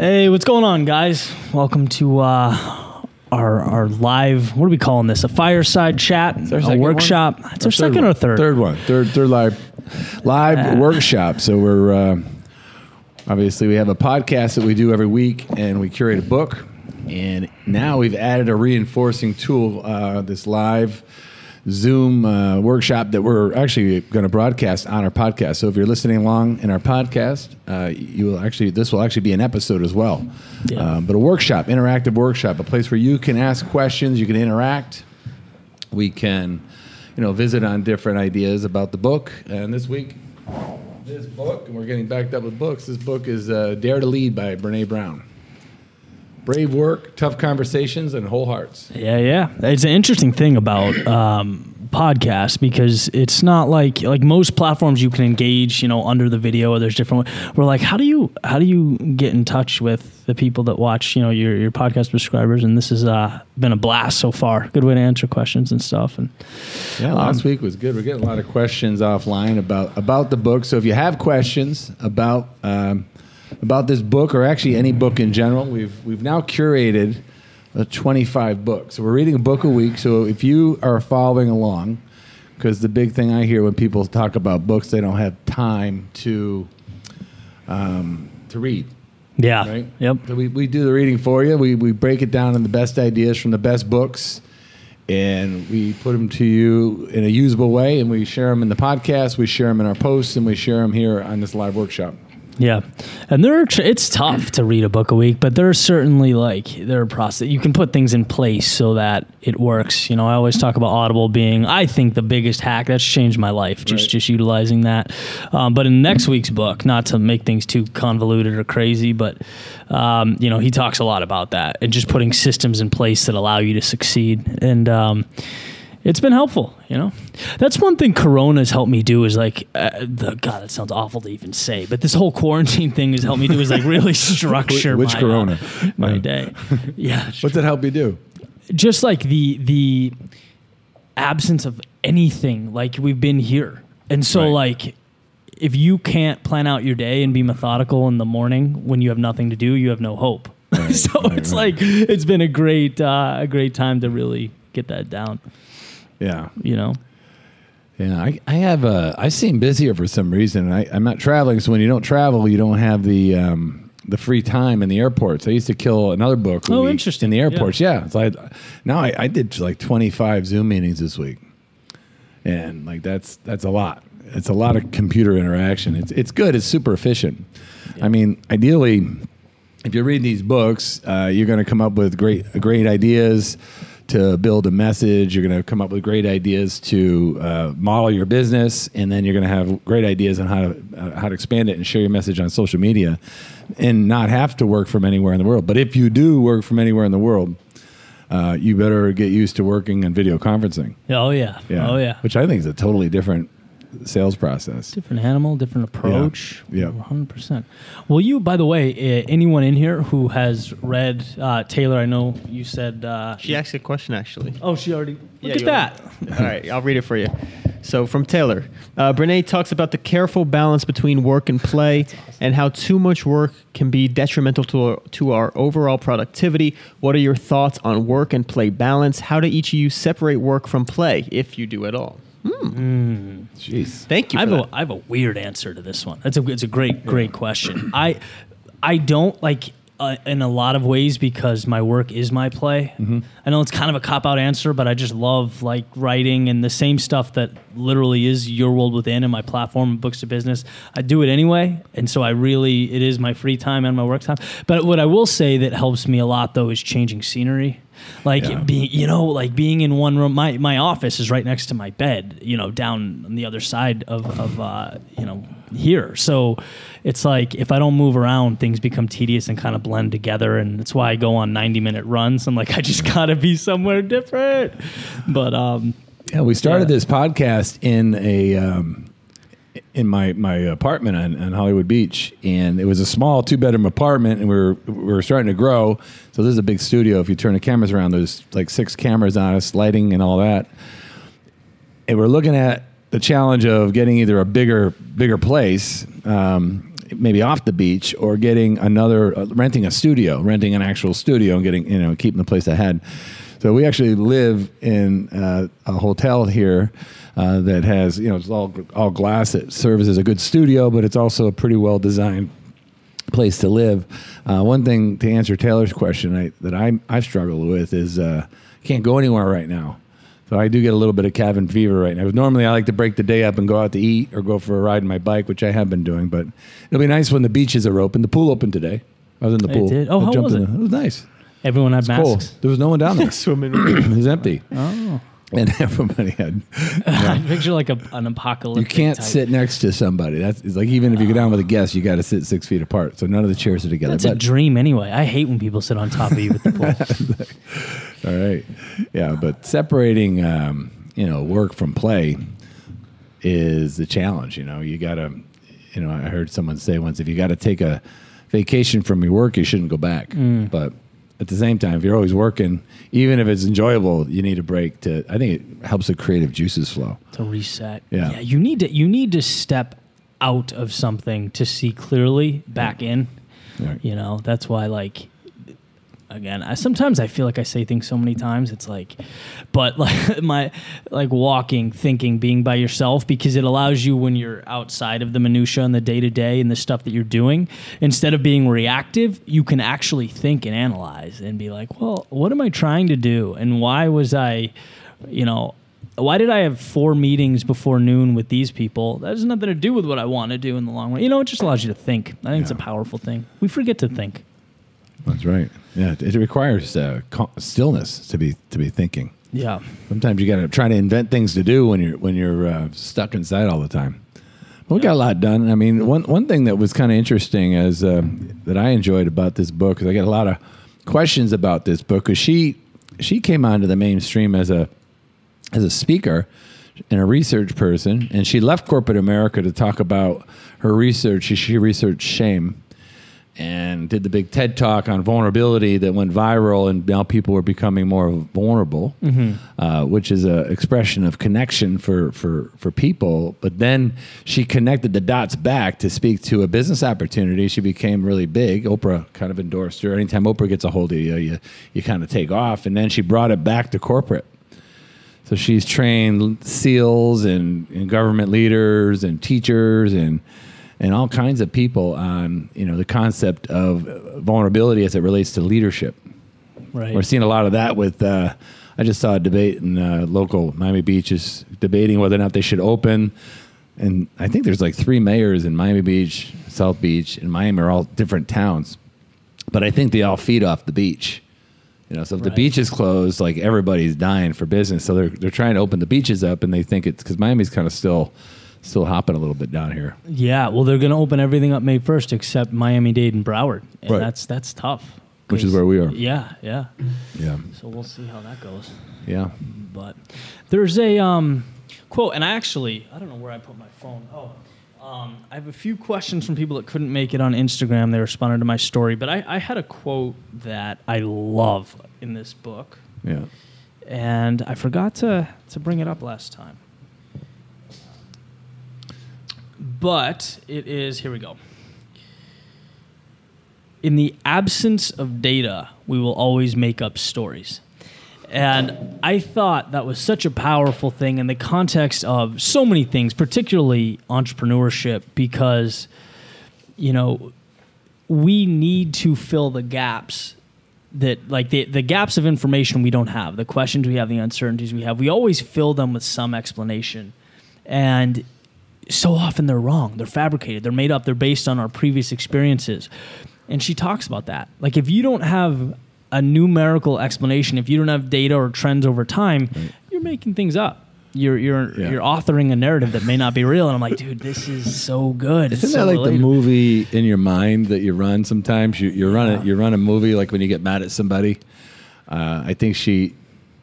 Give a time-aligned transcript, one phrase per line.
[0.00, 1.34] Hey, what's going on, guys?
[1.52, 3.02] Welcome to uh,
[3.32, 4.56] our our live.
[4.56, 5.24] What are we calling this?
[5.24, 7.40] A fireside chat, our a workshop.
[7.40, 7.54] one?
[7.54, 8.04] It's our third second one?
[8.04, 8.38] or third.
[8.38, 8.76] Third one.
[8.76, 11.40] Third third live live workshop.
[11.40, 12.22] So we're uh,
[13.26, 16.64] obviously we have a podcast that we do every week, and we curate a book.
[17.08, 21.02] And now we've added a reinforcing tool, uh, this live
[21.70, 25.56] Zoom uh, workshop that we're actually going to broadcast on our podcast.
[25.56, 29.22] So if you're listening along in our podcast, uh, you will actually this will actually
[29.22, 30.26] be an episode as well.
[30.66, 30.78] Yeah.
[30.78, 34.36] Um, but a workshop, interactive workshop, a place where you can ask questions, you can
[34.36, 35.04] interact
[35.92, 36.60] we can
[37.16, 40.14] you know visit on different ideas about the book and this week
[41.04, 44.06] this book and we're getting backed up with books this book is uh, dare to
[44.06, 45.22] lead by brene brown
[46.48, 49.50] brave work tough conversations and whole hearts Yeah, yeah.
[49.62, 55.10] It's an interesting thing about um, podcasts because it's not like like most platforms you
[55.10, 57.28] can engage, you know, under the video or there's different.
[57.54, 60.78] We're like, how do you how do you get in touch with the people that
[60.78, 62.64] watch, you know, your your podcast subscribers?
[62.64, 64.68] And this has uh, been a blast so far.
[64.68, 66.18] Good way to answer questions and stuff.
[66.18, 66.30] And
[66.98, 70.36] yeah last week was good we're getting a lot of questions offline about about the
[70.36, 73.06] book so if you have questions about um,
[73.62, 77.20] about this book or actually any book in general we've we've now curated
[77.74, 81.48] uh, 25 books so we're reading a book a week so if you are following
[81.48, 82.00] along
[82.56, 86.08] because the big thing i hear when people talk about books they don't have time
[86.14, 86.66] to
[87.68, 88.86] um, to read
[89.38, 89.86] yeah, right?
[90.00, 90.16] yep.
[90.26, 91.56] So we, we do the reading for you.
[91.56, 94.40] We, we break it down in the best ideas from the best books,
[95.08, 98.00] and we put them to you in a usable way.
[98.00, 100.56] And we share them in the podcast, we share them in our posts, and we
[100.56, 102.14] share them here on this live workshop.
[102.60, 102.80] Yeah,
[103.30, 105.74] and there are tr- it's tough to read a book a week, but there are
[105.74, 110.10] certainly like there are process you can put things in place so that it works.
[110.10, 113.38] You know, I always talk about Audible being I think the biggest hack that's changed
[113.38, 113.84] my life.
[113.84, 114.10] Just Right.
[114.10, 115.12] just utilizing that.
[115.52, 119.36] Um, but in next week's book, not to make things too convoluted or crazy, but
[119.88, 123.26] um, you know he talks a lot about that and just putting systems in place
[123.26, 124.88] that allow you to succeed and.
[124.88, 125.24] Um,
[126.04, 127.12] it's been helpful, you know.
[127.58, 131.20] That's one thing Corona's helped me do is like, uh, the, God, it sounds awful
[131.22, 134.14] to even say, but this whole quarantine thing has helped me do is like really
[134.14, 135.58] structure Which my, uh, Corona?
[135.96, 136.18] my Yeah.
[136.18, 136.52] day.
[136.96, 138.18] Yeah, What's that help you do?
[138.74, 140.12] just like the the
[141.16, 144.50] absence of anything like we've been here, and so Right.
[144.50, 144.94] like.
[145.60, 149.08] If you can't plan out your day and be methodical in the morning when you
[149.08, 150.48] have nothing to do, you have no hope.
[150.92, 151.74] so right, it's right.
[151.74, 155.40] like it's been a great uh, a great time to really get that down.
[156.18, 156.48] Yeah.
[156.62, 156.94] You know.
[157.98, 158.84] Yeah, I, I have.
[158.84, 160.70] Uh, I seem busier for some reason.
[160.70, 164.16] I, I'm not traveling, so when you don't travel, you don't have the um, the
[164.16, 165.48] free time in the airports.
[165.48, 166.70] I used to kill another book.
[166.70, 167.26] Oh, interesting.
[167.26, 168.06] In the airports, yeah.
[168.06, 168.30] So I,
[168.84, 171.38] now I, I did like 25 Zoom meetings this week,
[172.44, 174.04] and like that's that's a lot.
[174.26, 175.96] It's a lot of computer interaction.
[175.96, 176.54] It's it's good.
[176.54, 177.44] It's super efficient.
[178.00, 179.04] I mean, ideally,
[179.84, 183.58] if you read these books, uh, you're going to come up with great great ideas
[184.08, 185.34] to build a message.
[185.34, 189.24] You're going to come up with great ideas to uh, model your business, and then
[189.24, 191.86] you're going to have great ideas on how to uh, how to expand it and
[191.86, 193.18] share your message on social media,
[193.78, 195.66] and not have to work from anywhere in the world.
[195.66, 197.54] But if you do work from anywhere in the world,
[198.30, 200.94] uh, you better get used to working on video conferencing.
[201.08, 201.60] Oh yeah.
[201.70, 202.16] Oh yeah.
[202.20, 203.50] which I think is a totally different
[204.04, 204.90] sales process.
[204.92, 206.62] different animal, different approach.
[206.70, 206.86] Yeah.
[206.90, 207.64] one hundred percent.
[208.08, 211.96] Well, you, by the way, uh, anyone in here who has read uh, Taylor?
[211.98, 213.04] I know you said.
[213.04, 214.54] Uh, She asked a question actually.
[214.62, 215.14] oh, she already.
[215.14, 216.00] Look Yeah, at you that.
[216.40, 217.28] All right, I'll read it for you.
[217.80, 218.64] So from Taylor,
[218.96, 222.06] uh, Brene talks about the careful balance between work and play,
[222.40, 226.74] and how too much work can be detrimental to our, to our overall productivity.
[227.00, 229.20] What are your thoughts on work and play balance?
[229.20, 232.18] How do each of you separate work from play, if you do at all?
[232.44, 232.72] Mm.
[232.74, 233.46] Mm.
[233.56, 234.04] Jeez.
[234.06, 234.38] Thank you.
[234.38, 234.68] I For have that.
[234.72, 236.20] a I have a weird answer to this one.
[236.22, 237.90] That's a it's a great great question.
[237.94, 238.20] I
[238.82, 242.94] I don't like uh, in a lot of ways because my work is my play.
[242.98, 243.20] Mm-hmm.
[243.44, 246.48] I know it's kind of a cop out answer, but I just love like writing
[246.48, 250.26] and the same stuff that literally is your world within and my platform books to
[250.26, 250.64] business.
[250.96, 254.04] I do it anyway, and so I really it is my free time and my
[254.04, 254.36] work time.
[254.68, 257.80] But what I will say that helps me a lot though is changing scenery.
[258.24, 258.60] Like Yeah.
[258.60, 260.32] being, you know, like being in one room.
[260.34, 262.38] My my office is right next to my bed.
[262.42, 266.16] You know, down on the other side of of uh, you know here.
[266.16, 266.56] So
[267.04, 270.58] it's like if I don't move around, things become tedious and kind of blend together.
[270.58, 272.46] And that's why I go on ninety minute runs.
[272.46, 274.72] I'm like, I just gotta be somewhere different.
[275.26, 275.94] But um,
[276.32, 276.94] Yeah, we started Yeah.
[276.96, 279.06] this podcast in a um,
[279.94, 283.86] in my my apartment on, on Hollywood Beach, and it was a small two bedroom
[283.86, 285.98] apartment, and we were we were starting to grow.
[286.32, 287.20] So this is a big studio.
[287.20, 290.38] If you turn the cameras around, there's like six cameras on us, lighting and all
[290.38, 290.68] that.
[292.06, 296.06] And we're looking at the challenge of getting either a bigger bigger place.
[296.24, 301.14] Um, maybe off the beach or getting another uh, renting a studio, renting an actual
[301.14, 303.00] studio and getting you know keeping the place ahead.
[303.60, 306.92] So we actually live in uh, a hotel here
[307.38, 309.54] uh, that has you know it's all all glass.
[309.54, 312.50] It serves as a good studio, but it's also a pretty well designed
[313.32, 314.04] place to live.
[314.46, 318.46] Uh, one thing to answer Taylor's question I, that I I struggle with is uh,
[318.84, 319.98] can't go anywhere right now.
[320.48, 322.24] So I do get a little bit of cabin fever right now.
[322.30, 324.58] Normally, I like to break the day up and go out to eat or go
[324.58, 326.28] for a ride on my bike, which I have been doing.
[326.28, 326.46] But
[326.90, 328.22] it'll be nice when the beaches are open.
[328.22, 329.02] The pool opened today.
[329.42, 329.88] I was in the It pool.
[329.88, 330.08] did?
[330.08, 330.66] Oh, I how was in it?
[330.66, 331.26] the- it was nice.
[331.64, 332.36] Everyone had Cool.
[332.36, 332.56] masks.
[332.62, 333.30] There was no one down there.
[333.44, 333.72] Swimming.
[333.74, 335.20] it was empty, Oh,
[335.52, 336.60] and everybody had.
[337.06, 338.80] I picture like a, an apocalypse.
[338.80, 339.26] You can't type.
[339.26, 340.38] sit next to somebody.
[340.38, 342.44] That's it's like even if you go down with a guest, you got to sit
[342.44, 343.18] six feet apart.
[343.18, 344.12] So none of the chairs are together.
[344.12, 345.10] That's a dream anyway.
[345.10, 348.30] I hate when people sit on top of you at the pool.
[348.30, 348.64] All right.
[349.12, 352.36] Yeah, but separating, um, you know, work from play
[353.42, 354.58] is the challenge.
[354.58, 355.32] You know, you got to,
[355.92, 358.02] you know, I heard someone say once, if you got to take a
[358.50, 360.30] vacation from your work, you shouldn't go back.
[360.30, 360.70] Mm.
[360.70, 360.92] But
[361.40, 362.82] at the same time, if you're always working,
[363.12, 365.24] even if it's enjoyable, you need a break to.
[365.28, 367.16] I think it helps the creative juices flow.
[367.32, 368.02] to reset.
[368.10, 368.32] Yeah.
[368.32, 369.94] yeah you need to you need to step
[370.40, 373.28] out of something to see clearly back in.
[373.78, 374.04] Right.
[374.04, 375.28] You know, that's why like
[376.30, 379.16] again, I sometimes I feel like I say things so many times it's like
[379.72, 380.70] but like my
[381.10, 385.40] like walking, thinking, being by yourself because it allows you when you're outside of the
[385.40, 387.68] minutia and the day-to-day and the stuff that you're doing,
[388.00, 392.52] instead of being reactive, you can actually think and analyze and be like, "Well, what
[392.52, 394.72] am I trying to do and why was I,
[395.28, 395.74] you know,
[396.18, 399.18] why did I have four meetings before noon with these people?
[399.18, 401.22] That has nothing to do with what I want to do in the long run.
[401.22, 402.34] You know, it just allows you to think.
[402.44, 403.46] I think it's a powerful thing.
[403.60, 404.44] We forget to think.
[405.28, 405.70] That's right.
[405.94, 407.20] Yeah, it requires uh,
[407.58, 409.32] stillness to be to be thinking.
[409.52, 409.80] Yeah.
[410.08, 412.88] Sometimes you got to try to invent things to do when you're when you're uh,
[412.92, 414.22] stuck inside all the time.
[414.88, 415.70] But we got a lot done.
[415.70, 418.22] I mean, one one thing that was kind of interesting as uh,
[418.64, 420.56] that I enjoyed about this book because I get a lot of
[421.04, 422.76] questions about this book because she
[423.20, 424.88] she came onto the mainstream as a
[425.72, 426.46] as a speaker
[427.10, 430.46] and a research person, and she left corporate America to talk about
[430.78, 431.44] her research.
[431.44, 432.82] She, she researched shame
[433.58, 437.62] and did the big TED talk on vulnerability that went viral, and now people were
[437.62, 439.16] becoming more vulnerable,
[439.80, 443.56] uh, which is an expression of connection for, for, for people.
[443.60, 444.14] But then
[444.44, 447.66] she connected the dots back to speak to a business opportunity.
[447.66, 448.84] She became really big.
[448.84, 450.14] Oprah kind of endorsed her.
[450.14, 451.58] Anytime Oprah gets a hold of you, you,
[451.94, 452.86] you kind of take off.
[452.86, 454.44] And then she brought it back to corporate.
[455.44, 460.40] So she's trained SEALs and, and government leaders and teachers and
[461.00, 464.02] and all kinds of people on you know the concept of
[464.36, 466.14] vulnerability as it relates to leadership.
[466.92, 467.14] Right.
[467.14, 468.22] We're seeing a lot of that with.
[468.22, 468.54] Uh,
[469.00, 472.52] I just saw a debate in uh, local Miami Beach is debating whether or not
[472.52, 473.30] they should open,
[473.96, 477.90] and I think there's like three mayors in Miami Beach, South Beach, and Miami are
[477.90, 478.98] all different towns,
[479.70, 481.42] but I think they all feed off the beach.
[482.10, 485.04] You know, so if the beach is closed, like everybody's dying for business.
[485.04, 487.70] So they're they're trying to open the beaches up, and they think it's because Miami's
[487.70, 488.32] kind of still
[488.82, 490.16] still hopping a little bit down here.
[490.26, 493.82] Yeah, well, they're going to open everything up May first, except Miami Dade and Broward,
[494.02, 494.18] and Right.
[494.20, 495.20] that's that's tough.
[495.48, 496.10] Which is where we are.
[496.10, 496.86] Yeah, yeah.
[497.38, 498.90] Yeah, So we'll see how that goes.
[499.26, 499.48] yeah.
[499.94, 500.14] But
[500.68, 501.64] there's a um,
[502.10, 504.28] quote, and I actually I don't know where I put my phone.
[504.32, 504.50] Oh,
[505.02, 508.10] um, I have a few questions from people that couldn't make it on Instagram.
[508.12, 510.34] They responded to my story, but I, I had a quote
[510.64, 513.44] that I love in this book, Yeah.
[514.06, 516.76] and I forgot to to bring it up last time.
[520.00, 521.56] But it is here we go.
[524.02, 527.80] In the absence of data, we will always make up stories.
[528.50, 533.04] And I thought that was such a powerful thing in the context of so many
[533.04, 536.08] things, particularly entrepreneurship, because,
[536.96, 537.52] you know,
[538.28, 540.54] we need to fill the gaps
[541.12, 544.38] that, like, the, the gaps of information we don't have, the questions we have, the
[544.38, 545.18] uncertainties we have.
[545.18, 547.32] We always fill them with some explanation.
[547.84, 548.44] And
[549.08, 550.14] so often they're wrong.
[550.16, 550.82] They're fabricated.
[550.82, 551.24] They're made up.
[551.24, 553.08] They're based on our previous experiences.
[553.68, 554.68] And she talks about that.
[554.80, 555.96] Like if you don't have
[556.32, 559.70] a numerical explanation, if you don't have data or trends over time,
[560.10, 561.06] you're making things up.
[561.34, 562.10] You're you're Yeah.
[562.10, 563.86] you're authoring a narrative that may not be real.
[563.88, 565.72] And I'm like, dude, this is so good.
[565.72, 568.98] Isn't so that like the movie in your mind that you run sometimes?
[569.00, 571.58] You you run it you run a movie like when you get mad at somebody.
[572.26, 573.34] Uh, I think she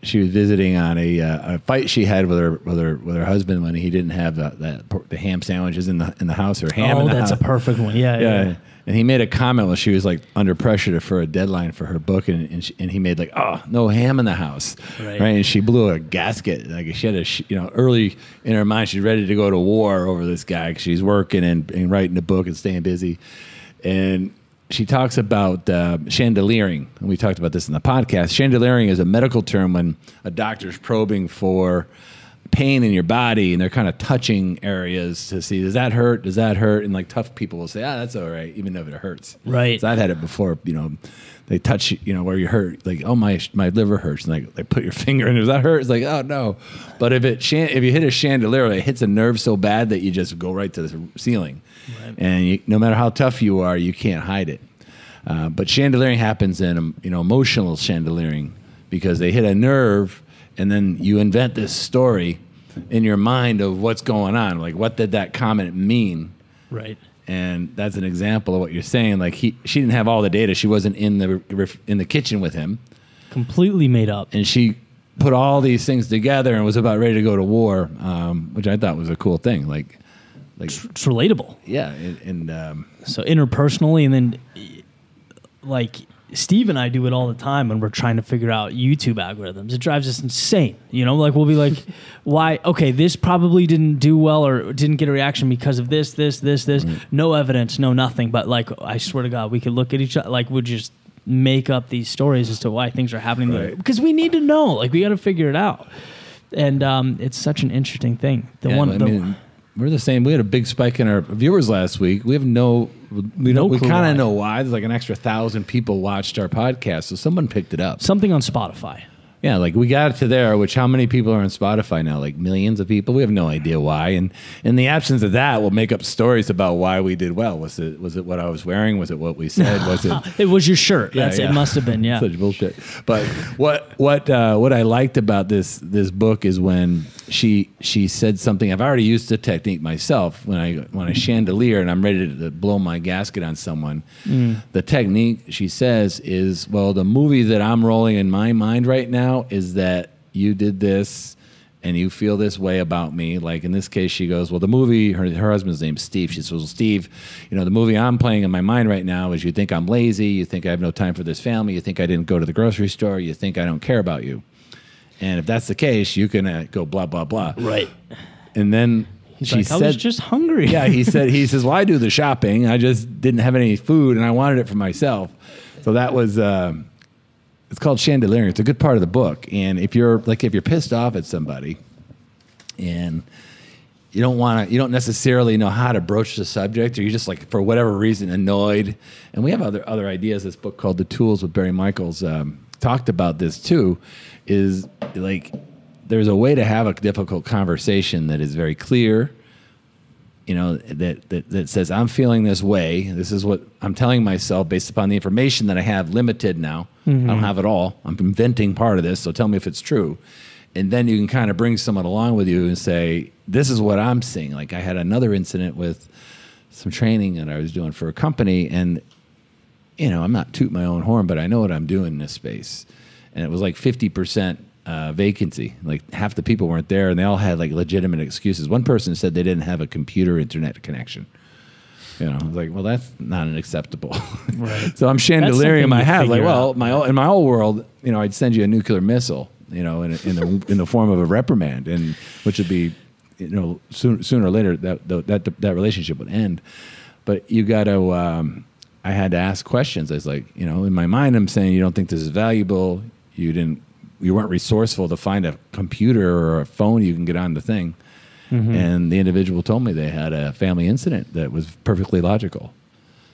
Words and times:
she 0.06 0.20
was 0.20 0.30
visiting 0.30 0.78
on 0.78 0.98
a, 0.98 1.20
uh, 1.22 1.56
a 1.56 1.60
fight 1.60 1.90
she 1.90 2.06
had 2.06 2.28
with 2.28 2.40
her 2.40 2.52
with 2.52 2.78
her 2.78 2.98
with 2.98 3.16
her 3.16 3.26
husband 3.26 3.64
when 3.64 3.76
he 3.76 3.90
didn't 3.90 4.12
have 4.12 4.40
uh, 4.40 4.52
that 4.60 4.84
the 5.10 5.18
ham 5.18 5.42
sandwiches 5.42 5.88
in 5.88 5.98
the 5.98 6.16
in 6.20 6.28
the 6.28 6.34
house 6.34 6.64
or 6.64 6.74
ham 6.74 6.98
Oh, 6.98 7.02
in 7.02 7.08
the 7.08 7.14
that's 7.14 7.32
a 7.32 7.38
perfect 7.38 7.80
one. 7.80 7.96
Yeah, 7.96 8.20
yeah. 8.20 8.44
yeah. 8.46 8.56
And 8.88 8.96
he 8.96 9.04
made 9.04 9.20
a 9.20 9.26
comment 9.26 9.68
when 9.68 9.78
she 9.78 9.90
was 9.90 10.06
like 10.06 10.22
under 10.36 10.54
pressure 10.54 10.92
to, 10.92 11.00
for 11.02 11.20
a 11.20 11.26
deadline 11.26 11.72
for 11.72 11.86
her 11.88 11.98
book, 11.98 12.28
and 12.28 12.48
and, 12.52 12.64
she, 12.64 12.76
and 12.78 12.92
he 12.92 13.00
made 13.00 13.18
like, 13.18 13.32
"Oh, 13.36 13.60
no 13.68 13.88
ham 13.88 14.20
in 14.20 14.26
the 14.26 14.36
house," 14.36 14.76
Right. 15.00 15.20
And 15.20 15.46
she 15.46 15.60
blew 15.60 15.90
a 15.90 15.98
gasket. 15.98 16.68
Like 16.68 16.94
she 16.94 17.08
had 17.08 17.16
a, 17.16 17.26
you 17.48 17.56
know, 17.60 17.70
early 17.74 18.16
in 18.44 18.54
her 18.54 18.64
mind, 18.64 18.90
she's 18.90 19.02
ready 19.02 19.26
to 19.26 19.36
go 19.36 19.50
to 19.50 19.58
war 19.58 20.06
over 20.06 20.24
this 20.24 20.44
guy. 20.44 20.72
Cause 20.74 20.84
She's 20.84 21.02
working 21.02 21.44
and, 21.44 21.72
and 21.72 21.90
writing 21.90 22.16
a 22.18 22.22
book 22.22 22.46
and 22.46 22.56
staying 22.56 22.84
busy, 22.84 23.18
and 23.84 24.32
she 24.70 24.86
talks 24.86 25.18
about 25.18 25.70
uh, 25.70 25.98
chandeliering. 26.08 26.88
And 27.00 27.08
we 27.10 27.18
talked 27.18 27.38
about 27.40 27.52
this 27.52 27.68
in 27.68 27.74
the 27.74 27.82
podcast. 27.82 28.32
Chandeliering 28.34 28.90
is 28.90 29.00
a 29.00 29.06
medical 29.06 29.42
term 29.42 29.74
when 29.74 29.96
a 30.24 30.32
doctor's 30.32 30.78
probing 30.78 31.28
for 31.28 31.88
pain 32.52 32.84
in 32.84 32.92
your 32.94 33.04
body 33.04 33.54
and 33.54 33.62
they're 33.62 33.70
kind 33.72 33.88
of 33.88 33.98
touching 33.98 34.58
areas 34.64 35.28
to 35.30 35.42
see 35.42 35.64
does 35.64 35.74
that 35.74 35.92
hurt 35.92 36.22
does 36.22 36.36
that 36.36 36.56
hurt 36.56 36.86
and 36.86 36.94
like 36.94 37.08
tough 37.10 37.34
people 37.34 37.58
will 37.58 37.68
say 37.68 37.84
ah 37.84 37.98
that's 37.98 38.16
all 38.16 38.30
right 38.30 38.56
even 38.56 38.76
if 38.76 38.88
it 38.88 38.94
hurts 38.94 39.36
Right. 39.46 39.82
so 39.82 39.88
i've 39.88 39.98
had 39.98 40.12
it 40.12 40.22
before 40.22 40.58
you 40.64 40.74
know 40.74 40.92
they 41.48 41.58
touch 41.58 41.92
you 42.04 42.14
know 42.14 42.24
where 42.24 42.38
you 42.38 42.48
hurt 42.48 42.86
like 42.86 43.02
oh 43.04 43.16
my 43.16 43.40
my 43.54 43.70
liver 43.70 43.98
hurts 43.98 44.26
and 44.26 44.34
like 44.34 44.54
they 44.54 44.64
put 44.64 44.84
your 44.84 44.92
finger 45.06 45.28
in 45.28 45.36
does 45.36 45.48
that 45.48 45.62
hurt 45.62 45.80
it's 45.80 45.90
like 45.90 46.04
oh 46.04 46.22
no 46.22 46.56
but 47.00 47.12
if 47.12 47.26
it 47.26 47.52
if 47.52 47.84
you 47.84 47.92
hit 47.92 48.04
a 48.04 48.12
chandelier 48.12 48.68
it 48.72 48.84
hits 48.84 49.02
a 49.02 49.08
nerve 49.08 49.40
so 49.40 49.58
bad 49.58 49.90
that 49.90 50.00
you 50.02 50.12
just 50.12 50.38
go 50.38 50.54
right 50.54 50.72
to 50.72 50.84
the 50.84 51.08
ceiling 51.20 51.62
and 52.18 52.46
you, 52.46 52.62
no 52.68 52.80
matter 52.80 52.96
how 52.96 53.10
tough 53.10 53.42
you 53.42 53.60
are 53.60 53.78
you 53.78 53.94
can't 53.94 54.24
hide 54.24 54.50
it. 54.50 54.62
Uh, 55.28 55.50
but 55.50 55.68
chandeliering 55.68 56.18
happens 56.20 56.62
in 56.62 56.78
um, 56.78 56.94
you 57.04 57.10
know 57.10 57.22
emotional 57.22 57.76
chandeliering 57.76 58.54
because 58.90 59.20
they 59.20 59.32
hit 59.32 59.44
a 59.44 59.56
nerve 59.56 60.22
and 60.58 60.72
then 60.72 60.98
you 61.00 61.18
invent 61.20 61.56
this 61.56 61.76
story 61.76 62.40
in 62.90 63.04
your 63.04 63.18
mind 63.18 63.60
of 63.62 63.82
what's 63.82 64.02
going 64.02 64.36
on. 64.36 64.60
Like 64.60 64.76
what 64.76 64.98
did 64.98 65.12
that 65.14 65.34
comment 65.34 65.76
mean? 65.76 66.32
Right. 66.72 66.98
and 67.28 67.74
that's 67.76 67.96
an 67.96 68.04
example 68.04 68.54
of 68.54 68.60
what 68.60 68.72
you're 68.74 68.84
saying. 68.84 69.18
Like 69.20 69.34
he 69.36 69.58
she 69.66 69.80
didn't 69.80 69.94
have 69.94 70.08
all 70.08 70.22
the 70.22 70.30
data. 70.30 70.54
She 70.54 70.68
wasn't 70.68 70.96
in 70.96 71.18
the 71.18 71.78
in 71.88 71.98
the 71.98 72.06
kitchen 72.06 72.40
with 72.42 72.54
him. 72.54 72.80
Completely 73.32 73.88
made 73.88 74.10
up. 74.10 74.30
and 74.34 74.48
she 74.48 74.78
put 75.20 75.34
all 75.34 75.62
these 75.62 75.86
things 75.86 76.08
together 76.10 76.56
and 76.56 76.66
was 76.66 76.76
about 76.76 77.00
ready 77.00 77.14
to 77.16 77.22
go 77.22 77.36
to 77.38 77.44
war 77.44 77.90
um, 78.00 78.50
which 78.54 78.68
i 78.68 78.76
thought 78.76 78.98
was 78.98 79.10
a 79.10 79.16
cool 79.16 79.38
thing. 79.38 79.68
Like 79.68 79.98
like 80.58 80.70
It's 80.70 81.06
relatable. 81.06 81.56
yeah 81.66 81.92
and, 81.92 82.22
and 82.22 82.52
um, 82.52 82.86
So 83.06 83.24
interpersonally, 83.24 84.06
and 84.06 84.14
then 84.14 84.40
like 85.64 85.98
Steve 86.34 86.70
and 86.70 86.78
I 86.78 86.90
do 86.90 87.06
it 87.06 87.14
all 87.14 87.28
the 87.28 87.34
time 87.36 87.70
when 87.70 87.80
we're 87.80 87.90
trying 87.90 88.18
to 88.18 88.22
figure 88.22 88.52
out 88.52 88.72
YouTube 88.74 89.16
algorithms. 89.16 89.72
It 89.74 89.78
drives 89.78 90.08
us 90.10 90.20
insane. 90.20 90.76
You 90.92 91.06
know, 91.06 91.16
like 91.16 91.34
we'll 91.34 91.46
be 91.46 91.56
like, 91.56 91.84
why? 92.24 92.60
Okay, 92.66 92.92
this 92.92 93.16
probably 93.16 93.66
didn't 93.68 94.00
do 94.00 94.18
well 94.18 94.46
or 94.46 94.74
didn't 94.74 94.98
get 94.98 95.08
a 95.08 95.12
reaction 95.12 95.48
because 95.50 95.80
of 95.80 95.90
this, 95.90 96.14
this, 96.14 96.40
this, 96.42 96.66
this. 96.66 96.86
No 97.12 97.34
evidence, 97.34 97.80
no 97.80 97.94
nothing. 97.94 98.32
But 98.32 98.48
like, 98.50 98.70
I 98.82 98.98
swear 98.98 99.24
to 99.24 99.30
God, 99.30 99.52
we 99.52 99.60
could 99.62 99.74
look 99.74 99.94
at 99.94 100.02
each 100.02 100.18
other, 100.18 100.30
like, 100.30 100.50
we 100.50 100.62
just 100.62 100.92
make 101.28 101.70
up 101.70 101.90
these 101.90 102.10
stories 102.10 102.50
as 102.50 102.60
to 102.60 102.72
why 102.72 102.90
things 102.90 103.14
are 103.14 103.20
happening 103.20 103.52
Right. 103.54 103.78
because 103.78 104.02
we 104.02 104.12
need 104.12 104.34
to 104.34 104.40
know. 104.42 104.66
Like, 104.74 104.92
we 104.92 105.02
got 105.02 105.10
to 105.10 105.18
figure 105.18 105.50
it 105.50 105.56
out. 105.56 105.88
And 106.54 106.84
um, 106.84 107.18
it's 107.22 107.38
such 107.38 107.64
an 107.64 107.72
interesting 107.72 108.18
thing. 108.18 108.48
The 108.62 108.70
Yeah, 108.70 108.78
one, 108.78 108.92
I 108.92 108.98
the, 108.98 109.06
mean, 109.06 109.36
we're 109.78 109.90
the 109.90 110.00
same. 110.00 110.24
We 110.24 110.32
had 110.32 110.42
a 110.42 110.46
big 110.46 110.68
spike 110.68 111.00
in 111.00 111.08
our 111.08 111.22
viewers 111.22 111.70
last 111.70 112.00
week. 112.00 112.24
We 112.24 112.34
have 112.34 112.46
no, 112.46 112.90
we 113.12 113.54
No 113.54 113.62
don't, 113.64 113.70
we 113.72 113.80
clue 113.80 113.90
kind 113.90 114.04
why. 114.04 114.10
of 114.12 114.18
know 114.18 114.30
why. 114.30 114.64
There's 114.64 114.74
like 114.74 114.84
an 114.84 114.92
extra 114.92 115.16
thousand 115.16 115.68
people 115.68 116.00
watched 116.02 116.40
our 116.40 116.48
podcast, 116.50 117.06
so 117.06 117.16
someone 117.16 117.48
picked 117.48 117.74
it 117.74 117.80
up. 117.80 118.02
something 118.02 118.32
on 118.32 118.42
Spotify. 118.42 119.04
Yeah, 119.46 119.58
like 119.58 119.76
we 119.76 119.86
got 119.86 120.10
it 120.10 120.18
to 120.18 120.28
there. 120.28 120.58
Which 120.58 120.74
how 120.74 120.88
many 120.88 121.06
people 121.06 121.32
are 121.32 121.40
on 121.40 121.50
Spotify 121.50 122.04
now? 122.04 122.18
Like 122.18 122.36
millions 122.36 122.80
of 122.80 122.88
people. 122.88 123.14
We 123.14 123.22
have 123.22 123.30
no 123.30 123.48
idea 123.48 123.80
why. 123.80 124.10
And 124.10 124.34
in 124.64 124.76
the 124.76 124.88
absence 124.88 125.22
of 125.22 125.34
that, 125.34 125.62
we'll 125.62 125.70
make 125.70 125.92
up 125.92 126.02
stories 126.02 126.50
about 126.50 126.78
why 126.78 127.00
we 127.00 127.16
did 127.16 127.34
well. 127.34 127.60
Was 127.60 127.78
it 127.78 128.00
was 128.00 128.18
it 128.18 128.26
what 128.26 128.40
I 128.40 128.50
was 128.50 128.66
wearing? 128.66 128.98
Was 128.98 129.12
it 129.12 129.20
what 129.20 129.38
we 129.38 129.48
said? 129.48 129.86
Was 129.86 130.04
it 130.04 130.14
It 130.40 130.48
was 130.48 130.68
your 130.68 130.76
shirt. 130.76 131.14
Yeah, 131.14 131.26
That's 131.26 131.38
yeah. 131.38 131.52
it. 131.52 131.54
Must 131.54 131.76
have 131.76 131.86
been. 131.86 131.96
Yeah. 132.06 132.20
Such 132.20 132.38
bullshit. 132.40 132.76
But 133.06 133.26
what 133.58 133.94
what 133.98 134.30
uh, 134.32 134.58
what 134.58 134.74
I 134.74 134.82
liked 134.82 135.18
about 135.18 135.48
this 135.48 135.80
this 135.82 136.10
book 136.10 136.44
is 136.44 136.60
when 136.60 137.06
she 137.30 137.70
she 137.82 138.08
said 138.08 138.40
something. 138.40 138.72
I've 138.72 138.82
already 138.82 139.04
used 139.04 139.30
the 139.30 139.38
technique 139.38 139.82
myself 139.82 140.44
when 140.46 140.58
I 140.58 140.76
when 140.92 141.08
I 141.08 141.14
chandelier 141.14 141.82
and 141.82 141.90
I'm 141.92 142.04
ready 142.04 142.36
to 142.40 142.50
blow 142.52 142.80
my 142.80 142.98
gasket 142.98 143.44
on 143.44 143.56
someone. 143.56 144.02
The 144.72 144.82
technique 144.82 145.46
she 145.50 145.68
says 145.68 146.20
is 146.22 146.68
well, 146.68 146.94
the 146.94 147.06
movie 147.06 147.44
that 147.44 147.62
I'm 147.62 147.86
rolling 147.86 148.16
in 148.16 148.30
my 148.32 148.54
mind 148.54 148.88
right 148.88 149.10
now 149.10 149.35
is 149.50 149.76
that 149.76 150.12
you 150.32 150.54
did 150.54 150.80
this 150.80 151.36
and 151.86 151.96
you 151.96 152.10
feel 152.10 152.36
this 152.36 152.58
way 152.58 152.80
about 152.80 153.14
me. 153.14 153.38
Like 153.38 153.64
in 153.64 153.72
this 153.72 153.88
case, 153.88 154.10
she 154.12 154.28
goes, 154.28 154.52
Well, 154.52 154.60
the 154.60 154.68
movie, 154.68 155.12
her, 155.12 155.30
her 155.30 155.52
husband's 155.52 155.82
name's 155.82 156.02
Steve. 156.02 156.32
She 156.32 156.42
says, 156.42 156.52
Well, 156.52 156.62
Steve, 156.62 157.10
you 157.50 157.58
know, 157.58 157.64
the 157.64 157.70
movie 157.70 157.96
I'm 157.96 158.18
playing 158.18 158.44
in 158.44 158.50
my 158.50 158.62
mind 158.62 158.90
right 158.90 159.06
now 159.06 159.32
is 159.34 159.44
you 159.44 159.52
think 159.52 159.72
I'm 159.72 159.86
lazy. 159.86 160.28
You 160.28 160.46
think 160.46 160.66
I 160.66 160.72
have 160.72 160.82
no 160.82 160.92
time 160.92 161.14
for 161.14 161.24
this 161.24 161.40
family. 161.40 161.74
You 161.74 161.82
think 161.82 162.00
I 162.00 162.08
didn't 162.08 162.26
go 162.26 162.40
to 162.40 162.46
the 162.46 162.54
grocery 162.54 162.88
store. 162.88 163.20
You 163.20 163.34
think 163.36 163.58
I 163.58 163.66
don't 163.66 163.82
care 163.82 164.00
about 164.00 164.24
you. 164.24 164.42
And 165.22 165.40
if 165.40 165.46
that's 165.46 165.68
the 165.68 165.76
case, 165.76 166.18
you 166.18 166.28
can 166.28 166.48
uh, 166.48 166.66
go 166.72 166.86
blah, 166.86 167.06
blah, 167.06 167.24
blah. 167.24 167.54
Right. 167.58 167.90
And 168.56 168.74
then 168.74 169.08
He's 169.38 169.50
she 169.50 169.56
like, 169.58 169.72
I 169.72 169.80
said, 169.80 169.86
was 169.88 169.96
just 169.96 170.20
hungry. 170.20 170.68
yeah, 170.72 170.88
he 170.88 171.04
said, 171.04 171.30
he 171.30 171.46
says, 171.46 171.64
well, 171.64 171.74
I 171.74 171.84
do 171.84 172.00
the 172.00 172.10
shopping. 172.10 172.66
I 172.66 172.78
just 172.78 173.22
didn't 173.22 173.42
have 173.42 173.56
any 173.56 173.76
food 173.76 174.18
and 174.18 174.26
I 174.26 174.32
wanted 174.32 174.60
it 174.60 174.68
for 174.68 174.76
myself. 174.76 175.32
So 175.84 175.94
that 175.94 176.14
was, 176.14 176.40
um 176.40 176.90
it's 177.70 177.80
called 177.80 178.00
chandelier. 178.00 178.48
It's 178.48 178.60
a 178.60 178.64
good 178.64 178.80
part 178.80 178.96
of 178.96 179.02
the 179.02 179.08
book. 179.08 179.52
And 179.52 179.80
if 179.80 179.96
you're 179.96 180.20
like, 180.20 180.44
if 180.44 180.54
you're 180.54 180.62
pissed 180.62 180.94
off 180.94 181.16
at 181.16 181.26
somebody 181.26 181.78
and 182.78 183.24
you 184.12 184.22
don't 184.22 184.38
want 184.38 184.68
to, 184.68 184.74
you 184.74 184.80
don't 184.80 184.92
necessarily 184.92 185.58
know 185.58 185.70
how 185.70 185.92
to 185.92 186.00
broach 186.00 186.36
the 186.36 186.46
subject 186.46 186.98
or 186.98 187.02
you're 187.02 187.12
just 187.12 187.28
like, 187.28 187.50
for 187.50 187.62
whatever 187.62 187.98
reason, 187.98 188.30
annoyed. 188.30 188.96
And 189.34 189.44
we 189.44 189.52
have 189.52 189.62
other, 189.62 189.88
other 189.90 190.08
ideas. 190.08 190.44
This 190.44 190.56
book 190.56 190.78
called 190.78 190.98
The 190.98 191.04
Tools 191.04 191.42
with 191.42 191.54
Barry 191.54 191.72
Michels 191.72 192.24
um, 192.24 192.66
talked 192.80 193.10
about 193.10 193.40
this 193.40 193.62
too, 193.62 193.98
is 194.48 194.88
like, 195.16 195.52
there's 196.08 196.28
a 196.28 196.36
way 196.36 196.54
to 196.56 196.64
have 196.64 196.88
a 196.88 196.94
difficult 196.94 197.46
conversation 197.46 198.28
that 198.28 198.40
is 198.40 198.56
very 198.56 198.76
clear 198.76 199.32
you 200.46 200.54
know 200.54 200.78
that, 200.78 201.30
that 201.30 201.50
that 201.50 201.70
says 201.70 201.90
i'm 201.92 202.08
feeling 202.08 202.44
this 202.44 202.62
way. 202.62 203.04
This 203.04 203.32
is 203.32 203.46
what 203.46 203.62
i'm 203.82 203.96
telling 203.96 204.24
myself 204.24 204.70
based 204.70 204.90
upon 204.90 205.10
the 205.10 205.16
information 205.16 205.68
that 205.68 205.78
i 205.78 205.82
have 205.82 206.12
limited 206.12 206.58
now. 206.58 206.88
I 207.06 207.12
don't 207.12 207.28
mm-hmm. 207.28 207.40
have 207.40 207.60
it 207.60 207.66
all. 207.66 208.00
I'm 208.06 208.18
inventing 208.20 208.76
part 208.76 208.98
of 208.98 209.04
this 209.04 209.20
so 209.20 209.32
tell 209.32 209.48
me 209.48 209.58
if 209.58 209.68
it's 209.68 209.82
true. 209.82 210.18
And 210.78 210.92
then 210.92 211.08
you 211.08 211.18
can 211.18 211.28
kind 211.28 211.50
of 211.50 211.56
bring 211.56 211.78
someone 211.78 212.06
along 212.06 212.36
with 212.36 212.48
you 212.48 212.66
and 212.66 212.78
say 212.78 213.32
this 213.48 213.70
is 213.70 213.82
what 213.82 214.00
i'm 214.00 214.22
seeing. 214.22 214.52
Like 214.52 214.74
i 214.74 214.80
had 214.80 214.98
another 214.98 215.34
incident 215.34 215.76
with 215.76 216.08
some 216.70 216.92
training 216.92 217.36
that 217.36 217.50
i 217.50 217.58
was 217.58 217.72
doing 217.72 217.92
for 217.92 218.08
a 218.08 218.14
company 218.14 218.70
and 218.70 219.02
you 219.98 220.10
know 220.10 220.24
i'm 220.24 220.34
not 220.34 220.52
toot 220.52 220.72
my 220.72 220.84
own 220.84 221.02
horn 221.04 221.26
but 221.26 221.40
i 221.40 221.48
know 221.48 221.62
what 221.62 221.72
i'm 221.72 221.88
doing 221.88 222.14
in 222.14 222.18
this 222.20 222.34
space. 222.34 222.86
And 223.34 223.44
it 223.44 223.50
was 223.50 223.62
like 223.62 223.76
50% 223.76 224.58
uh, 224.86 225.12
vacancy 225.14 225.76
like 225.84 226.02
half 226.14 226.36
the 226.36 226.44
people 226.44 226.68
weren't 226.68 226.90
there 226.90 227.10
and 227.10 227.18
they 227.18 227.24
all 227.24 227.38
had 227.38 227.58
like 227.58 227.72
legitimate 227.72 228.20
excuses 228.20 228.70
one 228.70 228.84
person 228.84 229.16
said 229.16 229.34
they 229.34 229.44
didn't 229.44 229.64
have 229.64 229.82
a 229.82 229.88
computer 229.88 230.38
internet 230.38 230.82
connection 230.84 231.26
you 232.20 232.28
know, 232.28 232.38
I 232.42 232.46
was 232.46 232.56
like, 232.56 232.70
well, 232.72 232.84
that's 232.84 233.12
not 233.20 233.48
an 233.48 233.58
acceptable. 233.58 234.16
Right. 234.58 234.98
so 234.98 235.10
I'm 235.10 235.18
chandeliering 235.18 235.90
my 235.90 236.02
head, 236.02 236.30
like, 236.30 236.42
well, 236.42 236.70
out. 236.70 236.78
my 236.78 236.92
old- 236.92 237.08
in 237.08 237.16
my 237.16 237.26
old 237.28 237.46
world, 237.46 237.84
you 238.04 238.12
know, 238.14 238.22
I'd 238.22 238.34
send 238.34 238.56
you 238.56 238.64
a 238.64 238.68
nuclear 238.68 239.02
missile, 239.02 239.50
you 239.70 239.84
know, 239.84 240.02
in, 240.02 240.12
in 240.24 240.36
the 240.38 240.66
in 240.70 240.78
the 240.78 240.86
form 240.86 241.10
of 241.10 241.20
a 241.20 241.26
reprimand, 241.26 241.90
and 241.90 242.16
which 242.44 242.58
would 242.58 242.70
be, 242.70 242.96
you 243.38 243.50
know, 243.50 243.82
sooner, 243.90 244.24
sooner 244.24 244.46
or 244.48 244.50
later 244.50 244.78
that 244.78 245.06
that 245.10 245.28
that, 245.28 245.62
that 245.62 245.76
relationship 245.76 246.18
would 246.20 246.30
end. 246.30 246.62
But 247.26 247.52
you 247.52 247.64
got 247.64 247.84
to. 247.86 248.14
Um, 248.14 248.66
I 249.04 249.12
had 249.12 249.32
to 249.32 249.38
ask 249.38 249.66
questions. 249.66 250.10
I 250.10 250.16
was 250.16 250.26
like, 250.26 250.46
you 250.56 250.66
know, 250.66 250.86
in 250.86 250.94
my 250.94 251.08
mind, 251.08 251.36
I'm 251.36 251.50
saying 251.50 251.74
you 251.74 251.82
don't 251.82 251.94
think 251.94 252.08
this 252.10 252.22
is 252.22 252.30
valuable. 252.30 253.04
You 253.36 253.52
didn't. 253.52 253.82
You 254.26 254.34
weren't 254.34 254.50
resourceful 254.50 255.08
to 255.10 255.18
find 255.18 255.46
a 255.46 255.58
computer 255.72 256.38
or 256.40 256.62
a 256.62 256.66
phone 256.66 257.04
you 257.04 257.14
can 257.14 257.26
get 257.26 257.36
on 257.36 257.54
the 257.54 257.62
thing. 257.62 257.94
And 258.52 259.12
the 259.12 259.20
individual 259.20 259.62
told 259.64 259.84
me 259.84 259.92
they 259.92 260.08
had 260.10 260.32
a 260.32 260.54
family 260.54 260.88
incident 260.88 261.34
that 261.34 261.52
was 261.52 261.76
perfectly 261.84 262.22
logical. 262.22 262.72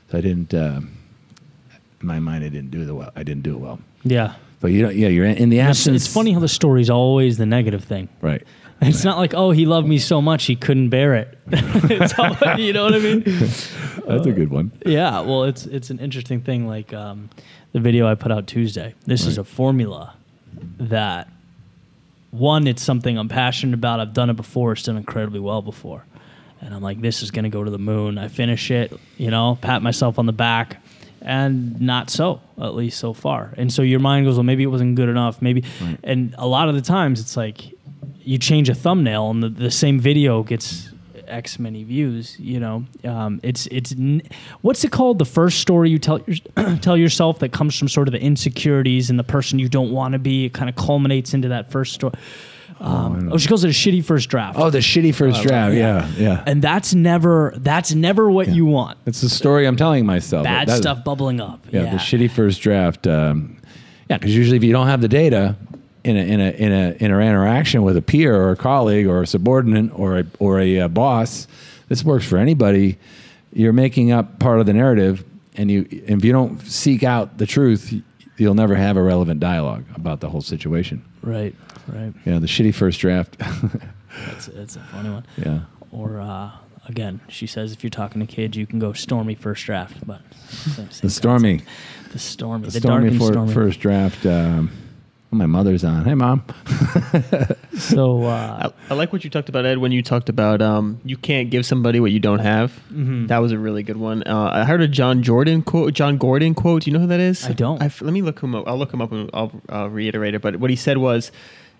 So 0.10 0.18
I 0.18 0.22
didn't. 0.22 0.52
Um, 0.54 0.98
in 2.02 2.08
my 2.08 2.20
mind, 2.20 2.44
I 2.44 2.50
didn't 2.50 2.72
do 2.72 2.86
the 2.86 2.96
well. 2.96 3.12
I 3.16 3.22
didn't 3.22 3.44
do 3.44 3.54
it 3.54 3.60
well. 3.60 3.80
Yeah. 4.04 4.34
But 4.62 4.72
you 4.72 4.82
know, 4.82 4.90
yeah, 4.90 5.10
you're 5.10 5.26
in, 5.26 5.38
in 5.38 5.50
the 5.50 5.60
It's, 5.60 5.70
absence. 5.70 6.06
it's 6.06 6.12
funny 6.14 6.32
how 6.32 6.40
the 6.40 6.48
story's 6.48 6.90
always 6.90 7.38
the 7.38 7.46
negative 7.46 7.84
thing. 7.84 8.10
right? 8.22 8.44
It's 8.82 9.04
not 9.04 9.20
like, 9.20 9.36
oh, 9.36 9.52
he 9.52 9.68
loved 9.68 9.88
me 9.88 10.00
so 10.00 10.24
much 10.24 10.46
he 10.46 10.56
couldn't 10.56 10.90
bear 10.90 11.14
it. 11.14 11.38
it's 11.52 12.18
all, 12.18 12.36
you 12.60 12.74
know 12.74 12.86
what 12.86 12.96
I 12.96 13.00
mean? 13.00 13.22
That's 14.08 14.26
a 14.26 14.32
good 14.32 14.50
one. 14.50 14.72
Yeah. 14.88 15.20
Well, 15.22 15.44
it's 15.44 15.68
it's 15.68 15.92
an 15.92 16.00
interesting 16.00 16.42
thing. 16.42 16.68
Like 16.68 16.92
um, 16.92 17.30
the 17.74 17.80
video 17.80 18.08
I 18.08 18.16
put 18.16 18.32
out 18.32 18.48
Tuesday. 18.48 18.96
This 19.06 19.28
is 19.28 19.38
a 19.38 19.44
formula 19.44 20.16
that 20.80 21.28
one, 22.32 22.68
it's 22.68 22.82
something 22.82 23.18
I'm 23.18 23.28
passionate 23.30 23.74
about. 23.74 24.00
I've 24.00 24.14
done 24.14 24.30
it 24.30 24.36
before. 24.36 24.72
It's 24.74 24.84
done 24.84 24.98
incredibly 24.98 25.40
well 25.40 25.62
before, 25.62 26.06
and 26.62 26.74
I'm 26.74 26.82
like, 26.82 27.02
this 27.02 27.22
is 27.24 27.32
going 27.32 27.44
to 27.44 27.50
go 27.50 27.64
to 27.64 27.72
the 27.72 27.78
moon. 27.80 28.18
I 28.18 28.28
finish 28.30 28.72
it, 28.72 28.94
you 29.18 29.30
know, 29.32 29.58
pat 29.62 29.82
myself 29.82 30.18
on 30.18 30.26
the 30.28 30.34
back, 30.34 30.82
and 31.22 31.80
not 31.82 32.10
so, 32.10 32.40
at 32.58 32.74
least 32.74 33.00
so 33.00 33.14
far. 33.14 33.54
And 33.58 33.72
so 33.72 33.82
your 33.82 34.00
mind 34.00 34.26
goes, 34.26 34.36
well, 34.36 34.44
maybe 34.44 34.64
it 34.64 34.68
wasn't 34.68 34.96
good 34.96 35.10
enough. 35.10 35.42
Maybe, 35.42 35.64
Right. 35.82 35.98
and 36.04 36.34
a 36.38 36.48
lot 36.48 36.70
of 36.70 36.76
the 36.76 36.82
times 36.82 37.20
it's 37.20 37.36
like 37.36 37.74
you 38.24 38.38
change 38.38 38.70
a 38.70 38.76
thumbnail 38.76 39.30
and 39.32 39.44
the, 39.44 39.50
the 39.50 39.72
same 39.72 40.00
video 40.00 40.44
gets 40.44 40.90
X 41.32 41.58
many 41.60 41.84
views. 41.84 42.38
You 42.40 42.60
know, 42.60 42.86
um, 43.04 43.40
it's 43.44 43.68
it's 43.68 43.92
n- 43.94 44.22
what's 44.62 44.84
it 44.84 44.92
called? 44.92 45.20
The 45.20 45.26
first 45.26 45.60
story 45.60 45.90
you 45.90 45.98
tell 46.00 46.20
your, 46.28 46.78
tell 46.82 46.98
yourself 46.98 47.40
that 47.40 47.52
comes 47.52 47.78
from 47.78 47.88
sort 47.88 48.08
of 48.08 48.12
the 48.12 48.22
insecurities 48.22 49.10
and 49.10 49.18
the 49.18 49.24
person 49.24 49.60
you 49.60 49.70
don't 49.70 49.92
want 49.92 50.14
to 50.14 50.20
be. 50.20 50.46
It 50.46 50.54
kind 50.54 50.70
of 50.70 50.76
culminates 50.76 51.34
into 51.34 51.48
that 51.50 51.72
first 51.72 51.94
story. 51.94 52.14
Um, 52.80 53.30
oh, 53.32 53.38
she 53.38 53.48
calls 53.48 53.64
it 53.64 53.68
a 53.70 53.72
shitty 53.72 54.04
first 54.04 54.28
draft. 54.30 54.58
Oh, 54.58 54.72
the 54.72 54.80
shitty 54.80 55.14
first 55.14 55.44
draft. 55.44 55.76
Yeah, 55.76 56.08
yeah. 56.18 56.44
and 56.48 56.64
that's 56.64 56.96
never 56.96 57.54
that's 57.58 57.94
never 57.94 58.30
what 58.32 58.48
you 58.48 58.66
want. 58.66 58.98
It's 59.06 59.22
the 59.22 59.30
story 59.30 59.68
I'm 59.68 59.76
telling 59.76 60.06
myself. 60.06 60.44
Bad 60.46 60.68
That- 60.68 60.78
stuff 60.78 61.04
bubbling 61.04 61.40
up. 61.40 61.64
Yeah, 61.72 61.92
the 61.92 61.98
shitty 61.98 62.32
first 62.32 62.60
draft. 62.62 63.06
Um, 63.06 63.58
yeah, 64.10 64.18
because 64.18 64.36
usually 64.36 64.58
if 64.58 64.64
you 64.64 64.74
don't 64.74 64.88
have 64.88 65.00
the 65.02 65.08
data 65.08 65.56
in 66.04 66.18
a 66.18 66.20
in 66.20 66.40
a 66.42 66.50
in 66.52 66.72
a 66.72 66.92
in 67.00 67.12
an 67.12 67.22
interaction 67.22 67.84
with 67.84 67.96
a 67.98 68.02
peer 68.02 68.36
or 68.36 68.52
a 68.52 68.56
colleague 68.56 69.08
or 69.08 69.22
a 69.22 69.28
subordinate 69.28 69.92
or 69.98 70.20
a 70.20 70.26
or 70.40 70.60
a 70.60 70.82
uh, 70.82 70.88
boss, 70.88 71.48
this 71.90 72.04
works 72.04 72.26
for 72.28 72.38
anybody. 72.38 72.98
You're 73.54 73.74
making 73.74 74.12
up 74.12 74.40
part 74.40 74.60
of 74.60 74.66
the 74.66 74.74
narrative, 74.74 75.24
and 75.56 75.70
you 75.70 75.86
if 75.90 76.24
you 76.24 76.32
don't 76.32 76.60
seek 76.62 77.04
out 77.04 77.38
the 77.38 77.46
truth, 77.46 77.94
you'll 78.38 78.54
never 78.56 78.76
have 78.76 78.98
a 78.98 79.04
relevant 79.04 79.40
dialogue 79.40 79.84
about 79.96 80.20
the 80.22 80.30
whole 80.30 80.42
situation. 80.42 81.04
Right, 81.22 81.54
right. 81.88 82.14
Yeah, 82.26 82.40
the 82.40 82.48
shitty 82.48 82.74
first 82.74 83.00
draft. 83.00 83.38
That's 84.28 84.48
that's 84.48 84.76
a 84.76 84.80
funny 84.82 85.10
one. 85.10 85.26
yeah. 85.38 85.62
Or 85.92 86.20
uh, 86.20 86.52
again, 86.90 87.22
she 87.30 87.48
says 87.48 87.72
if 87.72 87.84
you're 87.84 87.90
talking 87.90 88.20
to 88.20 88.28
kids, 88.28 88.58
you 88.58 88.66
can 88.68 88.78
go 88.80 88.92
stormy 88.92 89.36
first 89.36 89.66
draft, 89.66 90.06
but 90.06 90.22
same- 90.50 90.92
same 90.92 91.02
The 91.02 91.10
stormy, 91.10 91.62
the 92.12 92.20
stormy, 92.20 92.66
the, 92.66 92.80
stormy, 92.80 93.18
for, 93.18 93.32
stormy. 93.32 93.54
first 93.54 93.80
draft. 93.80 94.26
Um, 94.26 94.70
my 95.32 95.46
mother's 95.46 95.84
on. 95.84 96.06
Hey, 96.06 96.14
mom. 96.16 96.44
So 97.78 98.24
uh, 98.24 98.70
I, 98.90 98.94
I 98.94 98.96
like 98.96 99.12
what 99.12 99.24
you 99.24 99.30
talked 99.30 99.50
about, 99.50 99.66
Ed, 99.66 99.80
when 99.80 99.92
you 99.92 100.04
talked 100.04 100.30
about 100.30 100.62
um, 100.62 101.00
you 101.04 101.18
can't 101.18 101.50
give 101.50 101.66
somebody 101.66 102.00
what 102.00 102.12
you 102.12 102.20
don't 102.20 102.40
have. 102.40 102.72
Mm-hmm. 102.92 103.26
That 103.28 103.40
was 103.40 103.52
a 103.52 103.58
really 103.58 103.82
good 103.82 103.98
one. 103.98 104.24
Uh, 104.24 104.52
I 104.54 104.66
heard 104.66 104.82
a 104.82 104.88
John 104.88 105.24
Jordan 105.24 105.62
quote, 105.64 105.94
John 105.94 106.18
Gordon 106.18 106.54
quote. 106.54 106.84
Do 106.84 106.92
you 106.92 106.94
know 106.94 107.02
who 107.02 107.08
that 107.08 107.20
is? 107.20 107.46
I 107.46 107.54
don't. 107.54 107.82
f- 107.82 108.02
let 108.02 108.14
me 108.14 108.22
look 108.22 108.40
him 108.42 108.54
up. 108.56 108.68
I'll 108.68 108.78
look 108.78 108.94
him 108.94 109.02
up 109.02 109.12
and 109.12 109.30
I'll 109.34 109.52
uh, 109.72 109.90
reiterate 109.90 110.36
it. 110.36 110.42
But 110.42 110.58
what 110.58 110.70
he 110.70 110.76
said 110.76 110.98
was, 111.00 111.32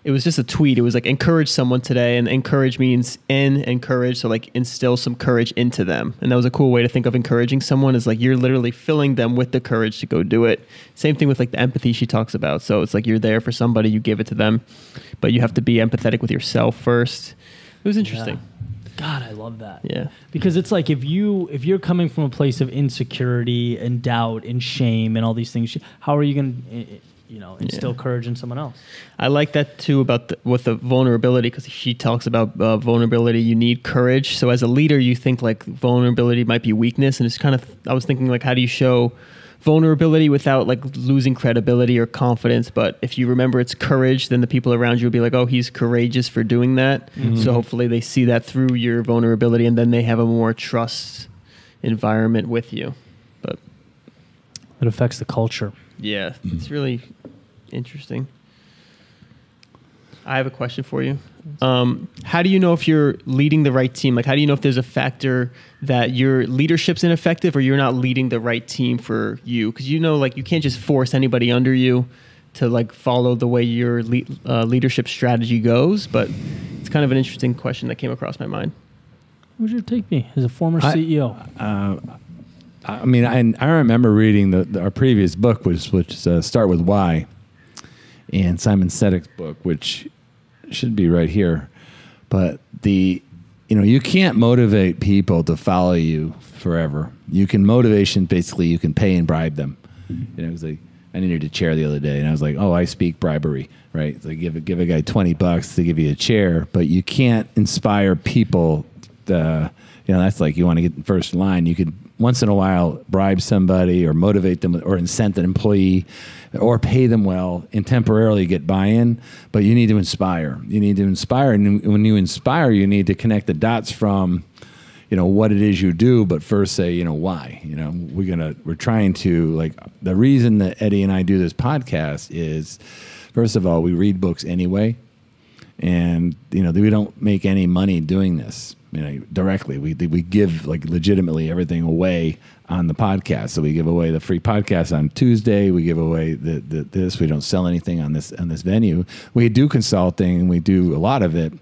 it 0.04 0.10
was 0.10 0.24
just 0.24 0.38
a 0.38 0.42
tweet. 0.42 0.78
It 0.78 0.82
was 0.82 0.94
like 0.94 1.06
encourage 1.06 1.48
someone 1.48 1.80
today, 1.80 2.16
and 2.16 2.26
encourage 2.26 2.78
means 2.78 3.18
in 3.28 3.58
encourage, 3.62 4.18
so 4.18 4.28
like 4.28 4.50
instill 4.54 4.96
some 4.96 5.14
courage 5.14 5.52
into 5.52 5.84
them. 5.84 6.14
And 6.20 6.32
that 6.32 6.36
was 6.36 6.44
a 6.44 6.50
cool 6.50 6.70
way 6.70 6.82
to 6.82 6.88
think 6.88 7.06
of 7.06 7.14
encouraging 7.14 7.60
someone 7.60 7.94
is 7.94 8.06
like 8.06 8.20
you're 8.20 8.36
literally 8.36 8.72
filling 8.72 9.14
them 9.14 9.36
with 9.36 9.52
the 9.52 9.60
courage 9.60 10.00
to 10.00 10.06
go 10.06 10.22
do 10.22 10.44
it. 10.44 10.66
Same 10.94 11.14
thing 11.14 11.28
with 11.28 11.38
like 11.38 11.52
the 11.52 11.60
empathy 11.60 11.92
she 11.92 12.06
talks 12.06 12.34
about. 12.34 12.62
So 12.62 12.82
it's 12.82 12.94
like 12.94 13.06
you're 13.06 13.18
there 13.18 13.40
for 13.40 13.52
somebody, 13.52 13.90
you 13.90 14.00
give 14.00 14.18
it 14.18 14.26
to 14.28 14.34
them, 14.34 14.60
but 15.20 15.32
you 15.32 15.40
have 15.40 15.54
to 15.54 15.62
be 15.62 15.74
empathetic 15.76 16.20
with 16.20 16.30
yourself 16.30 16.76
first. 16.76 17.34
It 17.84 17.88
was 17.88 17.96
interesting. 17.96 18.40
God, 18.96 19.22
I 19.22 19.30
love 19.30 19.60
that. 19.60 19.80
Yeah. 19.84 20.08
because 20.32 20.56
it's 20.56 20.70
like 20.70 20.90
if 20.90 21.02
you 21.02 21.48
if 21.50 21.64
you're 21.64 21.78
coming 21.78 22.08
from 22.08 22.24
a 22.24 22.28
place 22.28 22.60
of 22.60 22.68
insecurity 22.68 23.78
and 23.78 24.02
doubt 24.02 24.44
and 24.44 24.62
shame 24.62 25.16
and 25.16 25.24
all 25.24 25.34
these 25.34 25.50
things, 25.50 25.76
how 26.00 26.16
are 26.16 26.22
you 26.22 26.34
going 26.34 26.62
to 26.62 27.00
you 27.32 27.40
know 27.40 27.56
instill 27.56 27.94
courage 27.94 28.26
in 28.26 28.36
someone 28.36 28.58
else? 28.58 28.76
I 29.18 29.28
like 29.28 29.52
that 29.52 29.78
too 29.78 30.00
about 30.00 30.28
the, 30.28 30.38
with 30.44 30.64
the 30.64 30.74
vulnerability 30.74 31.48
because 31.50 31.66
she 31.66 31.94
talks 31.94 32.26
about 32.26 32.60
uh, 32.60 32.76
vulnerability. 32.76 33.40
You 33.40 33.54
need 33.54 33.82
courage. 33.82 34.36
So 34.36 34.50
as 34.50 34.62
a 34.62 34.66
leader, 34.66 34.98
you 34.98 35.16
think 35.16 35.40
like 35.42 35.64
vulnerability 35.64 36.44
might 36.44 36.62
be 36.62 36.72
weakness, 36.72 37.18
and 37.20 37.26
it's 37.26 37.38
kind 37.38 37.54
of. 37.54 37.64
I 37.86 37.94
was 37.94 38.04
thinking 38.04 38.28
like, 38.28 38.42
how 38.42 38.54
do 38.54 38.60
you 38.60 38.66
show 38.66 39.12
vulnerability 39.60 40.28
without 40.28 40.66
like 40.66 40.80
losing 40.96 41.34
credibility 41.34 41.98
or 41.98 42.04
confidence? 42.06 42.68
But 42.70 42.98
if 43.00 43.16
you 43.16 43.26
remember 43.28 43.60
it's 43.60 43.74
courage, 43.74 44.28
then 44.28 44.40
the 44.42 44.46
people 44.46 44.74
around 44.74 45.00
you 45.00 45.06
will 45.06 45.12
be 45.12 45.20
like, 45.20 45.34
oh, 45.34 45.46
he's 45.46 45.70
courageous 45.70 46.28
for 46.28 46.44
doing 46.44 46.74
that. 46.74 47.10
So 47.36 47.52
hopefully 47.54 47.86
they 47.86 48.00
see 48.00 48.24
that 48.26 48.44
through 48.44 48.74
your 48.74 49.02
vulnerability, 49.02 49.64
and 49.64 49.78
then 49.78 49.90
they 49.90 50.02
have 50.02 50.18
a 50.18 50.26
more 50.26 50.52
trust 50.52 51.28
environment 51.82 52.48
with 52.48 52.72
you. 52.72 52.94
But 53.40 53.58
It 54.80 54.86
affects 54.88 55.18
the 55.18 55.24
culture. 55.24 55.72
yeah, 55.98 56.34
it's 56.44 56.68
really 56.70 57.00
interesting. 57.72 58.28
I 60.24 60.36
have 60.36 60.46
a 60.46 60.50
question 60.50 60.84
for 60.84 61.02
you. 61.02 61.18
Um, 61.60 62.08
how 62.24 62.42
do 62.42 62.48
you 62.48 62.60
know 62.60 62.72
if 62.72 62.86
you're 62.86 63.16
leading 63.26 63.64
the 63.64 63.72
right 63.72 63.92
team? 63.92 64.14
Like, 64.14 64.24
how 64.24 64.34
do 64.34 64.40
you 64.40 64.46
know 64.46 64.52
if 64.52 64.60
there's 64.60 64.76
a 64.76 64.82
factor 64.82 65.52
that 65.82 66.12
your 66.12 66.46
leadership's 66.46 67.02
ineffective 67.02 67.56
or 67.56 67.60
you're 67.60 67.76
not 67.76 67.94
leading 67.94 68.28
the 68.28 68.38
right 68.38 68.66
team 68.66 68.98
for 68.98 69.40
you? 69.44 69.72
Because 69.72 69.90
you 69.90 69.98
know, 69.98 70.16
like, 70.16 70.36
you 70.36 70.44
can't 70.44 70.62
just 70.62 70.78
force 70.78 71.14
anybody 71.14 71.50
under 71.50 71.74
you 71.74 72.06
to 72.54 72.68
like 72.68 72.92
follow 72.92 73.34
the 73.34 73.48
way 73.48 73.62
your 73.62 74.02
le- 74.02 74.22
uh, 74.46 74.62
leadership 74.64 75.08
strategy 75.08 75.58
goes. 75.58 76.06
But 76.06 76.28
it's 76.78 76.88
kind 76.88 77.04
of 77.04 77.10
an 77.10 77.18
interesting 77.18 77.54
question 77.54 77.88
that 77.88 77.96
came 77.96 78.12
across 78.12 78.38
my 78.38 78.46
mind. 78.46 78.72
What 79.56 79.70
would 79.70 79.72
you 79.72 79.82
take 79.82 80.08
me 80.10 80.30
as 80.36 80.44
a 80.44 80.48
former 80.48 80.78
I- 80.82 80.94
CEO? 80.94 82.18
I 82.84 83.04
mean, 83.04 83.24
I, 83.24 83.64
I 83.64 83.70
remember 83.70 84.12
reading 84.12 84.50
the, 84.50 84.64
the 84.64 84.80
our 84.82 84.90
previous 84.90 85.36
book, 85.36 85.64
which 85.64 85.92
which 85.92 86.26
uh, 86.26 86.42
start 86.42 86.68
with 86.68 86.80
why, 86.80 87.26
and 88.32 88.60
Simon 88.60 88.88
Sinek's 88.88 89.28
book, 89.36 89.56
which 89.62 90.08
should 90.70 90.96
be 90.96 91.08
right 91.08 91.28
here. 91.28 91.68
But 92.28 92.60
the 92.82 93.22
you 93.68 93.76
know 93.76 93.82
you 93.82 94.00
can't 94.00 94.36
motivate 94.36 95.00
people 95.00 95.44
to 95.44 95.56
follow 95.56 95.92
you 95.92 96.34
forever. 96.40 97.12
You 97.28 97.46
can 97.46 97.66
motivation 97.66 98.26
basically 98.26 98.66
you 98.66 98.78
can 98.78 98.94
pay 98.94 99.16
and 99.16 99.26
bribe 99.26 99.56
them. 99.56 99.76
You 100.08 100.42
know, 100.42 100.48
it 100.48 100.52
was 100.52 100.64
like 100.64 100.78
I 101.14 101.20
needed 101.20 101.44
a 101.44 101.48
chair 101.48 101.74
the 101.74 101.84
other 101.84 102.00
day, 102.00 102.18
and 102.18 102.28
I 102.28 102.30
was 102.30 102.42
like, 102.42 102.56
oh, 102.58 102.72
I 102.72 102.84
speak 102.84 103.20
bribery, 103.20 103.68
right? 103.92 104.22
Like 104.24 104.40
give 104.40 104.56
a, 104.56 104.60
give 104.60 104.80
a 104.80 104.86
guy 104.86 105.00
twenty 105.02 105.34
bucks 105.34 105.74
to 105.76 105.82
give 105.82 105.98
you 105.98 106.10
a 106.10 106.14
chair, 106.14 106.66
but 106.72 106.86
you 106.86 107.02
can't 107.02 107.48
inspire 107.56 108.16
people. 108.16 108.86
To, 109.26 109.70
you 110.06 110.14
know, 110.14 110.20
that's 110.20 110.40
like 110.40 110.56
you 110.56 110.66
want 110.66 110.78
to 110.78 110.82
get 110.82 110.96
in 110.96 111.02
first 111.02 111.34
line. 111.34 111.66
You 111.66 111.74
could 111.74 111.94
once 112.22 112.42
in 112.42 112.48
a 112.48 112.54
while 112.54 113.02
bribe 113.08 113.40
somebody 113.40 114.06
or 114.06 114.14
motivate 114.14 114.60
them 114.60 114.76
or 114.76 114.96
incent 114.96 115.36
an 115.36 115.44
employee 115.44 116.06
or 116.58 116.78
pay 116.78 117.06
them 117.06 117.24
well 117.24 117.66
and 117.72 117.86
temporarily 117.86 118.46
get 118.46 118.66
buy-in 118.66 119.20
but 119.50 119.64
you 119.64 119.74
need 119.74 119.88
to 119.88 119.98
inspire. 119.98 120.60
You 120.66 120.80
need 120.80 120.96
to 120.96 121.02
inspire. 121.02 121.52
And 121.52 121.82
when 121.84 122.04
you 122.04 122.16
inspire 122.16 122.70
you 122.70 122.86
need 122.86 123.06
to 123.08 123.14
connect 123.14 123.46
the 123.46 123.54
dots 123.54 123.92
from 123.92 124.44
you 125.10 125.16
know 125.16 125.26
what 125.26 125.52
it 125.52 125.60
is 125.60 125.82
you 125.82 125.92
do 125.92 126.24
but 126.24 126.42
first 126.42 126.74
say 126.74 126.92
you 126.92 127.04
know 127.04 127.12
why? 127.12 127.60
You 127.64 127.76
know 127.76 127.92
we're 127.94 128.28
gonna 128.28 128.54
we're 128.64 128.74
trying 128.74 129.12
to 129.14 129.54
like 129.56 129.74
the 130.00 130.14
reason 130.14 130.58
that 130.58 130.80
eddie 130.80 131.02
and 131.02 131.12
i 131.12 131.22
do 131.22 131.38
this 131.38 131.52
podcast 131.52 132.30
is 132.30 132.78
first 133.34 133.56
of 133.56 133.66
all 133.66 133.82
we 133.82 133.92
read 133.92 134.20
books 134.20 134.44
anyway. 134.44 134.96
And 135.78 136.36
you 136.50 136.62
know 136.62 136.70
we 136.70 136.90
don't 136.90 137.20
make 137.20 137.44
any 137.44 137.66
money 137.66 138.00
doing 138.00 138.36
this 138.36 138.76
you 138.92 139.00
know 139.00 139.24
directly. 139.32 139.78
We 139.78 139.94
we 139.94 140.22
give 140.22 140.66
like 140.66 140.84
legitimately 140.84 141.50
everything 141.50 141.82
away 141.82 142.38
on 142.68 142.86
the 142.86 142.94
podcast. 142.94 143.50
So 143.50 143.62
we 143.62 143.72
give 143.72 143.86
away 143.86 144.10
the 144.10 144.20
free 144.20 144.40
podcast 144.40 144.96
on 144.96 145.08
tuesday. 145.10 145.70
We 145.70 145.82
give 145.82 145.98
away 145.98 146.34
the, 146.34 146.60
the 146.60 146.82
this. 146.82 147.18
We 147.18 147.26
don't 147.26 147.40
sell 147.40 147.66
anything 147.66 148.00
on 148.00 148.12
this 148.12 148.32
on 148.32 148.48
this 148.48 148.62
venue. 148.62 149.04
We 149.34 149.48
do 149.48 149.68
consulting. 149.68 150.40
And 150.40 150.48
we 150.50 150.60
do 150.60 150.94
a 150.94 150.98
lot 150.98 151.22
of 151.22 151.34
it. 151.34 151.52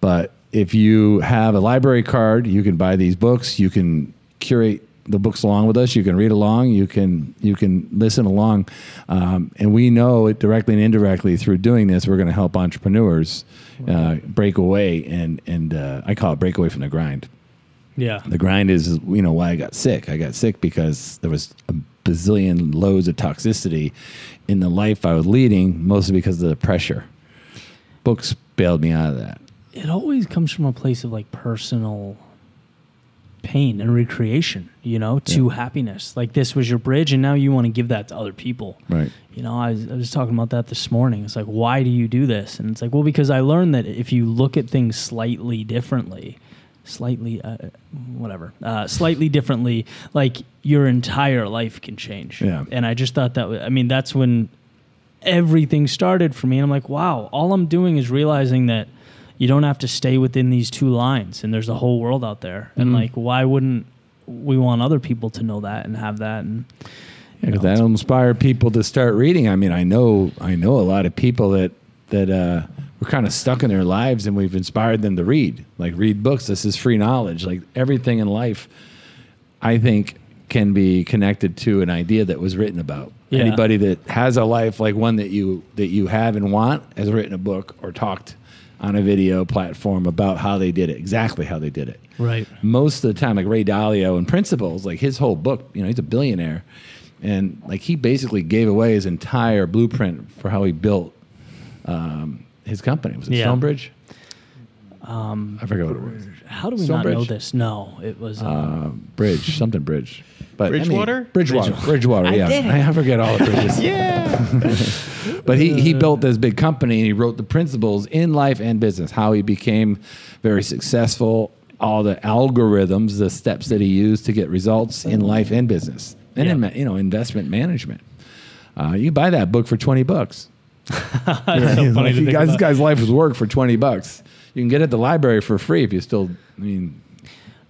But 0.00 0.32
if 0.52 0.72
you 0.72 1.20
have 1.20 1.54
a 1.54 1.60
library 1.60 2.02
card 2.02 2.46
you 2.46 2.62
can 2.62 2.76
buy 2.76 2.96
these 2.96 3.16
books. 3.16 3.58
You 3.58 3.70
can 3.70 4.14
curate 4.40 4.87
the 5.08 5.18
books 5.18 5.42
along 5.42 5.66
with 5.66 5.76
us. 5.76 5.96
You 5.96 6.04
can 6.04 6.16
read 6.16 6.30
along. 6.30 6.68
You 6.70 6.86
can 6.86 7.34
you 7.40 7.54
can 7.56 7.88
listen 7.92 8.26
along, 8.26 8.68
um, 9.08 9.50
and 9.56 9.72
we 9.72 9.90
know 9.90 10.26
it 10.26 10.38
directly 10.38 10.74
and 10.74 10.82
indirectly 10.82 11.36
through 11.36 11.58
doing 11.58 11.86
this. 11.86 12.06
We're 12.06 12.16
going 12.16 12.28
to 12.28 12.32
help 12.34 12.56
entrepreneurs 12.56 13.44
uh, 13.86 14.16
break 14.26 14.58
away, 14.58 15.04
and 15.04 15.40
and 15.46 15.74
uh, 15.74 16.02
I 16.04 16.14
call 16.14 16.32
it 16.32 16.38
break 16.38 16.58
away 16.58 16.68
from 16.68 16.80
the 16.82 16.88
grind. 16.88 17.28
yeah, 17.96 18.22
The 18.26 18.38
grind 18.38 18.70
is 18.70 18.98
you 19.06 19.22
know 19.22 19.32
why 19.32 19.50
I 19.50 19.56
got 19.56 19.74
sick. 19.74 20.08
I 20.08 20.16
got 20.16 20.34
sick 20.34 20.60
because 20.60 21.18
there 21.18 21.30
was 21.30 21.54
a 21.68 21.74
bazillion 22.04 22.74
loads 22.74 23.08
of 23.08 23.16
toxicity 23.16 23.92
in 24.46 24.60
the 24.60 24.68
life 24.70 25.04
I 25.04 25.12
was 25.14 25.26
leading, 25.26 25.86
mostly 25.86 26.14
because 26.14 26.42
of 26.42 26.48
the 26.48 26.56
pressure. 26.56 27.04
Books 28.04 28.34
bailed 28.56 28.80
me 28.80 28.92
out 28.92 29.10
of 29.12 29.18
that. 29.18 29.40
it 29.72 29.90
always 29.90 30.26
comes 30.26 30.50
from 30.50 30.64
a 30.64 30.72
place 30.72 31.04
of 31.04 31.12
like 31.12 31.30
personal 31.30 32.16
pain 33.42 33.80
and 33.80 33.94
recreation, 33.94 34.68
you 34.82 34.98
know, 34.98 35.18
to 35.20 35.46
Yeah. 35.48 35.54
happiness. 35.54 36.16
Like 36.16 36.32
this 36.32 36.54
was 36.54 36.68
your 36.68 36.78
bridge, 36.78 37.12
and 37.12 37.22
now 37.22 37.34
you 37.34 37.52
want 37.52 37.64
to 37.66 37.70
give 37.72 37.88
that 37.88 38.08
to 38.08 38.16
other 38.16 38.32
people. 38.32 38.78
Right. 38.88 39.10
You 39.34 39.42
know, 39.42 39.56
I 39.58 39.70
was, 39.70 39.88
I 39.90 39.94
was 39.94 40.10
talking 40.10 40.34
about 40.34 40.50
that 40.50 40.66
this 40.66 40.90
morning. 40.90 41.24
It's 41.24 41.36
like, 41.36 41.46
why 41.46 41.82
do 41.82 41.90
you 41.90 42.08
do 42.08 42.26
this? 42.26 42.58
And 42.58 42.70
it's 42.70 42.82
like, 42.82 42.92
well, 42.92 43.04
because 43.04 43.30
I 43.30 43.40
learned 43.40 43.74
that 43.74 43.86
if 43.86 44.12
you 44.12 44.26
look 44.26 44.56
at 44.56 44.68
things 44.68 44.96
slightly 44.98 45.62
differently, 45.64 46.38
slightly, 46.84 47.40
uh, 47.42 47.56
whatever, 48.16 48.52
uh, 48.62 48.86
slightly 48.86 49.28
differently, 49.28 49.86
like 50.14 50.38
your 50.62 50.86
entire 50.88 51.46
life 51.48 51.80
can 51.80 51.96
change. 51.96 52.42
Yeah. 52.42 52.64
And 52.72 52.84
I 52.84 52.94
just 52.94 53.14
thought 53.14 53.34
that, 53.34 53.48
wa- 53.48 53.58
I 53.58 53.68
mean, 53.68 53.86
that's 53.88 54.14
when 54.14 54.48
everything 55.22 55.86
started 55.86 56.34
for 56.34 56.46
me. 56.46 56.58
And 56.58 56.64
I'm 56.64 56.70
like, 56.70 56.88
wow, 56.88 57.28
all 57.32 57.52
I'm 57.52 57.66
doing 57.66 57.96
is 57.96 58.10
realizing 58.10 58.66
that 58.66 58.88
you 59.38 59.46
don't 59.48 59.62
have 59.62 59.78
to 59.78 59.88
stay 59.88 60.18
within 60.18 60.50
these 60.50 60.70
two 60.70 60.88
lines 60.88 61.42
and 61.44 61.54
there's 61.54 61.68
a 61.68 61.74
whole 61.74 62.00
world 62.00 62.24
out 62.24 62.40
there. 62.40 62.72
And 62.76 62.90
Mhm. 62.90 62.94
like, 62.94 63.12
why 63.14 63.44
wouldn't 63.44 63.86
we 64.26 64.56
want 64.58 64.82
other 64.82 64.98
people 64.98 65.30
to 65.30 65.42
know 65.42 65.60
that 65.60 65.86
and 65.86 65.96
have 65.96 66.18
that? 66.18 66.44
And, 66.44 66.64
because 67.40 67.54
know, 67.54 67.60
that'll 67.70 67.86
inspire 67.86 68.34
people 68.34 68.70
to 68.72 68.82
start 68.82 69.14
reading. 69.14 69.48
I 69.48 69.54
mean, 69.56 69.70
I 69.72 69.84
know 69.84 70.32
I 70.40 70.56
know 70.56 70.78
a 70.78 70.82
lot 70.82 71.06
of 71.06 71.14
people 71.14 71.50
that 71.50 71.70
that 72.10 72.28
uh, 72.30 72.66
we're 73.00 73.08
kind 73.10 73.26
of 73.26 73.32
stuck 73.32 73.62
in 73.62 73.68
their 73.68 73.84
lives 73.84 74.26
and 74.26 74.36
we've 74.36 74.56
inspired 74.56 75.02
them 75.02 75.14
to 75.16 75.24
read. 75.24 75.64
Like 75.78 75.94
read 75.96 76.22
books. 76.22 76.46
This 76.48 76.64
is 76.64 76.74
free 76.74 76.98
knowledge. 76.98 77.46
Like 77.46 77.60
everything 77.76 78.18
in 78.18 78.26
life, 78.26 78.66
I 79.62 79.78
think 79.78 80.16
can 80.48 80.72
be 80.72 81.04
connected 81.04 81.56
to 81.58 81.82
an 81.82 81.90
idea 81.90 82.24
that 82.24 82.40
was 82.40 82.56
written 82.56 82.80
about. 82.80 83.12
Yeah. 83.30 83.40
Anybody 83.40 83.76
that 83.76 83.98
has 84.08 84.36
a 84.38 84.44
life 84.44 84.80
like 84.80 84.96
one 84.96 85.16
that 85.16 85.28
you 85.30 85.62
that 85.76 85.88
you 85.88 86.06
have 86.08 86.34
and 86.34 86.50
want 86.50 86.82
has 86.96 87.10
written 87.12 87.34
a 87.34 87.38
book 87.38 87.76
or 87.82 87.92
talked 87.92 88.34
on 88.80 88.94
a 88.96 89.02
video 89.02 89.44
platform 89.44 90.06
about 90.06 90.38
how 90.38 90.56
they 90.58 90.70
did 90.72 90.88
it, 90.90 90.96
exactly 90.96 91.44
how 91.44 91.58
they 91.58 91.70
did 91.70 91.88
it. 91.88 92.00
Right. 92.18 92.46
Most 92.62 93.04
of 93.04 93.12
the 93.12 93.18
time, 93.20 93.36
like 93.36 93.46
Ray 93.46 93.64
Dalio 93.64 94.16
and 94.18 94.26
Principles, 94.26 94.86
like 94.86 94.98
his 95.00 95.18
whole 95.18 95.36
book, 95.36 95.68
you 95.74 95.82
know, 95.82 95.88
he's 95.88 95.98
a 95.98 96.02
billionaire, 96.02 96.64
and 97.22 97.60
like 97.66 97.80
he 97.80 97.96
basically 97.96 98.42
gave 98.42 98.68
away 98.68 98.92
his 98.94 99.06
entire 99.06 99.66
blueprint 99.66 100.30
for 100.32 100.48
how 100.48 100.62
he 100.64 100.72
built 100.72 101.12
um, 101.86 102.44
his 102.64 102.80
company. 102.80 103.16
Was 103.16 103.28
it 103.28 103.34
Yeah. 103.34 103.44
Stonebridge? 103.44 103.92
Um, 105.02 105.58
I 105.62 105.66
forget 105.66 105.86
what 105.86 105.96
it 105.96 106.02
was. 106.02 106.24
How 106.46 106.70
do 106.70 106.76
we 106.76 106.86
not 106.86 107.04
know 107.06 107.24
this? 107.24 107.54
No, 107.54 107.98
it 108.02 108.18
was. 108.20 108.42
Uh, 108.42 108.46
Uh, 108.48 108.88
bridge, 109.16 109.56
something 109.56 109.82
bridge. 109.82 110.24
But 110.56 110.66
I 110.66 110.70
mean, 110.70 110.80
Bridgewater? 110.82 111.20
Bridgewater, 111.32 111.72
Bridgewater. 111.84 112.34
yeah, 112.36 112.48
did 112.48 112.64
it. 112.66 112.70
I 112.72 112.92
forget 112.92 113.20
all 113.20 113.38
the 113.38 113.44
bridges. 113.44 113.80
Yeah. 113.82 115.42
But 115.44 115.58
he, 115.58 115.80
he 115.80 115.94
built 115.94 116.20
this 116.20 116.36
big 116.38 116.56
company 116.56 116.96
and 116.98 117.06
he 117.06 117.12
wrote 117.12 117.36
the 117.36 117.42
principles 117.42 118.06
in 118.06 118.32
life 118.34 118.60
and 118.60 118.80
business, 118.80 119.10
how 119.10 119.32
he 119.32 119.42
became 119.42 119.98
very 120.42 120.62
successful, 120.62 121.50
all 121.80 122.02
the 122.02 122.16
algorithms, 122.16 123.18
the 123.18 123.30
steps 123.30 123.68
that 123.68 123.80
he 123.80 123.86
used 123.86 124.24
to 124.26 124.32
get 124.32 124.48
results 124.48 125.04
in 125.04 125.20
life 125.20 125.50
and 125.50 125.68
business, 125.68 126.16
and 126.36 126.48
in 126.48 126.60
Yeah. 126.60 126.68
ma- 126.68 126.74
you 126.74 126.84
know 126.84 126.96
investment 126.96 127.48
management. 127.48 128.00
Uh, 128.76 128.92
you 128.94 129.10
buy 129.12 129.30
that 129.30 129.50
book 129.52 129.66
for 129.66 129.76
twenty 129.76 130.02
bucks. 130.02 130.48
it's 130.90 130.96
so 131.26 131.92
funny 131.94 132.10
if 132.10 132.16
to 132.16 132.24
think 132.24 132.30
guys, 132.32 132.48
this 132.48 132.56
about. 132.56 132.58
guy's 132.58 132.80
life 132.80 133.00
was 133.00 133.10
work 133.10 133.34
for 133.34 133.46
twenty 133.46 133.76
bucks. 133.76 134.22
You 134.58 134.64
can 134.64 134.68
get 134.70 134.80
it 134.80 134.84
at 134.84 134.90
the 134.90 134.98
library 134.98 135.40
for 135.40 135.56
free 135.56 135.84
if 135.84 135.92
you 135.92 136.00
still. 136.00 136.28
I 136.56 136.60
mean, 136.60 137.00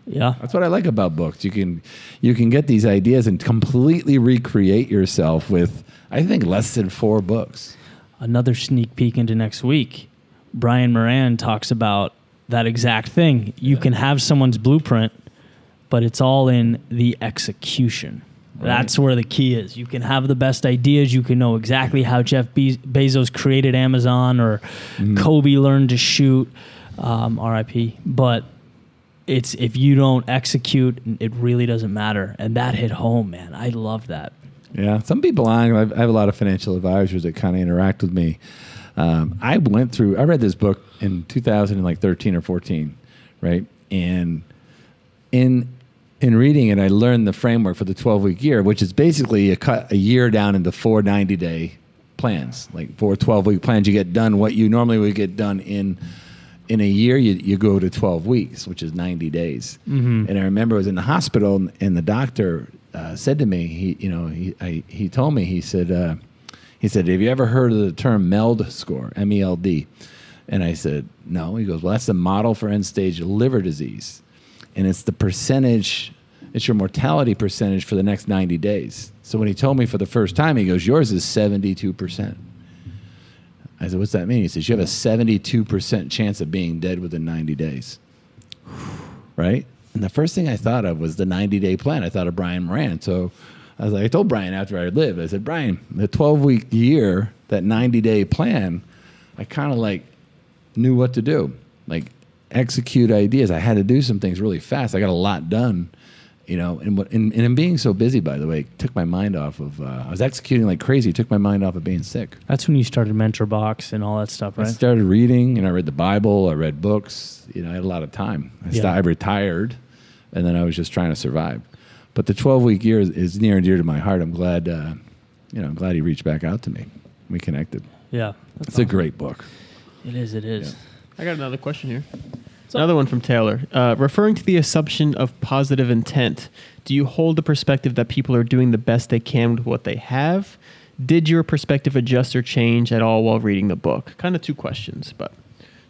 Yeah. 0.07 0.37
that's 0.41 0.55
what 0.55 0.63
I 0.63 0.69
like 0.69 0.87
about 0.87 1.15
books. 1.17 1.45
You 1.45 1.51
can 1.51 1.83
you 2.23 2.35
can 2.35 2.49
get 2.49 2.67
these 2.67 2.87
ideas 2.87 3.27
and 3.27 3.39
completely 3.39 4.17
recreate 4.17 4.91
yourself 4.91 5.51
with 5.51 5.85
I 6.11 6.23
think 6.23 6.47
less 6.47 6.75
than 6.75 6.89
four 6.89 7.21
books. 7.21 7.77
Another 8.21 8.55
sneak 8.55 8.97
peek 8.97 9.19
into 9.19 9.35
next 9.35 9.63
week. 9.63 10.09
Brian 10.55 10.95
Moran 10.95 11.37
talks 11.37 11.71
about 11.71 12.15
that 12.49 12.65
exact 12.65 13.11
thing. 13.11 13.53
You 13.59 13.77
can 13.77 13.93
have 13.93 14.23
someone's 14.23 14.57
blueprint, 14.57 15.13
but 15.91 16.03
it's 16.03 16.23
all 16.23 16.49
in 16.49 16.83
the 16.89 17.19
execution. 17.21 18.23
That's 18.61 18.99
where 18.99 19.15
the 19.15 19.23
key 19.23 19.55
is. 19.55 19.77
You 19.77 19.87
can 19.87 20.03
have 20.03 20.27
the 20.27 20.35
best 20.35 20.67
ideas. 20.67 21.15
You 21.15 21.23
can 21.23 21.39
know 21.39 21.57
exactly 21.57 22.03
how 22.03 22.23
Jeff 22.23 22.53
Be- 22.55 22.77
Bezos 22.79 23.33
created 23.33 23.75
Amazon 23.75 24.41
or 24.41 24.59
mm-hmm. 24.97 25.17
Kobe 25.17 25.51
learned 25.53 25.91
to 25.91 25.97
shoot, 25.97 26.51
um, 26.99 27.41
RIP. 27.41 27.95
But 28.05 28.45
it's 29.27 29.55
if 29.55 29.77
you 29.77 29.95
don't 29.95 30.29
execute, 30.29 31.01
it 31.21 31.33
really 31.35 31.67
doesn't 31.67 31.93
matter. 31.93 32.35
And 32.39 32.57
that 32.57 32.75
hit 32.75 32.91
home, 32.91 33.31
man. 33.31 33.55
I 33.55 33.69
love 33.69 34.07
that. 34.09 34.33
Yeah, 34.75 34.99
some 35.01 35.23
people. 35.23 35.47
I 35.47 35.67
have 35.67 35.93
a 35.93 36.07
lot 36.07 36.29
of 36.29 36.37
financial 36.37 36.77
advisors 36.77 37.23
that 37.23 37.37
kind 37.37 37.57
of 37.57 37.63
interact 37.63 38.03
with 38.03 38.13
me. 38.13 38.39
Um, 38.97 39.39
I 39.41 39.59
went 39.59 39.93
through. 39.93 40.17
I 40.17 40.25
read 40.25 40.41
this 40.41 40.55
book 40.55 40.83
in 41.01 41.25
2013 41.25 42.35
or 42.35 42.41
14, 42.41 42.97
right? 43.41 43.65
And 43.91 44.43
in 45.33 45.69
in 46.21 46.37
reading 46.37 46.69
it, 46.69 46.79
I 46.79 46.89
learned 46.89 47.29
the 47.29 47.33
framework 47.33 47.77
for 47.77 47.85
the 47.85 47.95
12 47.95 48.23
week 48.23 48.43
year, 48.43 48.63
which 48.63 48.83
is 48.83 48.93
basically 48.93 49.51
a 49.51 49.57
cut 49.57 49.91
a 49.93 49.97
year 49.97 50.31
down 50.31 50.55
into 50.55 50.73
four 50.73 51.03
90 51.03 51.37
day 51.37 51.79
plans, 52.17 52.69
like 52.73 52.97
four 52.99 53.17
12 53.17 53.47
week 53.47 53.63
plans. 53.63 53.87
You 53.87 53.93
get 53.93 54.13
done 54.13 54.39
what 54.39 54.55
you 54.55 54.69
normally 54.69 54.99
would 54.99 55.15
get 55.15 55.37
done 55.37 55.61
in 55.61 55.99
in 56.69 56.81
a 56.81 56.87
year. 56.87 57.17
You 57.17 57.33
you 57.35 57.57
go 57.57 57.79
to 57.79 57.89
12 57.91 58.27
weeks, 58.27 58.67
which 58.67 58.83
is 58.83 58.95
90 58.95 59.31
days. 59.31 59.79
And 60.29 60.39
I 60.39 60.43
remember 60.43 60.77
I 60.77 60.79
was 60.79 60.87
in 60.87 60.95
the 60.95 61.03
hospital, 61.03 61.57
and, 61.57 61.73
and 61.81 61.97
the 61.97 62.03
doctor 62.03 62.67
uh, 62.95 63.17
said 63.17 63.39
to 63.39 63.47
me, 63.47 63.67
he 63.67 63.97
you 64.01 64.09
know 64.11 64.27
he 64.29 64.55
I, 64.61 64.83
he 64.87 65.09
told 65.09 65.35
me 65.35 65.45
he 65.45 65.61
said. 65.61 65.91
Uh, 65.91 66.17
he 66.81 66.87
said, 66.87 67.09
"Have 67.09 67.21
you 67.21 67.29
ever 67.29 67.47
heard 67.47 67.73
of 67.73 67.79
the 67.79 67.91
term 67.93 68.29
MELD 68.29 68.71
score? 68.71 69.13
m-e-l-d 69.17 69.87
And 70.49 70.63
I 70.63 70.75
said, 70.75 71.09
"No." 71.27 71.57
He 71.57 71.65
goes, 71.65 71.83
"Well, 71.83 71.91
that's 71.91 72.07
the 72.07 72.15
model 72.15 72.55
for 72.55 72.69
end-stage 72.69 73.21
liver 73.21 73.61
disease, 73.61 74.23
and 74.77 74.87
it's 74.87 75.03
the 75.03 75.11
percentage. 75.13 76.13
It's 76.55 76.67
your 76.69 76.77
mortality 76.77 77.35
percentage 77.35 77.85
for 77.85 77.97
the 77.97 78.05
next 78.05 78.29
90 78.29 78.59
days." 78.59 79.11
So 79.23 79.39
when 79.41 79.49
he 79.49 79.55
told 79.55 79.77
me 79.77 79.87
for 79.87 79.99
the 79.99 80.07
first 80.07 80.37
time, 80.37 80.57
he 80.57 80.67
goes, 80.67 80.87
"Yours 80.87 81.11
is 81.11 81.25
72 81.25 81.93
percent." 81.93 82.39
I 83.81 83.89
said, 83.89 83.99
"What's 83.99 84.13
that 84.13 84.27
mean?" 84.27 84.43
He 84.43 84.49
says, 84.49 84.69
"You 84.69 84.77
have 84.77 84.85
a 84.85 84.89
72 84.89 85.65
percent 85.65 86.11
chance 86.11 86.41
of 86.41 86.51
being 86.51 86.81
dead 86.81 86.99
within 87.01 87.25
90 87.25 87.55
days." 87.55 87.99
Right? 89.37 89.67
And 89.95 90.03
the 90.03 90.09
first 90.09 90.35
thing 90.35 90.49
I 90.49 90.57
thought 90.57 90.85
of 90.85 90.99
was 90.99 91.15
the 91.15 91.25
90 91.25 91.61
day 91.61 91.77
plan. 91.77 92.03
I 92.03 92.09
thought 92.09 92.27
of 92.27 92.35
Brian 92.35 92.65
Moran. 92.65 93.01
So 93.01 93.31
I 93.79 93.85
was 93.85 93.93
like, 93.93 94.05
I 94.05 94.09
told 94.09 94.29
Brian 94.29 94.53
after 94.53 94.79
I 94.79 94.89
lived, 94.89 95.21
I 95.21 95.27
said, 95.27 95.45
Brian, 95.45 95.79
the 95.91 96.09
12 96.09 96.41
week 96.41 96.67
year, 96.71 97.33
that 97.49 97.63
90 97.63 98.01
day 98.01 98.25
plan, 98.25 98.83
I 99.37 99.45
kind 99.45 99.73
of 99.73 99.79
like 99.79 100.05
knew 100.77 100.97
what 100.97 101.15
to 101.15 101.23
do. 101.23 101.53
Like 101.87 102.07
execute 102.51 103.11
ideas. 103.11 103.51
I 103.51 103.59
had 103.59 103.77
to 103.77 103.85
do 103.85 104.03
some 104.03 104.21
things 104.21 104.41
really 104.41 104.61
fast. 104.61 104.95
I 104.95 105.01
got 105.01 105.09
a 105.09 105.13
lot 105.13 105.49
done, 105.49 105.91
you 106.49 106.57
know, 106.57 106.79
and 106.79 106.97
what, 106.97 107.13
and, 107.13 107.31
and 107.35 107.43
in 107.43 107.55
being 107.55 107.77
so 107.77 107.93
busy, 107.93 108.21
by 108.21 108.39
the 108.39 108.47
way, 108.47 108.65
took 108.79 108.95
my 108.97 109.05
mind 109.05 109.37
off 109.37 109.61
of, 109.61 109.83
uh, 109.83 110.05
I 110.07 110.11
was 110.11 110.23
executing 110.23 110.67
like 110.67 110.81
crazy, 110.81 111.13
took 111.13 111.31
my 111.31 111.37
mind 111.37 111.63
off 111.63 111.77
of 111.77 111.85
being 111.85 112.03
sick. 112.03 112.37
That's 112.47 112.67
when 112.67 112.75
you 112.75 112.85
started 112.85 113.15
Mentor 113.15 113.45
Box 113.45 113.93
and 113.93 114.03
all 114.03 114.19
that 114.21 114.31
stuff, 114.31 114.57
right? 114.57 114.65
I 114.65 114.67
right? 114.69 114.75
started 114.75 115.05
reading 115.05 115.59
and 115.59 115.67
I 115.67 115.71
read 115.71 115.85
the 115.85 115.93
Bible, 115.93 116.49
I 116.49 116.55
read 116.55 116.81
books, 116.81 117.47
you 117.55 117.63
know, 117.63 117.71
I 117.71 117.75
had 117.75 117.85
a 117.85 117.87
lot 117.87 118.03
of 118.03 118.13
time. 118.13 118.51
I, 118.65 118.71
sta- 118.71 118.89
Yeah. 118.89 118.95
I 118.95 118.99
retired 119.01 119.77
and 120.33 120.47
then 120.47 120.57
I 120.57 120.65
was 120.65 120.75
just 120.75 120.91
trying 120.91 121.11
to 121.11 121.17
survive. 121.17 121.61
But 122.15 122.25
the 122.25 122.35
12 122.35 122.63
week 122.63 122.83
year 122.83 122.99
is, 122.99 123.11
is 123.11 123.39
near 123.39 123.57
and 123.57 123.65
dear 123.65 123.77
to 123.77 123.85
my 123.85 123.99
heart. 123.99 124.23
I'm 124.23 124.33
glad, 124.33 124.71
uh, 124.71 124.95
you 125.53 125.61
know, 125.61 125.69
I'm 125.69 125.75
glad 125.75 125.97
he 125.97 126.01
reached 126.01 126.25
back 126.25 126.45
out 126.45 126.63
to 126.63 126.71
me. 126.71 126.87
We 127.29 127.39
connected. 127.39 127.85
Yeah. 128.11 128.33
That's 128.57 128.71
It's 128.71 128.79
a 128.79 128.87
great 128.87 129.19
book. 129.19 129.45
It 130.03 130.15
is. 130.17 130.33
It 130.33 130.47
is. 130.47 130.75
I 131.19 131.25
got 131.25 131.35
another 131.35 131.59
question 131.59 131.91
here. 131.91 132.05
So- 132.69 132.79
Another 132.79 132.95
one 132.95 133.07
from 133.07 133.21
Taylor. 133.21 133.63
Uh, 133.73 133.95
referring 133.99 134.35
to 134.35 134.45
the 134.45 134.57
assumption 134.57 135.15
of 135.15 135.39
positive 135.41 135.91
intent, 135.91 136.49
do 136.85 136.95
you 136.95 137.07
hold 137.07 137.37
the 137.37 137.43
perspective 137.43 137.95
that 137.95 138.09
people 138.09 138.35
are 138.35 138.45
doing 138.45 138.71
the 138.71 138.79
best 138.79 139.09
they 139.11 139.21
can 139.21 139.57
with 139.57 139.65
what 139.67 139.85
they 139.85 139.97
have? 139.97 140.59
Did 141.05 141.29
your 141.29 141.43
perspective 141.43 141.97
adjust 141.97 142.35
or 142.37 142.43
change 142.43 142.93
at 142.93 143.03
all 143.03 143.23
while 143.23 143.41
reading 143.41 143.69
the 143.69 143.77
book? 143.77 144.15
Kind 144.19 144.35
of 144.35 144.43
two 144.43 144.55
questions, 144.55 145.15
but 145.17 145.33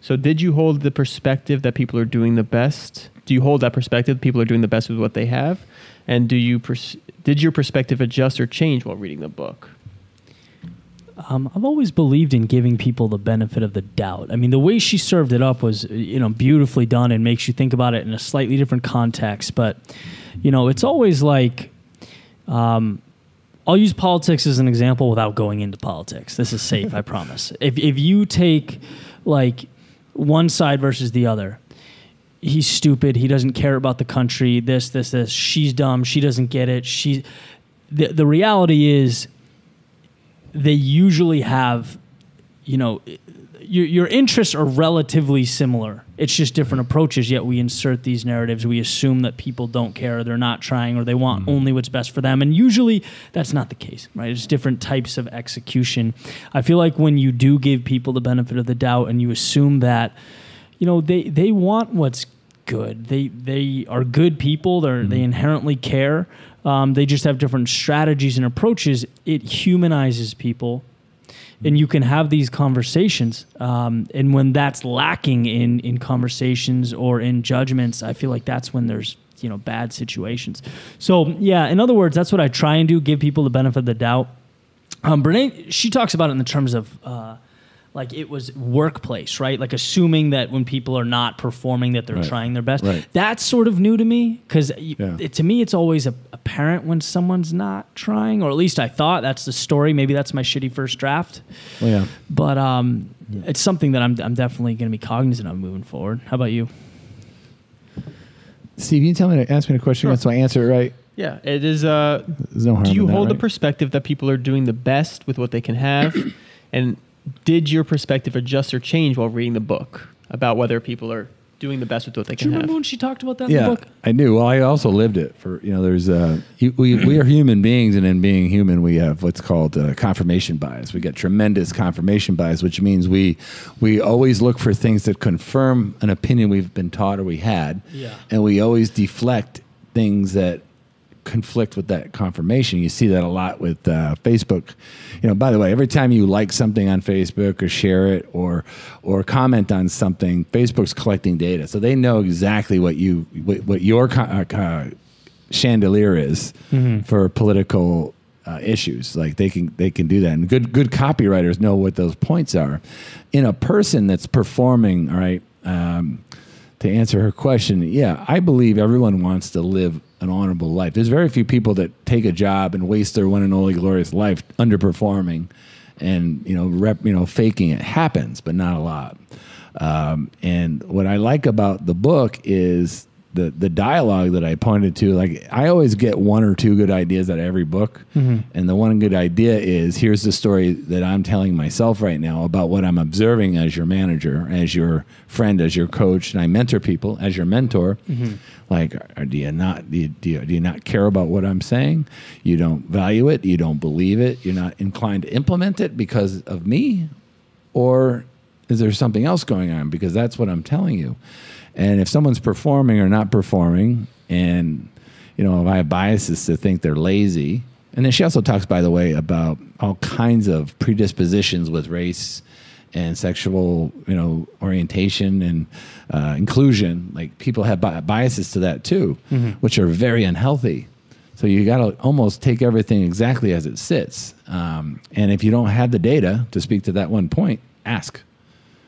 so 0.00 0.16
did 0.16 0.40
you 0.40 0.52
hold 0.52 0.82
the 0.82 0.90
perspective 0.90 1.62
that 1.62 1.74
people 1.74 1.98
are 1.98 2.04
doing 2.04 2.34
the 2.36 2.42
best? 2.44 3.08
Do 3.24 3.34
you 3.34 3.40
hold 3.40 3.60
that 3.62 3.72
perspective 3.72 4.16
that 4.16 4.22
people 4.22 4.40
are 4.40 4.44
doing 4.44 4.60
the 4.60 4.68
best 4.68 4.88
with 4.88 4.98
what 4.98 5.14
they 5.14 5.26
have? 5.26 5.60
And 6.06 6.28
do 6.28 6.36
you 6.36 6.58
pers- 6.58 6.96
did 7.24 7.42
your 7.42 7.52
perspective 7.52 8.00
adjust 8.00 8.38
or 8.38 8.46
change 8.46 8.84
while 8.84 8.96
reading 8.96 9.20
the 9.20 9.28
book? 9.28 9.70
Um, 11.28 11.50
I've 11.54 11.64
always 11.64 11.90
believed 11.90 12.32
in 12.32 12.46
giving 12.46 12.78
people 12.78 13.08
the 13.08 13.18
benefit 13.18 13.62
of 13.62 13.72
the 13.72 13.82
doubt. 13.82 14.28
I 14.30 14.36
mean, 14.36 14.50
the 14.50 14.58
way 14.58 14.78
she 14.78 14.98
served 14.98 15.32
it 15.32 15.42
up 15.42 15.62
was, 15.62 15.84
you 15.84 16.20
know, 16.20 16.28
beautifully 16.28 16.86
done 16.86 17.10
and 17.10 17.24
makes 17.24 17.48
you 17.48 17.54
think 17.54 17.72
about 17.72 17.94
it 17.94 18.06
in 18.06 18.14
a 18.14 18.18
slightly 18.18 18.56
different 18.56 18.84
context. 18.84 19.54
But, 19.54 19.76
you 20.42 20.50
know, 20.50 20.68
it's 20.68 20.84
always 20.84 21.22
like, 21.22 21.70
um, 22.46 23.02
I'll 23.66 23.76
use 23.76 23.92
politics 23.92 24.46
as 24.46 24.58
an 24.58 24.68
example 24.68 25.10
without 25.10 25.34
going 25.34 25.60
into 25.60 25.76
politics. 25.76 26.36
This 26.36 26.52
is 26.52 26.62
safe, 26.62 26.94
I 26.94 27.02
promise. 27.14 27.52
If 27.60 27.76
if 27.78 27.98
you 27.98 28.24
take 28.24 28.80
like 29.26 29.66
one 30.14 30.48
side 30.48 30.80
versus 30.80 31.12
the 31.12 31.26
other, 31.26 31.58
he's 32.40 32.66
stupid. 32.66 33.16
He 33.16 33.28
doesn't 33.28 33.52
care 33.52 33.76
about 33.76 33.98
the 33.98 34.06
country. 34.06 34.60
This, 34.60 34.88
this, 34.88 35.10
this. 35.10 35.30
She's 35.30 35.72
dumb. 35.74 36.02
She 36.04 36.20
doesn't 36.20 36.46
get 36.46 36.68
it. 36.68 36.86
She. 36.86 37.24
The 37.90 38.08
the 38.08 38.26
reality 38.26 38.86
is, 38.86 39.28
they 40.52 40.72
usually 40.72 41.42
have, 41.42 41.98
you 42.64 42.76
know, 42.76 43.02
your 43.60 43.84
your 43.84 44.06
interests 44.06 44.54
are 44.54 44.64
relatively 44.64 45.44
similar. 45.44 46.04
It's 46.16 46.34
just 46.34 46.54
different 46.54 46.82
mm-hmm. 46.82 46.90
approaches. 46.90 47.30
Yet 47.30 47.44
we 47.44 47.58
insert 47.58 48.02
these 48.02 48.24
narratives. 48.24 48.66
We 48.66 48.80
assume 48.80 49.20
that 49.20 49.36
people 49.36 49.66
don't 49.66 49.94
care, 49.94 50.24
they're 50.24 50.38
not 50.38 50.62
trying, 50.62 50.96
or 50.96 51.04
they 51.04 51.14
want 51.14 51.42
mm-hmm. 51.42 51.50
only 51.50 51.72
what's 51.72 51.88
best 51.88 52.10
for 52.12 52.20
them. 52.20 52.42
And 52.42 52.54
usually 52.54 53.04
that's 53.32 53.52
not 53.52 53.68
the 53.68 53.74
case, 53.74 54.08
right? 54.14 54.30
It's 54.30 54.46
different 54.46 54.80
types 54.80 55.18
of 55.18 55.28
execution. 55.28 56.14
I 56.52 56.62
feel 56.62 56.78
like 56.78 56.98
when 56.98 57.18
you 57.18 57.30
do 57.30 57.58
give 57.58 57.84
people 57.84 58.12
the 58.12 58.20
benefit 58.20 58.56
of 58.56 58.66
the 58.66 58.74
doubt 58.74 59.08
and 59.08 59.20
you 59.20 59.30
assume 59.30 59.80
that, 59.80 60.12
you 60.78 60.86
know, 60.86 61.00
they 61.00 61.24
they 61.24 61.52
want 61.52 61.92
what's 61.94 62.26
good. 62.66 63.06
They 63.06 63.28
they 63.28 63.86
are 63.88 64.04
good 64.04 64.38
people. 64.38 64.80
They 64.80 64.88
are 64.88 65.04
they 65.04 65.22
inherently 65.22 65.76
care. 65.76 66.26
Um, 66.64 66.94
they 66.94 67.06
just 67.06 67.24
have 67.24 67.38
different 67.38 67.68
strategies 67.68 68.36
and 68.36 68.44
approaches. 68.44 69.06
It 69.24 69.42
humanizes 69.42 70.34
people, 70.34 70.82
and 71.64 71.78
you 71.78 71.86
can 71.86 72.02
have 72.02 72.30
these 72.30 72.50
conversations. 72.50 73.46
Um, 73.60 74.06
and 74.12 74.34
when 74.34 74.52
that's 74.52 74.84
lacking 74.84 75.46
in 75.46 75.80
in 75.80 75.98
conversations 75.98 76.92
or 76.92 77.20
in 77.20 77.42
judgments, 77.42 78.02
I 78.02 78.12
feel 78.12 78.30
like 78.30 78.44
that's 78.44 78.74
when 78.74 78.86
there's 78.86 79.16
you 79.40 79.48
know 79.48 79.58
bad 79.58 79.92
situations. 79.92 80.62
So 80.98 81.28
yeah, 81.38 81.68
in 81.68 81.80
other 81.80 81.94
words, 81.94 82.14
that's 82.14 82.32
what 82.32 82.40
I 82.40 82.48
try 82.48 82.76
and 82.76 82.88
do: 82.88 83.00
give 83.00 83.20
people 83.20 83.44
the 83.44 83.50
benefit 83.50 83.78
of 83.78 83.84
the 83.86 83.94
doubt. 83.94 84.28
Um, 85.04 85.22
Brene, 85.22 85.72
she 85.72 85.90
talks 85.90 86.14
about 86.14 86.30
it 86.30 86.32
in 86.32 86.38
the 86.38 86.44
terms 86.44 86.74
of 86.74 86.98
uh, 87.04 87.36
like 87.98 88.12
it 88.14 88.30
was 88.30 88.54
workplace, 88.56 89.40
right? 89.40 89.58
Like 89.60 89.72
assuming 89.72 90.30
that 90.30 90.50
when 90.50 90.64
people 90.64 90.96
are 90.98 91.04
not 91.04 91.36
performing 91.36 91.92
that 91.92 92.06
they're 92.06 92.16
Right. 92.16 92.24
trying 92.28 92.52
their 92.54 92.62
best. 92.62 92.84
Right. 92.84 93.04
That's 93.12 93.42
sort 93.42 93.68
of 93.68 93.78
new 93.80 93.96
to 93.96 94.04
me 94.04 94.40
because 94.46 94.72
Yeah. 94.78 95.16
to 95.16 95.42
me 95.42 95.60
it's 95.60 95.74
always 95.74 96.06
a, 96.06 96.14
apparent 96.32 96.84
when 96.84 97.00
someone's 97.00 97.52
not 97.52 97.94
trying, 97.96 98.42
or 98.42 98.50
at 98.50 98.56
least 98.56 98.78
I 98.78 98.88
thought 98.88 99.22
that's 99.22 99.44
the 99.44 99.52
story. 99.52 99.92
Maybe 99.92 100.14
that's 100.14 100.32
my 100.32 100.42
shitty 100.42 100.70
first 100.72 100.98
draft, 100.98 101.42
Well, 101.80 101.90
yeah. 101.90 102.04
but 102.30 102.56
um, 102.56 103.10
it's 103.44 103.60
something 103.60 103.92
that 103.92 104.00
I'm 104.02 104.16
I'm 104.22 104.34
definitely 104.34 104.74
going 104.74 104.90
to 104.90 104.96
be 104.98 105.04
cognizant 105.04 105.48
of 105.48 105.58
moving 105.58 105.82
forward. 105.82 106.20
How 106.26 106.36
about 106.36 106.52
you? 106.52 106.68
Steve, 108.76 109.02
you 109.02 109.12
tell 109.14 109.28
me 109.28 109.44
to 109.44 109.52
ask 109.52 109.68
me 109.68 109.76
a 109.76 109.78
question 109.78 110.16
so 110.16 110.30
I 110.30 110.34
answer 110.36 110.62
it 110.70 110.72
right. 110.74 110.92
Yeah, 111.16 111.38
it 111.42 111.64
is. 111.64 111.84
Uh, 111.84 112.22
no 112.54 112.74
harm. 112.74 112.84
do 112.84 112.92
you 112.92 113.00
in 113.02 113.06
that, 113.08 113.12
hold 113.12 113.28
the 113.28 113.34
perspective 113.34 113.90
that 113.90 114.04
people 114.04 114.30
are 114.30 114.36
doing 114.36 114.64
the 114.66 114.72
best 114.72 115.26
with 115.26 115.36
what 115.36 115.50
they 115.50 115.60
can 115.60 115.74
have, 115.74 116.14
and 116.72 116.96
did 117.44 117.70
your 117.70 117.84
perspective 117.84 118.36
adjust 118.36 118.72
or 118.74 118.80
change 118.80 119.16
while 119.16 119.28
reading 119.28 119.54
the 119.54 119.60
book 119.60 120.08
about 120.30 120.56
whether 120.56 120.80
people 120.80 121.12
are 121.12 121.28
doing 121.58 121.80
the 121.80 121.86
best 121.86 122.06
with 122.06 122.16
what 122.16 122.26
they 122.28 122.36
can 122.36 122.44
Do 122.46 122.50
you 122.50 122.54
remember 122.54 122.70
have? 122.70 122.76
when 122.76 122.82
she 122.84 122.96
talked 122.96 123.24
about 123.24 123.38
that 123.38 123.46
in 123.46 123.50
Yeah, 123.50 123.62
the 123.68 123.74
book? 123.74 123.86
I 124.04 124.12
knew. 124.12 124.36
Well, 124.36 124.46
I 124.46 124.60
also 124.60 124.90
lived 124.90 125.16
it. 125.16 125.34
For 125.38 125.60
you 125.64 125.72
know, 125.72 125.82
there's 125.82 126.08
uh, 126.08 126.40
you, 126.58 126.72
we 126.76 127.04
we 127.04 127.18
are 127.18 127.24
human 127.24 127.62
beings, 127.62 127.96
and 127.96 128.06
in 128.06 128.20
being 128.20 128.48
human, 128.48 128.80
we 128.80 128.94
have 128.96 129.24
what's 129.24 129.40
called 129.40 129.76
uh, 129.76 129.94
confirmation 129.94 130.56
bias. 130.56 130.92
We 130.92 131.00
get 131.00 131.16
tremendous 131.16 131.72
confirmation 131.72 132.36
bias, 132.36 132.62
which 132.62 132.80
means 132.80 133.08
we 133.08 133.36
we 133.80 134.00
always 134.00 134.40
look 134.40 134.60
for 134.60 134.72
things 134.72 135.04
that 135.06 135.18
confirm 135.18 135.96
an 136.00 136.10
opinion 136.10 136.48
we've 136.48 136.72
been 136.74 136.90
taught 136.90 137.18
or 137.18 137.24
we 137.24 137.38
had, 137.38 137.82
Yeah. 137.92 138.14
and 138.30 138.44
we 138.44 138.60
always 138.60 138.88
deflect 138.90 139.60
things 139.94 140.34
that 140.34 140.60
conflict 141.28 141.76
with 141.76 141.88
that 141.88 142.12
confirmation. 142.12 142.80
You 142.80 142.88
see 142.88 143.06
that 143.08 143.22
a 143.22 143.28
lot 143.28 143.60
with 143.60 143.86
uh, 143.86 144.16
Facebook. 144.24 144.74
You 145.22 145.28
know, 145.28 145.34
by 145.34 145.50
the 145.52 145.58
way, 145.58 145.70
every 145.70 145.86
time 145.86 146.10
you 146.10 146.26
like 146.26 146.52
something 146.52 146.88
on 146.88 147.02
Facebook 147.02 147.62
or 147.62 147.68
share 147.68 148.06
it 148.08 148.28
or 148.32 148.64
or 149.02 149.22
comment 149.22 149.70
on 149.70 149.88
something, 149.88 150.44
Facebook's 150.46 150.94
collecting 150.94 151.38
data, 151.38 151.68
so 151.68 151.78
they 151.78 151.94
know 151.94 152.20
exactly 152.20 152.78
what 152.78 152.96
you 152.96 153.26
what, 153.44 153.64
what 153.64 153.80
your 153.82 154.10
uh, 154.10 154.90
chandelier 155.50 156.16
is 156.16 156.52
for 157.06 157.28
political. 157.28 158.14
Uh, 158.46 158.58
issues 158.62 159.14
like 159.14 159.36
they 159.36 159.50
can 159.50 159.70
they 159.76 159.90
can 159.90 160.06
do 160.06 160.22
that 160.22 160.32
and 160.32 160.48
good 160.48 160.72
good 160.72 160.90
copywriters 160.90 161.60
know 161.60 161.76
what 161.76 161.96
those 161.96 162.14
points 162.14 162.54
are 162.54 162.80
in 163.30 163.44
a 163.44 163.52
person 163.52 164.06
that's 164.06 164.26
performing 164.26 165.10
all 165.10 165.18
right 165.18 165.42
um, 165.64 166.24
to 166.80 166.90
answer 166.90 167.20
her 167.20 167.32
question, 167.32 167.82
yeah, 167.82 168.24
I 168.28 168.40
believe 168.40 168.78
everyone 168.78 169.22
wants 169.22 169.50
to 169.50 169.60
live 169.60 170.00
an 170.20 170.30
honorable 170.30 170.72
life. 170.72 170.94
There's 170.94 171.08
very 171.08 171.28
few 171.28 171.44
people 171.44 171.74
that 171.74 172.06
take 172.06 172.24
a 172.24 172.32
job 172.32 172.74
and 172.74 172.88
waste 172.88 173.14
their 173.14 173.28
one 173.28 173.42
and 173.42 173.54
only 173.54 173.74
glorious 173.74 174.12
life 174.12 174.42
underperforming 174.58 175.48
and 176.00 176.46
you 176.46 176.54
know 176.54 176.66
rep, 176.68 177.04
you 177.04 177.12
know 177.12 177.26
faking 177.26 177.70
it 177.70 177.80
happens, 177.82 178.40
but 178.40 178.54
not 178.54 178.76
a 178.76 178.80
lot. 178.80 179.16
Um, 179.80 180.30
and 180.42 180.82
what 180.84 181.06
I 181.06 181.16
like 181.16 181.46
about 181.46 181.86
the 181.86 181.94
book 181.94 182.40
is 182.44 183.06
the 183.34 183.50
the 183.50 183.68
dialogue 183.68 184.32
that 184.32 184.44
I 184.44 184.54
pointed 184.54 184.96
to. 184.96 185.12
Like 185.12 185.46
I 185.52 185.68
always 185.68 185.94
get 185.94 186.18
one 186.18 186.42
or 186.42 186.54
two 186.54 186.74
good 186.76 186.90
ideas 186.90 187.30
out 187.30 187.38
of 187.38 187.44
every 187.44 187.64
book, 187.64 188.00
and 188.14 188.68
the 188.68 188.74
one 188.74 188.98
good 188.98 189.14
idea 189.14 189.58
is 189.58 189.96
here's 189.96 190.22
the 190.22 190.32
story 190.32 190.72
that 190.72 191.02
I'm 191.02 191.22
telling 191.22 191.54
myself 191.54 192.00
right 192.00 192.18
now 192.18 192.44
about 192.44 192.70
what 192.70 192.84
I'm 192.84 192.98
observing 192.98 193.56
as 193.56 193.76
your 193.76 193.86
manager, 193.86 194.48
as 194.50 194.74
your 194.74 195.04
friend, 195.26 195.60
as 195.60 195.76
your 195.76 195.86
coach, 195.86 196.32
and 196.32 196.40
I 196.40 196.46
mentor 196.46 196.80
people 196.80 197.18
as 197.20 197.36
your 197.36 197.46
mentor. 197.46 197.98
Like, 198.70 198.94
or 199.18 199.24
do 199.24 199.38
you 199.38 199.50
not 199.50 199.90
do 199.90 199.98
you, 199.98 200.08
do 200.08 200.30
you 200.30 200.44
do 200.44 200.54
you 200.54 200.60
not 200.60 200.84
care 200.84 201.06
about 201.06 201.28
what 201.28 201.44
I'm 201.44 201.60
saying? 201.60 202.06
You 202.42 202.56
don't 202.56 202.84
value 202.84 203.28
it. 203.28 203.44
You 203.44 203.56
don't 203.56 203.78
believe 203.78 204.20
it. 204.20 204.44
You're 204.44 204.54
not 204.54 204.74
inclined 204.78 205.22
to 205.22 205.32
implement 205.32 205.80
it 205.80 205.96
because 205.96 206.42
of 206.42 206.66
me, 206.66 207.08
or 207.72 208.24
is 208.68 208.78
there 208.78 208.92
something 208.92 209.24
else 209.24 209.44
going 209.44 209.70
on? 209.70 209.88
Because 209.88 210.12
that's 210.12 210.38
what 210.38 210.48
I'm 210.48 210.62
telling 210.62 210.98
you. 210.98 211.16
And 211.74 212.00
if 212.00 212.08
someone's 212.08 212.40
performing 212.40 213.00
or 213.00 213.08
not 213.08 213.30
performing, 213.30 214.06
and 214.28 214.88
you 215.36 215.44
know, 215.44 215.62
if 215.62 215.68
I 215.68 215.76
have 215.76 215.88
biases 215.88 216.44
to 216.46 216.56
think 216.56 216.82
they're 216.82 216.96
lazy, 216.96 217.62
and 217.94 218.04
then 218.04 218.12
she 218.12 218.22
also 218.22 218.42
talks, 218.42 218.66
by 218.66 218.82
the 218.82 218.90
way, 218.90 219.12
about 219.12 219.58
all 219.80 219.94
kinds 219.96 220.46
of 220.46 220.78
predispositions 220.78 221.70
with 221.70 221.88
race 221.88 222.42
and 222.94 223.16
sexual, 223.16 223.92
you 224.06 224.14
know, 224.14 224.46
orientation 224.62 225.42
and 225.42 225.66
uh, 226.12 226.34
inclusion. 226.38 227.10
Like 227.14 227.36
people 227.38 227.64
have 227.64 227.80
bi- 227.80 228.00
biases 228.00 228.52
to 228.52 228.60
that 228.60 228.84
too, 228.84 229.16
which 229.60 229.78
are 229.78 229.86
very 229.86 230.24
unhealthy. 230.24 230.88
So 231.36 231.46
you 231.46 231.64
got 231.64 231.78
to 231.78 231.96
almost 232.00 232.42
take 232.42 232.62
everything 232.62 233.02
exactly 233.02 233.52
as 233.52 233.64
it 233.64 233.78
sits. 233.78 234.34
Um, 234.48 235.00
and 235.12 235.30
if 235.30 235.44
you 235.44 235.50
don't 235.52 235.68
have 235.68 235.92
the 235.92 235.98
data 235.98 236.46
to 236.50 236.60
speak 236.60 236.82
to 236.84 236.92
that 236.92 237.10
one 237.10 237.28
point, 237.28 237.60
ask. 237.86 238.20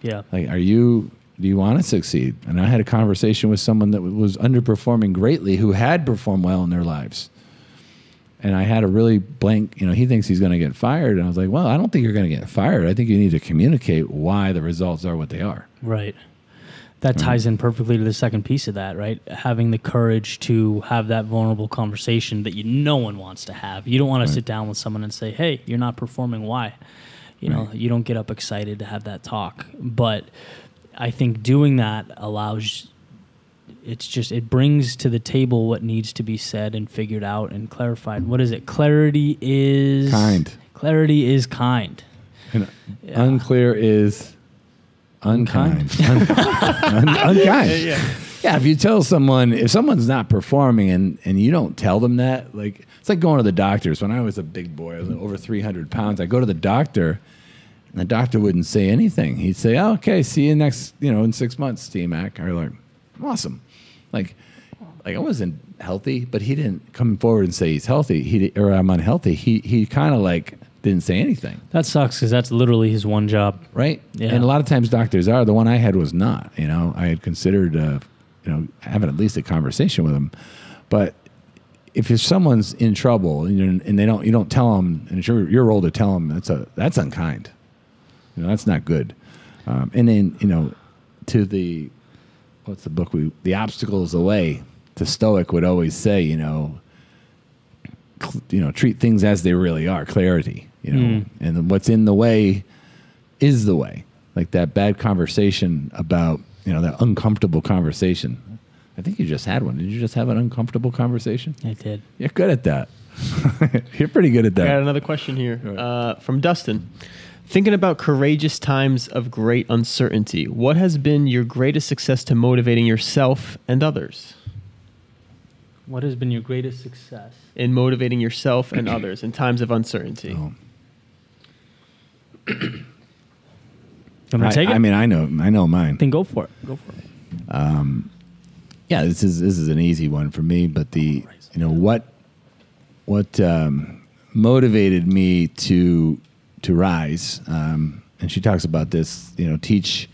Yeah. 0.03 0.23
Like, 0.33 0.49
are 0.49 0.59
you? 0.59 1.11
Do 1.41 1.49
you 1.49 1.57
want 1.57 1.79
to 1.79 1.83
succeed? 1.83 2.37
And 2.47 2.61
I 2.61 2.67
had 2.67 2.81
a 2.81 2.85
conversation 2.85 3.49
with 3.49 3.61
someone 3.61 3.93
that 3.93 4.03
was 4.03 4.37
underperforming 4.37 5.15
greatly, 5.15 5.57
who 5.57 5.73
had 5.73 6.05
performed 6.05 6.45
well 6.45 6.63
in 6.65 6.71
their 6.71 6.85
lives. 6.85 7.31
And 8.43 8.57
I 8.57 8.63
had 8.63 8.85
a 8.85 8.87
really 8.87 9.19
blank. 9.19 9.81
You 9.81 9.87
know, 9.87 9.93
he 9.93 10.07
thinks 10.07 10.27
he's 10.27 10.41
going 10.41 10.53
to 10.53 10.59
get 10.59 10.75
fired, 10.75 11.13
and 11.13 11.25
I 11.25 11.27
was 11.27 11.37
like, 11.37 11.51
well, 11.51 11.67
I 11.67 11.77
don't 11.77 11.91
think 11.93 12.05
you're 12.05 12.15
going 12.15 12.29
to 12.29 12.35
get 12.35 12.49
fired. 12.49 12.87
I 12.87 12.95
think 12.95 13.09
you 13.09 13.19
need 13.19 13.33
to 13.33 13.41
communicate 13.41 14.11
why 14.11 14.53
the 14.53 14.63
results 14.63 15.05
are 15.05 15.17
what 15.17 15.29
they 15.29 15.41
are. 15.41 15.67
Right. 15.83 16.15
That 17.01 17.17
mm-hmm. 17.17 17.27
ties 17.27 17.47
in 17.47 17.59
perfectly 17.59 17.97
to 17.97 18.05
the 18.05 18.13
second 18.13 18.45
piece 18.45 18.69
of 18.69 18.75
that, 18.75 18.97
right? 18.97 19.21
Having 19.29 19.71
the 19.71 19.79
courage 19.79 20.39
to 20.41 20.81
have 20.83 21.09
that 21.09 21.25
vulnerable 21.25 21.69
conversation 21.69 22.43
that 22.43 22.55
you 22.55 22.65
no 22.65 22.97
one 22.97 23.19
wants 23.19 23.45
to 23.47 23.53
have. 23.53 23.87
You 23.87 23.99
don't 23.99 24.09
want 24.09 24.27
to 24.27 24.33
sit 24.33 24.45
down 24.45 24.69
with 24.69 24.77
someone 24.77 25.03
and 25.03 25.13
say, 25.13 25.31
"Hey, 25.31 25.63
you're 25.65 25.79
not 25.79 25.97
performing. 25.97 26.43
Why?" 26.43 26.75
You 27.41 27.49
know, 27.49 27.71
you 27.73 27.89
don't 27.89 28.03
get 28.03 28.19
up 28.19 28.31
excited 28.31 28.81
to 28.81 28.85
have 28.85 29.05
that 29.05 29.23
talk. 29.23 29.65
But 29.79 30.27
I 30.95 31.11
think 31.11 31.43
doing 31.43 31.77
that 31.77 32.05
allows 32.19 32.89
it's 33.85 34.07
just 34.07 34.33
it 34.33 34.49
brings 34.51 34.97
to 34.97 35.09
the 35.09 35.19
table 35.19 35.69
what 35.69 35.83
needs 35.83 36.13
to 36.15 36.23
be 36.23 36.37
said 36.37 36.75
and 36.75 36.91
figured 36.91 37.25
out 37.25 37.53
and 37.53 37.69
clarified. 37.71 38.27
What 38.27 38.41
is 38.41 38.51
it? 38.51 38.67
Clarity 38.67 39.39
is 39.41 40.11
Kind. 40.11 40.53
Clarity 40.75 41.33
is 41.33 41.47
kind. 41.47 42.03
And 42.53 42.69
Yeah. 43.03 43.23
unclear 43.23 43.75
is 43.75 44.35
unkind. 45.23 45.95
Un- 46.01 46.29
un- 46.29 47.09
unkind. 47.09 47.71
yeah. 47.83 48.03
Yeah, 48.43 48.57
if 48.57 48.65
you 48.65 48.75
tell 48.75 49.03
someone 49.03 49.53
if 49.53 49.71
someone's 49.71 50.09
not 50.09 50.31
performing 50.31 50.89
and 50.91 51.19
and 51.27 51.39
you 51.39 51.51
don't 51.51 51.77
tell 51.77 52.01
them 52.01 52.17
that, 52.17 52.55
like 52.55 52.87
it's 52.99 53.09
like 53.11 53.21
going 53.21 53.37
to 53.37 53.43
the 53.43 53.53
doctors. 53.53 54.01
When 54.01 54.11
I 54.11 54.23
was 54.23 54.39
a 54.39 54.43
big 54.43 54.75
boy, 54.75 54.97
I 54.97 55.01
was 55.01 55.11
over 55.11 55.37
three 55.37 55.61
hundred 55.61 55.91
pounds. 55.91 56.21
I 56.23 56.27
go 56.27 56.41
to 56.41 56.47
the 56.47 56.55
doctor, 56.55 57.21
and 57.91 58.01
the 58.01 58.05
doctor 58.07 58.41
wouldn't 58.41 58.65
say 58.65 58.89
anything. 58.89 59.37
He'd 59.37 59.57
say, 59.57 59.77
oh, 59.77 59.93
"Okay, 59.93 60.23
see 60.23 60.49
you 60.49 60.57
next, 60.57 60.95
you 61.01 61.13
know, 61.13 61.23
in 61.23 61.35
six 61.35 61.59
months, 61.59 61.87
T 61.87 62.07
Mac." 62.07 62.41
I 62.41 62.51
like, 62.53 62.71
"Awesome," 63.25 63.61
like. 64.13 64.35
Like 65.03 65.17
I 65.17 65.19
wasn't 65.19 65.59
healthy, 65.81 66.27
but 66.27 66.43
he 66.43 66.55
didn't 66.55 66.93
come 66.93 67.17
forward 67.17 67.45
and 67.45 67.55
say 67.55 67.73
he's 67.73 67.87
healthy. 67.87 68.23
He 68.23 68.53
or 68.55 68.71
I'm 68.71 68.91
unhealthy. 68.91 69.35
He 69.35 69.61
he 69.61 69.87
kind 69.87 70.15
of 70.15 70.21
like 70.21 70.59
didn't 70.83 71.03
say 71.05 71.19
anything 71.19 71.59
That 71.71 71.87
sucks 71.87 72.17
because 72.17 72.31
that's 72.31 72.51
literally 72.51 72.91
his 72.91 73.07
one 73.07 73.27
job. 73.27 73.63
right? 73.73 74.03
Yeah. 74.13 74.29
And 74.35 74.45
a 74.45 74.47
lot 74.47 74.61
of 74.61 74.67
times 74.67 74.91
doctors 74.91 75.27
are. 75.27 75.45
The 75.47 75.55
one 75.55 75.69
I 75.69 75.77
had 75.77 75.97
was 75.97 76.13
not. 76.13 76.53
You 76.57 76.67
know, 76.67 76.93
I 76.97 77.07
had 77.07 77.23
considered, 77.23 77.77
uh, 77.77 78.01
you 78.45 78.53
know, 78.53 78.69
having 78.81 79.09
at 79.09 79.17
least 79.17 79.39
a 79.39 79.43
conversation 79.43 80.05
with 80.05 80.15
him, 80.15 80.31
But 80.91 81.15
if 81.95 82.09
someone's 82.21 82.75
in 82.75 82.95
trouble 82.95 83.47
and, 83.47 83.59
you're, 83.59 83.69
and 83.69 83.99
they 83.99 84.05
don't, 84.07 84.25
you 84.27 84.33
don't 84.33 84.51
tell 84.51 84.77
them, 84.77 85.07
and 85.09 85.19
it's 85.19 85.29
your 85.29 85.49
your 85.49 85.65
role 85.65 85.81
to 85.81 85.91
tell 85.91 86.13
them 86.13 86.29
that's 86.29 86.51
a 86.51 86.67
that's 86.75 86.99
unkind. 86.99 87.51
You 88.37 88.43
know, 88.43 88.51
that's 88.51 88.67
not 88.67 88.85
good. 88.85 89.15
Um, 89.67 89.91
and 89.95 90.09
then 90.09 90.37
you 90.41 90.47
know, 90.47 90.75
to 91.27 91.47
the 91.47 91.91
what's 92.65 92.85
the 92.85 92.91
book 92.91 93.13
we 93.13 93.31
the 93.43 93.55
obstacle 93.55 94.03
is 94.05 94.13
the 94.13 94.21
way. 94.21 94.63
The 94.97 95.07
Stoic 95.07 95.53
would 95.53 95.65
always 95.65 95.95
say, 95.95 96.21
you 96.21 96.37
know, 96.37 96.79
cl- 98.23 98.43
you 98.51 98.61
know, 98.61 98.71
treat 98.73 98.99
things 99.01 99.25
as 99.25 99.43
they 99.43 99.55
really 99.55 99.89
are, 99.89 100.05
clarity. 100.05 100.69
You 100.83 100.93
know, 100.93 101.01
Mm. 101.01 101.27
and 101.41 101.71
what's 101.71 101.89
in 101.89 102.05
the 102.07 102.15
way 102.15 102.65
is 103.39 103.67
the 103.67 103.77
way. 103.77 104.05
Like 104.35 104.51
that 104.53 104.73
bad 104.75 104.99
conversation 104.99 105.91
about, 105.95 106.41
you 106.65 106.73
know, 106.73 106.81
that 106.81 107.01
uncomfortable 107.01 107.61
conversation. 107.61 108.59
I 108.97 109.03
think 109.03 109.19
you 109.19 109.27
just 109.27 109.45
had 109.47 109.63
one. 109.63 109.77
Did 109.79 109.87
you 109.91 110.01
just 110.01 110.15
have 110.15 110.29
an 110.29 110.37
uncomfortable 110.39 110.91
conversation? 110.93 111.55
I 111.65 111.75
did. 111.75 112.03
You're 112.19 112.29
good 112.31 112.51
at 112.51 112.65
that. 112.65 112.89
You're 113.99 114.09
pretty 114.09 114.31
good 114.31 114.47
at 114.47 114.55
that. 114.55 114.67
I 114.67 114.71
got 114.71 114.83
another 114.83 115.01
question 115.01 115.37
here 115.37 115.61
uh, 115.77 116.15
from 116.17 116.41
Dustin. 116.41 116.89
Thinking 117.51 117.75
about 117.75 117.99
courageous 117.99 118.61
times 118.61 119.09
of 119.09 119.29
great 119.29 119.67
uncertainty, 119.69 120.47
what 120.47 120.77
has 120.77 120.99
been 120.99 121.27
your 121.27 121.43
greatest 121.43 121.89
success 121.89 122.23
to 122.27 122.37
motivating 122.37 122.87
yourself 122.87 123.59
and 123.67 123.83
others? 123.83 124.35
What 125.87 126.05
has 126.05 126.15
been 126.15 126.31
your 126.31 126.43
greatest 126.43 126.81
success? 126.81 127.33
In 127.57 127.75
motivating 127.75 128.21
yourself 128.21 128.71
and 128.71 128.89
others 128.89 129.25
in 129.25 129.33
times 129.33 129.63
of 129.63 129.73
uncertainty. 129.73 130.33
Oh. 130.39 130.53
I'm 132.47 132.85
gonna 134.31 134.47
I, 134.47 134.51
take 134.53 134.69
it. 134.69 134.73
I 134.73 134.79
mean, 134.79 134.93
I 134.93 135.07
know, 135.07 135.29
I 135.43 135.51
know 135.51 135.67
mine. 135.67 135.97
then 135.97 136.11
go 136.11 136.23
for 136.23 136.45
it. 136.45 136.51
Go 136.65 136.77
for 136.77 136.93
it. 136.93 138.05
yeah, 138.89 139.03
this 139.03 139.25
is 139.25 139.41
this 139.41 139.59
is 139.59 139.67
an 139.67 139.81
easy 139.81 140.07
one 140.07 140.31
for 140.31 140.43
me. 140.43 140.69
But 140.69 140.93
the 140.93 141.27
you 141.53 141.59
know 141.59 141.71
what 141.71 142.07
what 143.07 143.41
um, 143.41 144.07
motivated 144.35 145.09
me 145.09 145.49
to 145.49 146.21
to 146.63 146.75
rise 146.75 147.41
um, 147.47 148.03
and 148.21 148.31
she 148.31 148.41
talks 148.41 148.65
about 148.65 148.91
this. 148.91 149.33
You 149.37 149.51
know, 149.51 149.57
teach 149.57 150.09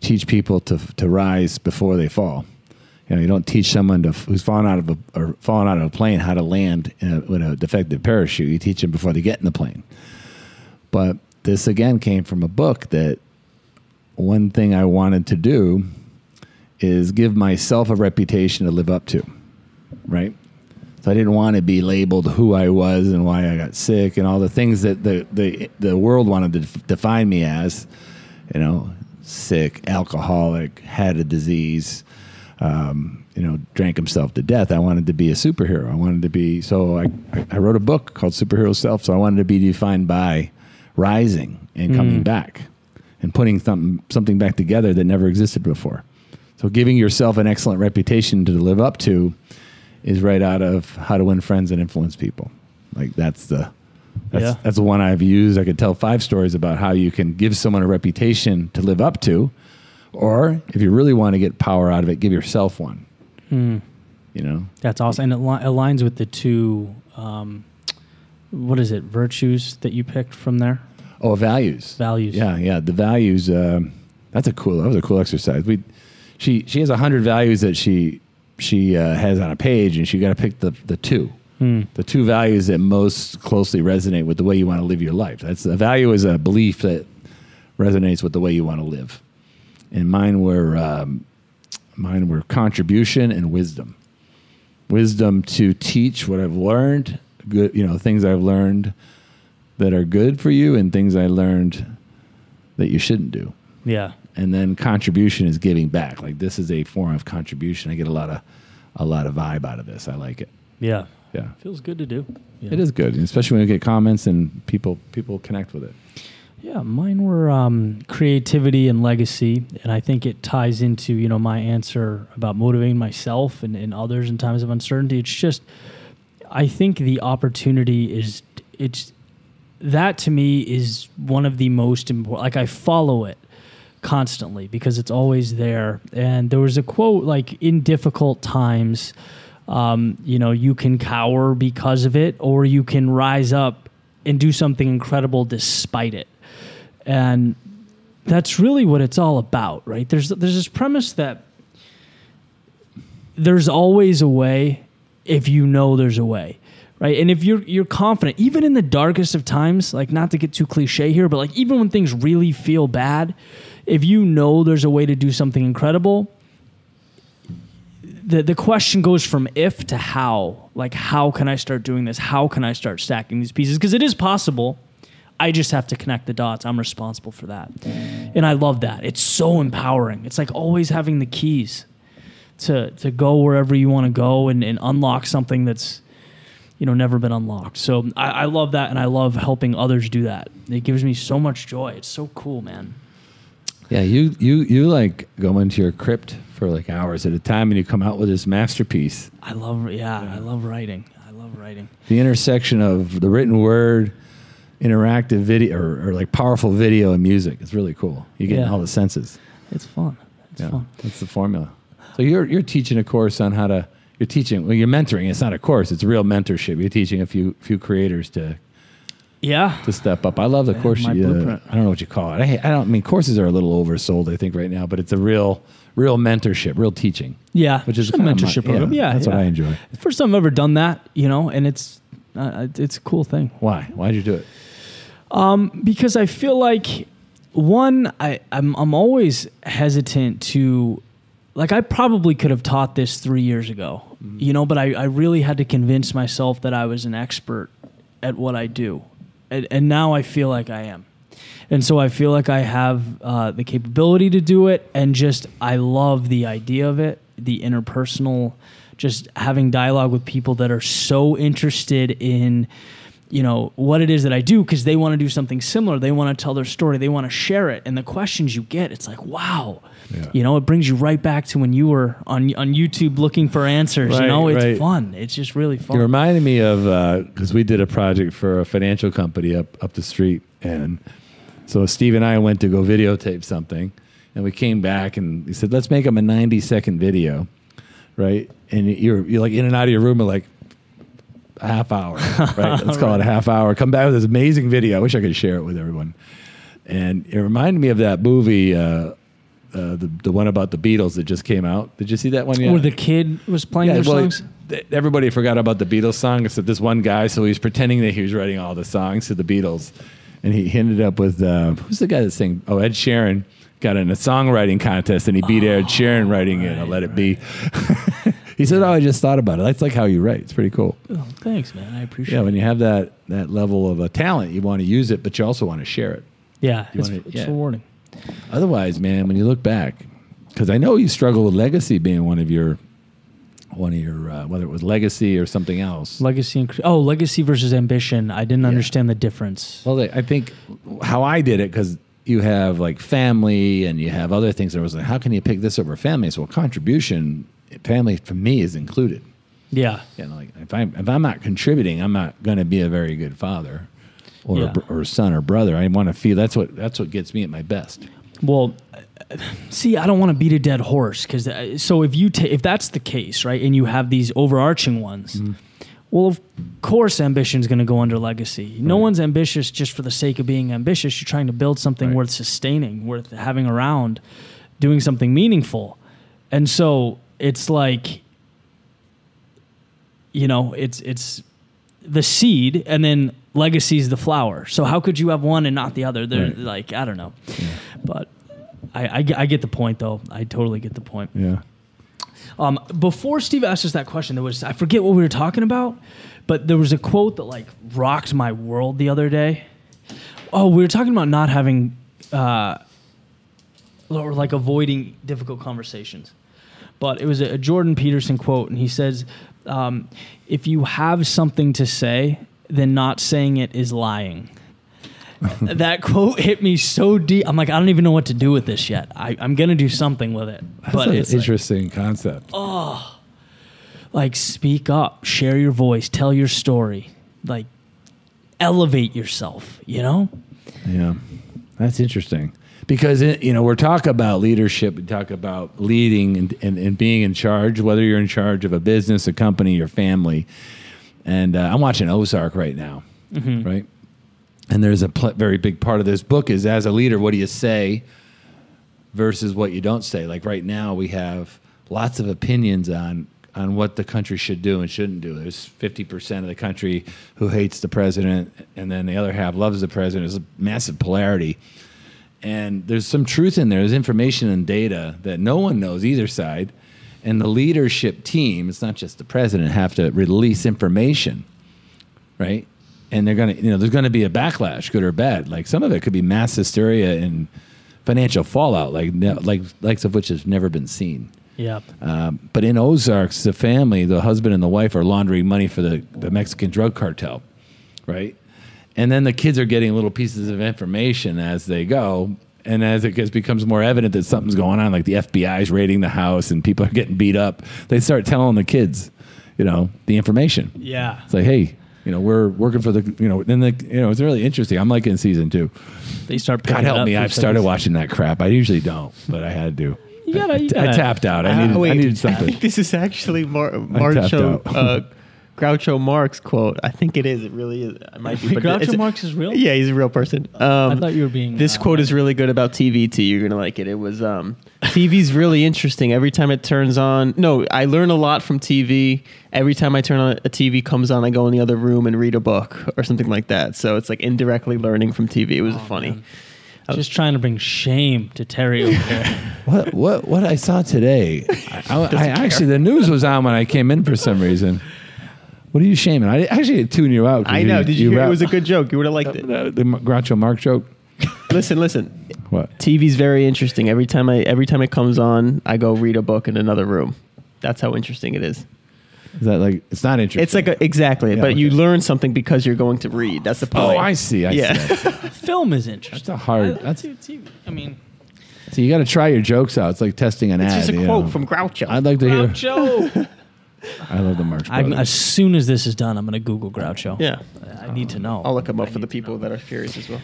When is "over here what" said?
538.82-539.94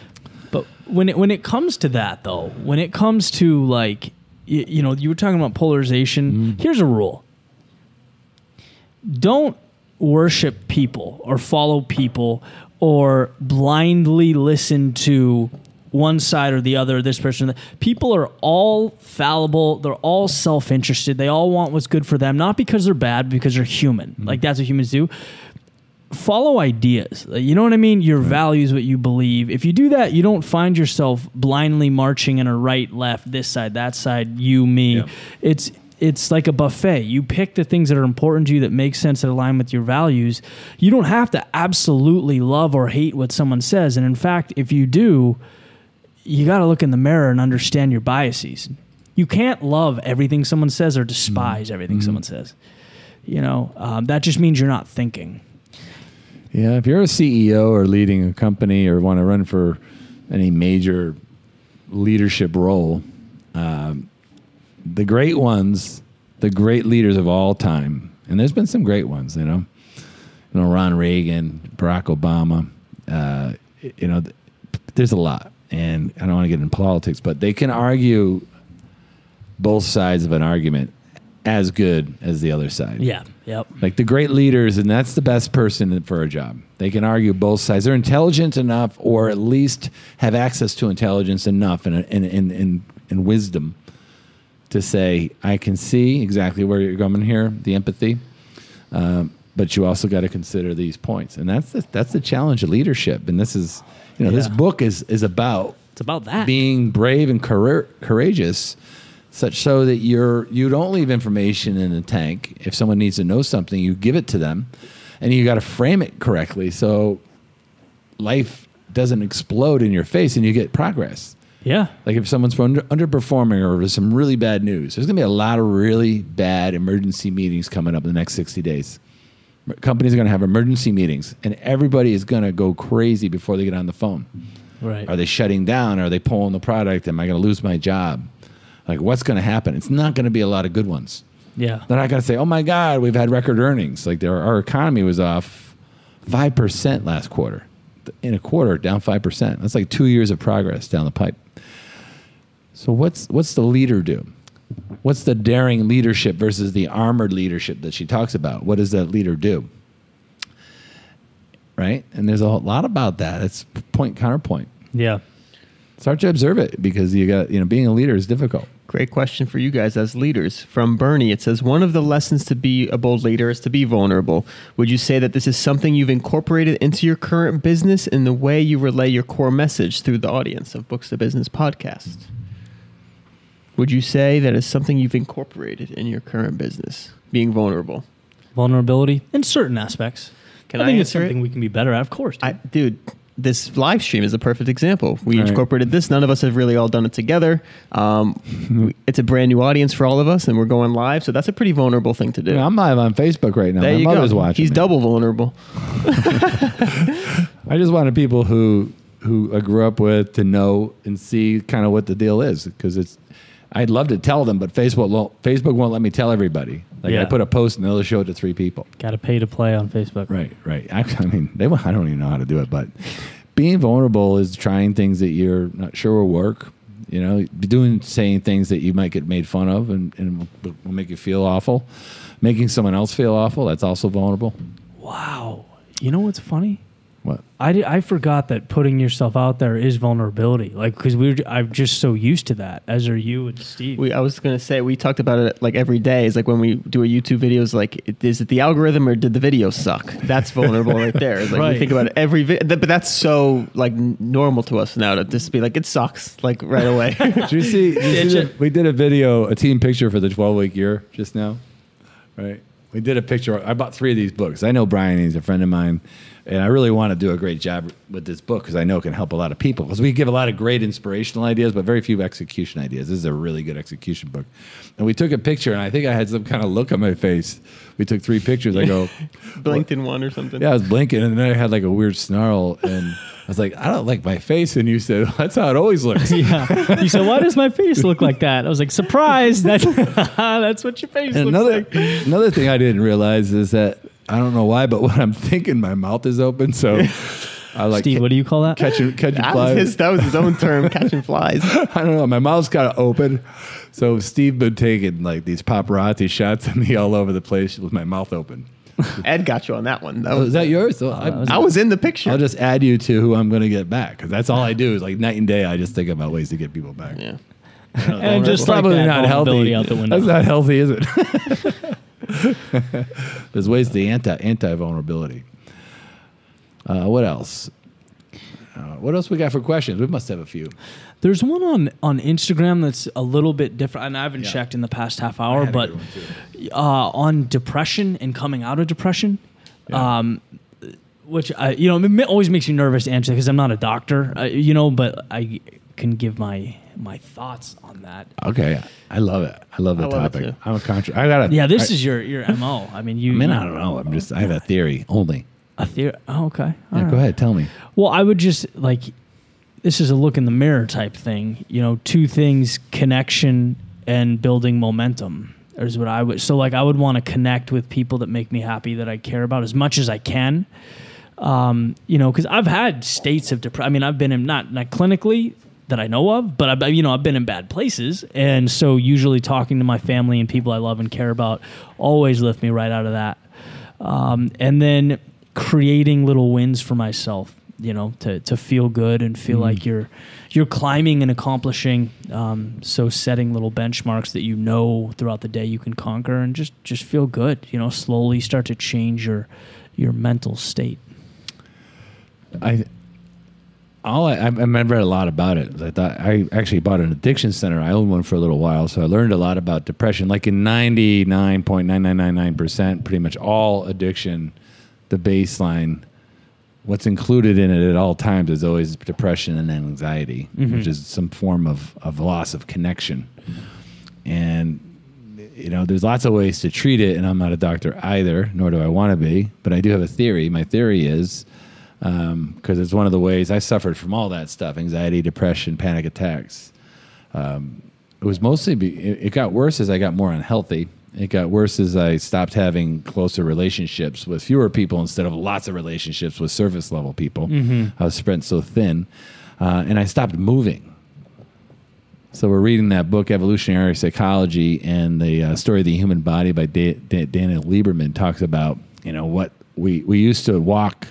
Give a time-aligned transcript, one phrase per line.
[0.51, 4.13] But when it when it comes to that though, when it comes to like
[4.45, 6.31] you, you know, you were talking about polarization.
[6.31, 6.61] Mm-hmm.
[6.61, 7.23] Here's a rule.
[9.19, 9.57] Don't
[9.99, 12.43] worship people or follow people
[12.79, 15.49] or blindly listen to
[15.91, 17.53] one side or the other, this person.
[17.79, 19.79] People are all fallible.
[19.79, 21.17] They're all self interested.
[21.17, 24.11] They all want what's good for them, not because they're bad, because they're human.
[24.11, 24.27] Mm-hmm.
[24.27, 25.09] Like that's what humans do.
[26.11, 27.27] Follow ideas.
[27.29, 28.01] You know what I mean?
[28.01, 29.49] Your values, what you believe.
[29.49, 33.47] If you do that, you don't find yourself blindly marching in a right, left, this
[33.47, 34.97] side, that side, you, me.
[34.97, 35.07] Yeah.
[35.41, 37.01] It's it's like a buffet.
[37.01, 39.73] You pick the things that are important to you that make sense that align with
[39.73, 40.41] your values.
[40.77, 43.97] You don't have to absolutely love or hate what someone says.
[43.97, 45.37] And in fact, if you do,
[46.27, 48.67] you got to look in the mirror and understand your biases.
[49.15, 52.53] You can't love everything someone says or despise everything someone says.
[53.25, 55.39] You know, um, that just means you're not thinking.
[56.51, 59.77] Yeah, if you're a CEO or leading a company or want to run for
[60.29, 61.15] any major
[61.89, 63.01] leadership role,
[63.55, 64.09] um,
[64.85, 66.01] the great ones,
[66.41, 69.65] the great leaders of all time, and there's been some great ones, you know,
[70.53, 72.69] you know, Ron Reagan, Barack Obama,
[73.07, 74.35] uh, you know, th-
[74.95, 78.41] there's a lot, and I don't want to get into politics, but they can argue
[79.59, 80.93] both sides of an argument
[81.45, 83.01] as good as the other side.
[83.01, 83.23] Yeah.
[83.45, 83.67] Yep.
[83.81, 86.59] Like the great leaders, and that's the best person for a job.
[86.77, 87.85] They can argue both sides.
[87.85, 92.83] They're intelligent enough, or at least have access to intelligence enough and and and, and,
[93.09, 93.75] and wisdom
[94.69, 98.17] to say, I can see exactly where you're coming here, the empathy,
[98.91, 102.63] um, but you also got to consider these points, and that's the, that's the challenge
[102.63, 103.29] of leadership.
[103.29, 103.81] And this is,
[104.17, 106.45] you know, this book is is about It's about that.
[106.45, 108.75] being brave and cour- courageous
[109.31, 113.23] such so that you're you don't leave information in a tank if someone needs to
[113.23, 114.65] know something you give it to them
[115.21, 117.19] and you got to frame it correctly so
[118.17, 121.87] life doesn't explode in your face and you get progress yeah.
[122.05, 125.23] like if someone's under, underperforming or there's some really bad news there's going to be
[125.23, 128.99] a lot of really bad emergency meetings coming up in the next 60 days
[129.81, 133.57] companies are going to have emergency meetings and everybody is going to go crazy before
[133.57, 134.25] they get on the phone
[134.81, 135.09] Right.
[135.09, 135.99] are they shutting down?
[135.99, 137.07] Are they pulling the product?
[137.07, 138.27] Am I going to lose my job?
[138.87, 139.75] Like, what's going to happen?
[139.75, 141.23] It's not going to be a lot of good ones.
[141.57, 141.83] yeah.
[141.87, 144.59] They're not going to say, "Oh my God, we've had record earnings." Like, there, our
[144.59, 145.75] economy was off
[146.21, 147.63] five percent last quarter.
[148.21, 149.61] In a quarter, down five percent.
[149.61, 151.35] That's like two years of progress down the pipe.
[152.73, 154.25] So, what's what's the leader do?
[155.01, 158.63] What's the daring leadership versus the armored leadership that she talks about?
[158.63, 159.69] What does that leader do?
[161.77, 163.41] Right, and there's a lot about that.
[163.43, 165.19] It's point counterpoint Yeah.
[165.99, 169.11] start to observe it because you got you know being a leader is difficult Great
[169.11, 170.61] question for you guys as leaders.
[170.61, 173.69] From Bernie, it says one of the lessons to be a bold leader is to
[173.69, 174.45] be vulnerable.
[174.77, 178.31] Would you say that this is something you've incorporated into your current business in the
[178.31, 182.15] way you relay your core message through the audience of Books to Business podcast?
[183.77, 188.03] Would you say that is something you've incorporated in your current business, being vulnerable?
[188.55, 190.31] Vulnerability in certain aspects.
[190.69, 191.27] Can I think it's answer it?
[191.29, 192.37] something we can be better at, of course.
[192.41, 192.97] I, dude,
[193.37, 195.19] this live stream is a perfect example.
[195.23, 195.47] We Right.
[195.47, 196.09] incorporated this.
[196.09, 197.61] None of us have really all done it together.
[197.91, 198.41] Um,
[199.05, 201.23] it's a brand new audience for all of us, and we're going live.
[201.23, 202.51] So that's a pretty vulnerable thing to do.
[202.51, 204.37] You know, i'm live on facebook right now there my you mother's go.
[204.37, 204.75] watching He's me.
[204.75, 205.53] double vulnerable.
[207.69, 211.85] i just wanted people who who i grew up with to know and see kind
[211.85, 213.17] of what the deal is because it's
[213.73, 217.13] i'd love to tell them but facebook won't facebook won't let me tell everybody like
[217.13, 219.47] i put a post and they'll show it to three people Got to pay to
[219.47, 220.29] play on Facebook.
[220.29, 220.91] Right, right.
[220.91, 221.65] I, I mean, they.
[221.65, 222.87] I don't even know how to do it, but
[223.55, 226.71] being vulnerable is trying things that you're not sure will work.
[227.09, 230.75] You know, doing saying things that you might get made fun of and, and will,
[230.83, 231.85] will make you feel awful.
[232.41, 233.65] Making someone else feel awful.
[233.65, 234.53] That's also vulnerable.
[234.97, 235.65] Wow.
[236.01, 236.79] You know what's funny?
[237.27, 237.41] What?
[237.59, 240.69] I, di- I forgot that putting yourself out there is vulnerability.
[240.69, 243.99] Like, because we're I'm just so used to that, as are you and Steve.
[243.99, 246.25] We, I was gonna say we talked about it like every day.
[246.25, 249.09] It's like when we do a YouTube video, it's like, it- is it the algorithm
[249.09, 250.05] or did the video suck?
[250.23, 251.37] That's vulnerable right there.
[251.39, 251.73] It's like Right.
[251.73, 255.15] we think about it every, vi- th- but that's so like normal to us now
[255.15, 257.13] to just be like, it sucks, like right away.
[257.19, 257.93] Did you see?
[257.95, 258.43] Did you Did see you?
[258.45, 261.57] the- we did a video, a team picture for the 12 week year just now,
[262.37, 262.61] right?
[262.93, 263.61] We did a picture.
[263.67, 264.63] I bought three of these books.
[264.63, 265.99] I know Brian; he's a friend of mine,
[266.47, 268.97] and I really want to do a great job with this book because I know
[268.97, 269.85] it can help a lot of people.
[269.85, 273.09] Because we give a lot of great inspirational ideas, but very few execution ideas.
[273.09, 274.45] This is a really good execution book.
[274.97, 276.99] And we took a picture, and I think I had some kind of look on
[277.01, 277.59] my face.
[277.97, 278.75] We took three pictures.
[278.77, 279.09] I go,
[279.57, 280.61] Blinked in one or something.
[280.61, 283.59] yeah, I was blinking, and then I had like a weird snarl, and I was
[283.59, 286.31] like, I don't like my face, and you said, that's how it always looks.
[286.33, 287.01] yeah.
[287.01, 288.65] You said, why does my face look like that?
[288.65, 289.63] I was like, surprise.
[289.63, 289.83] That's,
[290.37, 292.25] that's what your face And looks another like.
[292.25, 295.79] another thing I didn't realize is that I don't know why, but when I'm thinking,
[295.79, 296.73] my mouth is open.
[296.73, 297.01] So
[297.75, 298.77] I like Steve, what do you call that?
[298.77, 299.77] catching catching That was, flies.
[299.77, 301.61] his, that was his own term, catching flies.
[301.63, 302.27] I don't know.
[302.27, 303.41] My mouth's kind of open.
[303.91, 307.93] So Steve been taking like these paparazzi shots of me all over the place with
[307.93, 308.65] my mouth open.
[309.23, 310.23] Ed got you on that one.
[310.23, 310.99] That Oh, was, is that yours?
[311.03, 312.31] Oh, I, was- I was in the picture.
[312.31, 314.73] I'll just add you to who I'm going to get back because that's all I
[314.73, 315.65] do is like night and day.
[315.65, 317.15] I just think about ways to get people back.
[317.19, 317.37] yeah.
[317.93, 319.73] And just probably that, not healthy.
[319.75, 320.19] out the window.
[320.19, 321.05] That's not healthy, is it?
[323.53, 325.43] There's ways to anti anti vulnerability.
[326.85, 327.69] Uh, what else?
[328.75, 329.99] Uh, what else we got for questions?
[329.99, 330.69] We must have a few.
[331.21, 334.51] There's one on on Instagram that's a little bit different, and I haven't Yeah.
[334.51, 336.69] checked in the past half hour, but good one, too.
[336.73, 339.39] uh, on depression and coming out of depression.
[339.89, 340.17] Yeah.
[340.19, 340.41] Um,
[341.25, 343.75] which I, you know, it always makes me nervous to answer because I'm not a
[343.77, 345.59] doctor, uh, you know, but I
[345.97, 348.27] can give my my thoughts on that.
[348.45, 349.61] Okay, I love it.
[349.71, 350.55] I love the I love it, topic.
[350.55, 350.55] too.
[350.65, 352.89] I'm a contra- I got a Yeah, this I, is your your mo.
[352.93, 353.33] I mean, you.
[353.33, 353.97] I mean, you- I don't know.
[353.99, 354.31] I'm just.
[354.31, 355.45] I have a theory only.
[355.77, 356.13] a theory.
[356.27, 356.73] Oh, okay.
[356.91, 357.37] Yeah, All go ahead.
[357.37, 357.67] Tell me.
[357.95, 359.01] Well, I would just like
[359.83, 361.65] this is a look in the mirror type thing.
[361.67, 363.75] You know, two things: connection
[364.05, 365.53] and building momentum.
[365.77, 366.41] Is what I would.
[366.41, 369.17] So, like, I would want to connect with people that make me happy, that I
[369.17, 370.65] care about as much as I can.
[371.37, 373.85] Um, you know, because I've had states of depression.
[373.85, 375.53] I mean, I've been in not not clinically
[375.87, 378.97] that I know of, but I, you know, I've been in bad places, and so
[378.97, 381.61] usually talking to my family and people I love and care about
[381.97, 383.37] always lift me right out of that.
[383.99, 385.19] Um, and then
[385.53, 390.07] creating little wins for myself you know to, to feel good and feel like you're
[390.51, 395.65] you're climbing and accomplishing um, so setting little benchmarks that you know throughout the day
[395.65, 399.47] you can conquer and just just feel good you know slowly start to change your
[399.97, 400.99] your mental state.
[402.61, 402.85] I
[404.03, 405.81] all I, I I've read a lot about it.
[405.81, 407.81] I thought I actually bought an addiction center.
[407.81, 410.27] I owned one for a little while, so I learned a lot about depression.
[410.27, 414.53] Like in ninety nine point nine nine nine nine percent, pretty much all addiction,
[415.09, 416.03] the baseline,
[416.83, 420.77] what's included in it at all times is always depression and anxiety, mm-hmm.
[420.77, 423.27] which is some form of of loss of connection.
[424.25, 424.79] And
[425.55, 428.51] you know, there's lots of ways to treat it, and I'm not a doctor either,
[428.53, 429.49] nor do I want to be.
[429.63, 430.49] But I do have a theory.
[430.49, 431.45] My theory is
[431.99, 436.05] because it's one of the ways I suffered from all that stuff anxiety, depression, panic
[436.05, 436.71] attacks.
[437.33, 437.81] Um,
[438.21, 440.87] it was mostly, be, it, it got worse as I got more unhealthy.
[441.17, 445.67] It got worse as I stopped having closer relationships with fewer people instead of lots
[445.67, 447.47] of relationships with surface level people.
[447.99, 449.07] I was spread so thin.
[449.59, 450.93] Uh, and I stopped moving.
[452.33, 456.51] So we're reading that book, Evolutionary Psychology, and the uh, story of the human body
[456.51, 461.07] by da- da- Daniel Lieberman talks about you know what we we used to walk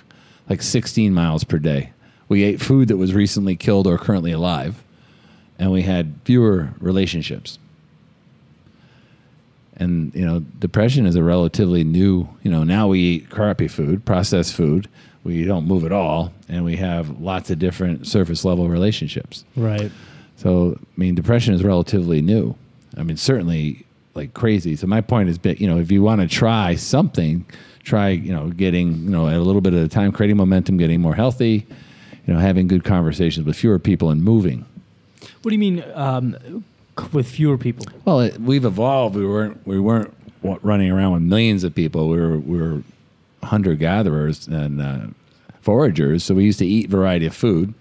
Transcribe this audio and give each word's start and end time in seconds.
like 0.49 0.61
16 0.61 1.13
miles 1.13 1.43
per 1.43 1.59
day. 1.59 1.91
We 2.29 2.43
ate 2.43 2.61
food 2.61 2.89
that 2.89 2.97
was 2.97 3.13
recently 3.13 3.55
killed 3.55 3.87
or 3.87 3.97
currently 3.97 4.31
alive, 4.31 4.83
and 5.57 5.71
we 5.71 5.83
had 5.83 6.15
fewer 6.25 6.73
relationships. 6.79 7.57
And 9.77 10.13
you 10.15 10.25
know, 10.25 10.39
depression 10.39 11.05
is 11.05 11.15
a 11.15 11.23
relatively 11.23 11.83
new. 11.83 12.27
You 12.43 12.51
know, 12.51 12.63
now 12.63 12.87
we 12.87 12.99
eat 12.99 13.29
crappy 13.29 13.67
food, 13.67 14.03
processed 14.05 14.53
food. 14.53 14.89
We 15.23 15.43
don't 15.45 15.67
move 15.67 15.83
at 15.83 15.91
all, 15.91 16.33
and 16.49 16.65
we 16.65 16.77
have 16.77 17.19
lots 17.19 17.49
of 17.49 17.59
different 17.59 18.07
surface 18.07 18.43
level 18.43 18.69
relationships. 18.69 19.43
right 19.55 19.91
So, 20.37 20.77
I 20.79 20.99
mean, 20.99 21.15
depression 21.15 21.53
is 21.53 21.63
relatively 21.63 22.21
new. 22.21 22.55
I 22.95 23.03
mean, 23.03 23.17
certainly 23.17 23.85
like 24.15 24.33
crazy. 24.33 24.75
So 24.75 24.87
my 24.87 25.01
point 25.01 25.29
is, 25.29 25.39
you 25.59 25.67
know, 25.67 25.79
if 25.79 25.91
you 25.91 26.01
want 26.01 26.21
to 26.21 26.27
try 26.27 26.75
something, 26.75 27.45
try, 27.87 28.09
you 28.09 28.33
know, 28.33 28.49
getting, 28.49 28.87
you 29.05 29.09
know, 29.09 29.27
at 29.27 29.35
a 29.37 29.41
little 29.41 29.61
bit 29.61 29.73
at 29.73 29.83
a 29.83 29.87
time, 29.87 30.11
creating 30.11 30.37
momentum, 30.37 30.77
getting 30.77 30.99
more 31.01 31.15
healthy, 31.15 31.65
you 32.25 32.33
know, 32.33 32.39
having 32.39 32.67
good 32.67 32.83
conversations 32.83 33.45
with 33.47 33.55
fewer 33.55 33.79
people 33.79 34.09
and 34.09 34.21
moving. 34.23 34.65
what 35.41 35.49
do 35.49 35.55
you 35.55 35.59
mean 35.59 35.83
um, 35.95 36.35
with 37.13 37.27
fewer 37.27 37.57
people 37.57 37.85
Well, 38.05 38.19
it, 38.21 38.39
we've 38.39 38.65
evolved. 38.65 39.15
We 39.15 39.25
weren't 39.25 39.65
we 39.65 39.79
weren't 39.79 40.13
running 40.43 40.91
around 40.91 41.13
with 41.13 41.21
millions 41.23 41.63
of 41.63 41.73
people. 41.73 42.09
We 42.09 42.17
were 42.19 42.37
we 42.37 42.57
were 42.61 42.83
hunter 43.43 43.75
gatherers 43.75 44.47
and 44.47 44.81
uh, 44.81 45.07
foragers. 45.63 46.23
So 46.23 46.35
we 46.35 46.43
used 46.43 46.59
to 46.59 46.65
eat 46.65 46.89
variety 46.89 47.25
of 47.25 47.35
food 47.35 47.73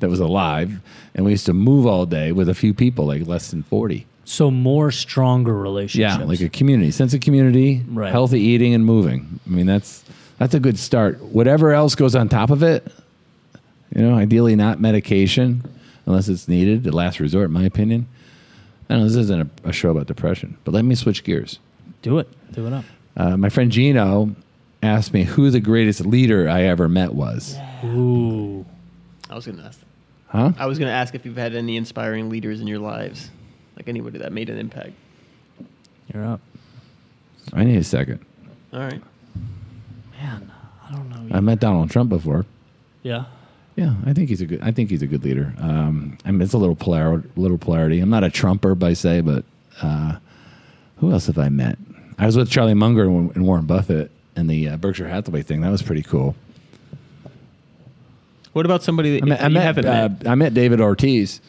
that 0.00 0.08
was 0.08 0.20
alive, 0.20 0.80
and 1.14 1.24
we 1.24 1.30
used 1.32 1.46
to 1.46 1.52
move 1.54 1.86
all 1.86 2.06
day 2.06 2.32
with 2.32 2.48
a 2.48 2.54
few 2.54 2.74
people, 2.74 3.06
like 3.06 3.26
less 3.26 3.50
than 3.52 3.62
forty. 3.62 4.06
So 4.24 4.50
more 4.50 4.90
stronger 4.90 5.54
relationships 5.56 6.18
Yeah, 6.18 6.24
like 6.24 6.40
a 6.40 6.48
community, 6.48 6.90
sense 6.90 7.12
of 7.14 7.20
community, 7.20 7.82
Right. 7.88 8.10
healthy 8.12 8.40
eating 8.40 8.74
and 8.74 8.84
moving. 8.84 9.40
I 9.46 9.50
mean, 9.50 9.66
that's 9.66 10.04
that's 10.38 10.54
a 10.54 10.60
good 10.60 10.78
start. 10.78 11.20
Whatever 11.22 11.72
else 11.72 11.94
goes 11.94 12.14
on 12.16 12.28
top 12.28 12.50
of 12.50 12.62
it, 12.62 12.86
you 13.94 14.02
know, 14.02 14.14
ideally 14.14 14.56
not 14.56 14.80
medication 14.80 15.62
unless 16.06 16.28
it's 16.28 16.48
needed, 16.48 16.82
the 16.84 16.90
last 16.92 17.20
resort, 17.20 17.46
in 17.46 17.52
my 17.52 17.64
opinion. 17.64 18.06
I 18.90 18.96
know 18.96 19.04
this 19.04 19.14
isn't 19.16 19.50
a, 19.64 19.68
a 19.68 19.72
show 19.72 19.90
about 19.90 20.06
depression, 20.06 20.56
but 20.64 20.74
let 20.74 20.84
me 20.84 20.94
switch 20.94 21.24
gears. 21.24 21.58
do 22.02 22.18
it 22.18 22.28
do 22.52 22.66
it 22.66 22.72
up 22.72 22.84
Uh, 23.16 23.36
my 23.36 23.48
friend 23.48 23.70
Gino 23.72 24.34
asked 24.82 25.12
me 25.14 25.22
who 25.24 25.50
the 25.50 25.60
greatest 25.60 26.04
leader 26.04 26.48
I 26.48 26.62
ever 26.64 26.88
met 26.88 27.14
was. 27.14 27.56
ooh 27.84 28.64
I 29.30 29.34
was 29.34 29.46
gonna 29.46 29.62
ask. 29.64 29.80
Huh? 30.28 30.52
I 30.58 30.66
was 30.66 30.78
gonna 30.78 30.90
ask 30.90 31.14
if 31.14 31.24
you've 31.24 31.36
had 31.36 31.54
any 31.54 31.76
inspiring 31.76 32.28
leaders 32.30 32.60
in 32.60 32.66
your 32.66 32.78
lives, 32.80 33.30
like 33.82 33.88
anybody 33.88 34.18
that 34.18 34.32
made 34.32 34.48
an 34.48 34.58
impact. 34.58 34.92
you're 36.14 36.24
up 36.24 36.40
I 37.52 37.64
need 37.64 37.76
a 37.76 37.84
second. 37.84 38.24
All 38.72 38.78
right. 38.80 39.02
man 40.20 40.52
i 40.88 40.92
don't 40.92 41.10
know 41.10 41.36
I 41.36 41.40
met 41.40 41.58
Donald 41.58 41.90
Trump 41.90 42.08
before. 42.10 42.46
yeah 43.02 43.24
Yeah, 43.74 43.94
I 44.06 44.12
think 44.12 44.28
he's 44.28 44.40
a 44.40 44.46
good. 44.46 44.60
I 44.62 44.70
think 44.70 44.90
he's 44.90 45.02
a 45.02 45.06
good 45.06 45.24
leader. 45.24 45.52
Um, 45.58 46.18
I 46.24 46.30
mean, 46.30 46.42
it's 46.42 46.52
a 46.52 46.58
little 46.58 46.76
polar, 46.76 47.24
little 47.36 47.56
polarity. 47.58 48.00
I'm 48.00 48.10
not 48.10 48.22
a 48.22 48.30
Trumper 48.30 48.74
by 48.74 48.92
say, 48.92 49.20
but 49.22 49.44
uh, 49.80 50.18
who 50.98 51.10
else 51.10 51.26
have 51.26 51.38
I 51.38 51.48
met? 51.48 51.78
I 52.18 52.26
was 52.26 52.36
with 52.36 52.50
Charlie 52.50 52.74
Munger 52.74 53.04
and 53.08 53.34
and 53.34 53.46
Warren 53.46 53.64
Buffett 53.66 54.10
and 54.36 54.48
the 54.48 54.68
uh, 54.68 54.76
Berkshire 54.76 55.08
Hathaway 55.08 55.42
thing. 55.42 55.62
That 55.62 55.70
was 55.70 55.82
pretty 55.82 56.02
cool. 56.02 56.36
What 58.52 58.66
about 58.66 58.82
somebody 58.82 59.18
that 59.18 59.22
I 59.22 59.26
met, 59.26 59.40
you 59.40 59.46
I 59.46 59.48
met, 59.48 59.62
haven't 59.62 59.86
uh, 59.86 60.08
met? 60.10 60.28
I 60.28 60.34
met 60.34 60.54
David 60.54 60.80
Ortiz. 60.80 61.40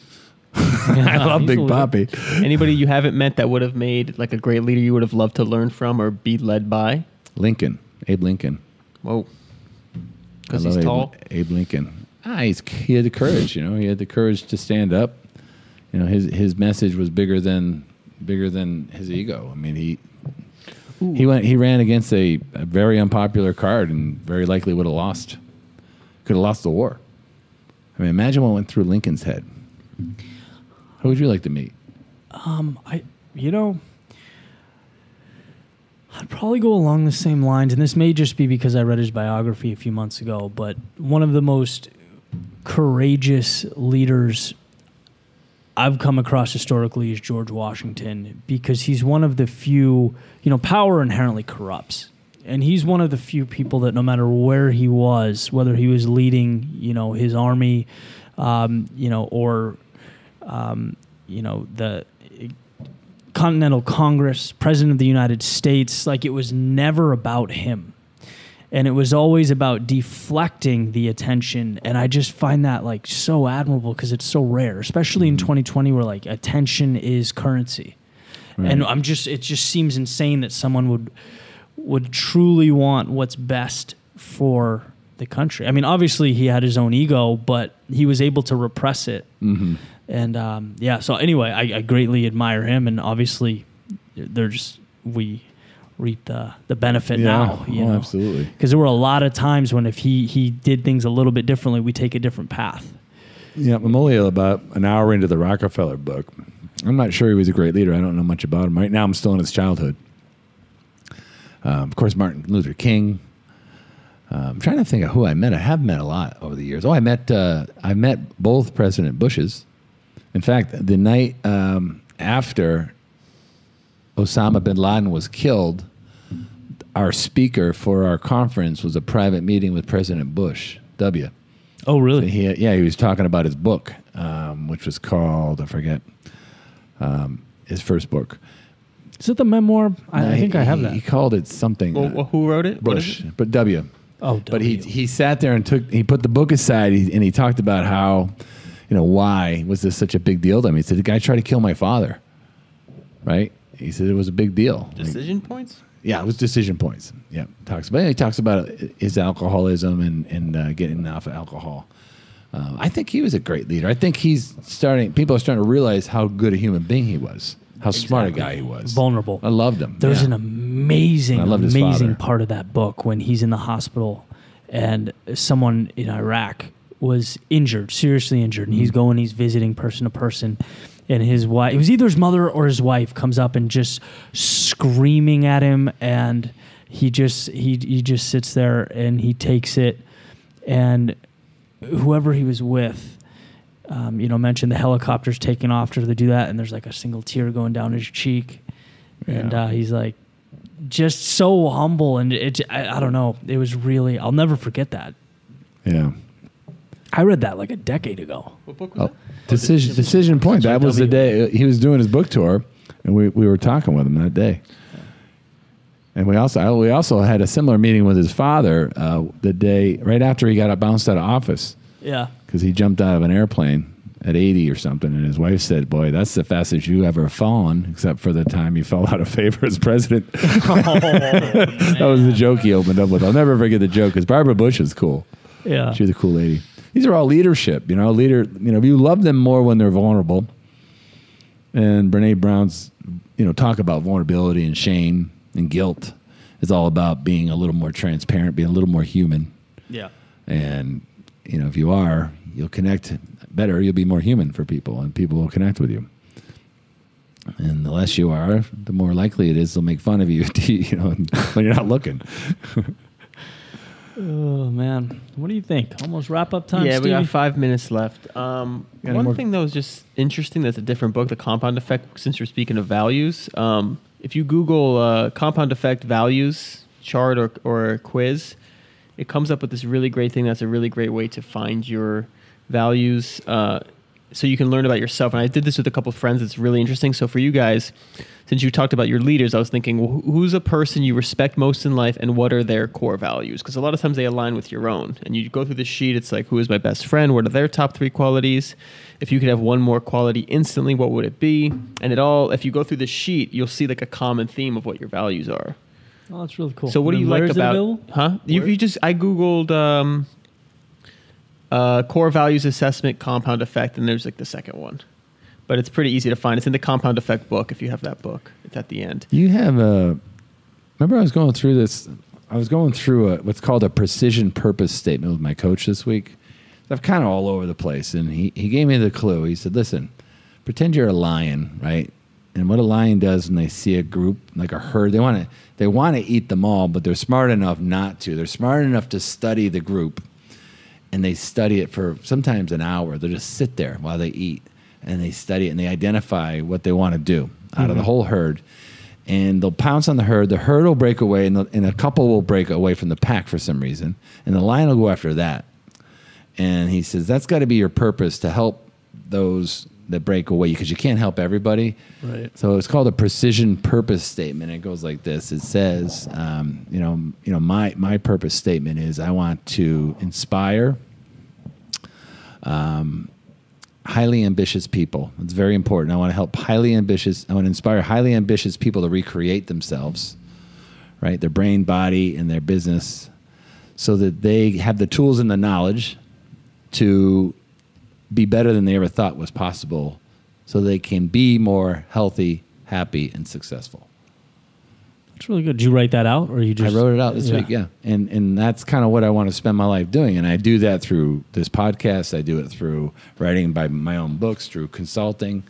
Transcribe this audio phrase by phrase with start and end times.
[0.56, 1.58] I love Big.
[1.58, 2.42] Papi.
[2.44, 5.12] Anybody you haven't met that would have made like a great leader you would have
[5.14, 7.04] loved to learn from or be led by?
[7.36, 8.58] Lincoln, Abe Lincoln.
[9.02, 9.26] Whoa.
[10.42, 11.14] Because he's Abe, tall.
[11.30, 12.06] Abe Lincoln.
[12.24, 13.56] Ah, he's, he had the courage.
[13.56, 15.14] You know, he had the courage to stand up.
[15.92, 17.84] You know, his his message was bigger than
[18.24, 19.48] bigger than his ego.
[19.50, 19.98] I mean, he
[20.98, 24.94] he went he ran against a, a very unpopular card and very likely would have
[24.94, 25.36] lost.
[26.24, 26.98] Could have lost the war.
[27.98, 29.44] I mean, imagine what went through Lincoln's head.
[31.04, 31.74] Who would you like to meet?
[32.86, 33.02] I,
[33.34, 33.78] you know,
[36.14, 38.96] I'd probably go along the same lines, and this may just be because I read
[38.96, 41.90] his biography a few months ago, but one of the most
[42.64, 44.54] courageous leaders
[45.76, 50.56] I've come across historically is George Washington because he's one of the few, you know,
[50.56, 52.08] power inherently corrupts.
[52.46, 55.86] And he's one of the few people that no matter where he was, whether he
[55.86, 57.88] was leading, you know, his army,
[58.38, 59.76] um, you know, or,
[60.46, 62.04] um, you know, the
[63.32, 67.92] Continental Congress, President of the United States, like it was never about him.
[68.70, 71.78] And it was always about deflecting the attention.
[71.84, 75.92] And I just find that like so admirable because it's so rare, especially in 2020
[75.92, 77.96] where like attention is currency.
[78.56, 81.10] And I'm just it just seems insane that someone would
[81.76, 84.84] would truly want what's best for
[85.18, 85.66] the country.
[85.66, 89.26] I mean, obviously he had his own ego, but he was able to repress it.
[89.42, 89.74] Mm-hmm.
[90.08, 93.64] And um, yeah, so anyway, I, I greatly admire him, and obviously,
[94.16, 95.42] they're just we
[95.98, 97.64] reap the the benefit now.
[97.68, 98.44] You oh, know, absolutely.
[98.44, 101.32] because there were a lot of times when if he he did things a little
[101.32, 102.92] bit differently, we take a different path.
[103.56, 106.26] Yeah, I'm only about an hour into the Rockefeller book.
[106.84, 107.94] I'm not sure he was a great leader.
[107.94, 108.76] I don't know much about him.
[108.76, 109.96] Right now, I'm still in his childhood.
[111.62, 113.20] Um, of course, Martin Luther King.
[114.30, 115.54] Uh, I'm trying to think of who I met.
[115.54, 116.84] I have met a lot over the years.
[116.84, 119.64] Oh, I met uh, I met both President Bushes.
[120.34, 122.92] In fact, the night um, after
[124.16, 125.84] Osama bin Laden was killed,
[126.96, 131.30] our speaker for our conference was a private meeting with President Bush W.
[131.86, 132.30] Oh, And really?
[132.30, 136.00] he, yeah, he was talking about his book, um, which was called I forget
[137.00, 138.38] um, his first book.
[139.20, 139.92] Is it the memoir?
[140.12, 140.92] I, No, I think he- I have that.
[140.92, 141.94] He called it something.
[141.94, 142.82] Well, uh, who wrote it?
[142.82, 143.36] Bush, it?
[143.36, 143.84] but W.
[144.22, 144.42] oh, w.
[144.50, 147.58] But he he sat there and took he put the book aside and he talked
[147.60, 148.30] about how,
[148.94, 150.76] you know, why was this such a big deal to him?
[150.76, 152.20] He said the guy tried to kill my father,
[153.24, 153.50] right?
[153.76, 154.88] He said it was a big deal.
[154.96, 155.82] Like, Decision points?
[156.04, 157.12] yeah, it was decision points.
[157.28, 158.68] Yeah, talks about he talks about
[158.98, 161.88] his alcoholism and and uh, getting off of alcohol.
[162.52, 163.88] Uh, I think he was a great leader.
[163.88, 165.12] I think he's starting.
[165.12, 168.30] People are starting to realize how good a human being he was, how smart a
[168.30, 168.92] guy he was.
[168.92, 169.40] Vulnerable.
[169.42, 169.96] I loved him.
[169.98, 170.26] There's Yeah.
[170.26, 172.24] an amazing, I loved his amazing father.
[172.26, 174.24] part of that book when he's in the hospital
[174.68, 176.66] and someone in Iraq
[177.04, 178.94] was injured, seriously injured, and he's Mm-hmm.
[178.98, 180.58] going, he's visiting person to person.
[181.08, 184.00] And his wife, it was either his mother or his wife, comes up and just
[184.32, 186.50] screaming at him, and
[186.88, 189.98] he just he he just sits there and he takes it,
[190.66, 191.14] and
[191.84, 193.18] whoever he was with,
[193.90, 196.92] um, you know, mentioned the helicopters taking off to do that, and there's like a
[196.92, 198.60] single tear going down his cheek,
[199.26, 200.14] and uh, he's like,
[200.88, 204.90] just so humble, and it, I, I don't know, it was really, I'll never forget
[204.92, 205.12] that.
[205.84, 206.12] yeah.
[207.16, 208.52] I read that like a decade ago.
[208.64, 209.46] What book was Oh, that?
[209.48, 210.64] decision decision point.
[210.64, 212.64] That was the day he was doing his book tour,
[213.04, 214.60] and we, we were talking with him that day.
[216.16, 219.96] And we also we also had a similar meeting with his father uh, the day
[219.98, 222.28] right after he got bounced out of office Yeah.
[222.46, 223.92] because he jumped out of an airplane
[224.26, 227.86] at 80 or something, and his wife said, "Boy, that's the fastest you ever fallen,
[227.90, 232.60] except for the time you fell out of favor as president." that was the joke
[232.60, 233.22] he opened up with.
[233.22, 235.26] I'll never forget the joke because Barbara Bush was cool.
[235.64, 235.92] Yeah.
[235.92, 236.62] She was a cool lady.
[236.94, 238.10] These are all leadership, you know.
[238.10, 240.46] Leader, you know, you love them more when they're vulnerable.
[241.74, 242.92] And Brene Brown's,
[243.36, 246.12] you know, talk about vulnerability and shame and guilt
[246.60, 249.52] is all about being a little more transparent, being a little more human.
[249.90, 250.08] Yeah.
[250.46, 251.04] And
[251.44, 253.16] you know, if you are, you'll connect
[253.54, 253.80] better.
[253.80, 256.08] You'll be more human for people, and people will connect with you.
[257.58, 260.46] And the less you are, the more likely it is they'll make fun of you.
[260.64, 261.10] You know,
[261.52, 262.22] when you're not looking.
[264.16, 266.00] Oh man, what do you think?
[266.02, 266.86] Almost wrap up time.
[266.86, 267.26] yeah, we got Stevie?
[267.26, 268.34] five minutes left.
[268.36, 272.38] Um, one thing that was just interesting that's a different book, The Compound Effect, since
[272.38, 273.48] we're speaking of values.
[273.54, 278.54] Um, if you Google uh, Compound Effect values chart or, or quiz,
[279.16, 281.86] it comes up with this really great thing that's a really great way to find
[281.88, 282.26] your
[282.68, 283.80] values uh,
[284.34, 285.32] so you can learn about yourself.
[285.32, 286.42] And I did this with a couple of friends.
[286.42, 287.12] It's really interesting.
[287.12, 287.92] So for you guys,
[288.46, 291.56] since you talked about your leaders, I was thinking, well, who's a person you respect
[291.56, 293.62] most in life and what are their core values?
[293.62, 295.16] Because a lot of times they align with your own.
[295.22, 297.32] And you go through the sheet, it's like, who is my best friend?
[297.32, 298.74] What are their top three qualities?
[299.20, 301.72] If you could have one more quality instantly, what would it be?
[302.00, 304.76] And it all, if you go through the sheet, you'll see like a common theme
[304.76, 305.76] of what your values are.
[306.32, 306.90] Oh, that's really cool.
[306.90, 308.00] So what do you like about?
[308.10, 308.38] Huh?
[308.46, 310.26] You, you just I googled um,
[311.74, 315.00] uh, core values assessment compound effect, and there's like the second one,
[315.66, 316.56] but it's pretty easy to find.
[316.56, 318.52] It's in the compound effect book if you have that book.
[318.64, 319.26] It's at the end.
[319.30, 320.16] You have a.
[321.00, 322.08] Remember, I was going through this.
[322.48, 326.06] I was going through a, what's called a precision purpose statement with my coach this
[326.06, 326.36] week.
[326.90, 329.42] I'm kind of all over the place, and he, he gave me the clue.
[329.42, 330.10] He said, "Listen,
[330.64, 332.12] pretend you're a lion, right?
[332.54, 335.42] and what a lion does when they see a group like a herd, they want
[335.42, 338.36] to they want to eat them all, but they're smart enough not to.
[338.36, 340.22] They're smart enough to study the group,
[341.14, 343.16] and they study it for sometimes an hour.
[343.16, 344.62] They'll just sit there while they eat,
[345.00, 347.94] and they study it and they identify what they want to do out of the
[347.94, 348.04] mm-hmm.
[348.04, 348.60] whole herd.
[349.24, 350.48] And they'll pounce on the herd.
[350.48, 353.46] The herd will break away, and, and a couple will break away from the pack
[353.46, 355.64] for some reason, and the lion will go after that.
[356.58, 358.90] And he says that's got to be your purpose to help
[359.28, 361.96] those that break away because you can't help everybody.
[362.22, 362.56] Right.
[362.58, 364.70] So it's called a precision purpose statement.
[364.70, 365.52] It goes like this.
[365.52, 370.16] It says, um, you know, you know, my my purpose statement is I want to
[370.20, 370.96] inspire
[372.64, 373.30] um,
[374.06, 375.32] highly ambitious people.
[375.42, 376.12] It's very important.
[376.12, 377.46] I want to help highly ambitious.
[377.48, 380.36] I want to inspire highly ambitious people to recreate themselves,
[381.20, 381.40] right?
[381.40, 383.30] Their brain, body, and their business,
[383.96, 386.18] so that they have the tools and the knowledge
[386.92, 387.54] to
[388.34, 390.20] be better than they ever thought was possible
[390.66, 394.08] so they can be more healthy, happy, and successful.
[395.34, 395.78] That's really good.
[395.78, 396.94] Did you write that out, or you just?
[396.94, 397.86] I wrote it out this week, yeah.
[398.04, 400.36] And and that's kind of what I want to spend my life doing.
[400.36, 402.36] And I do that through this podcast.
[402.36, 405.64] I do it through writing by my own books, through consulting.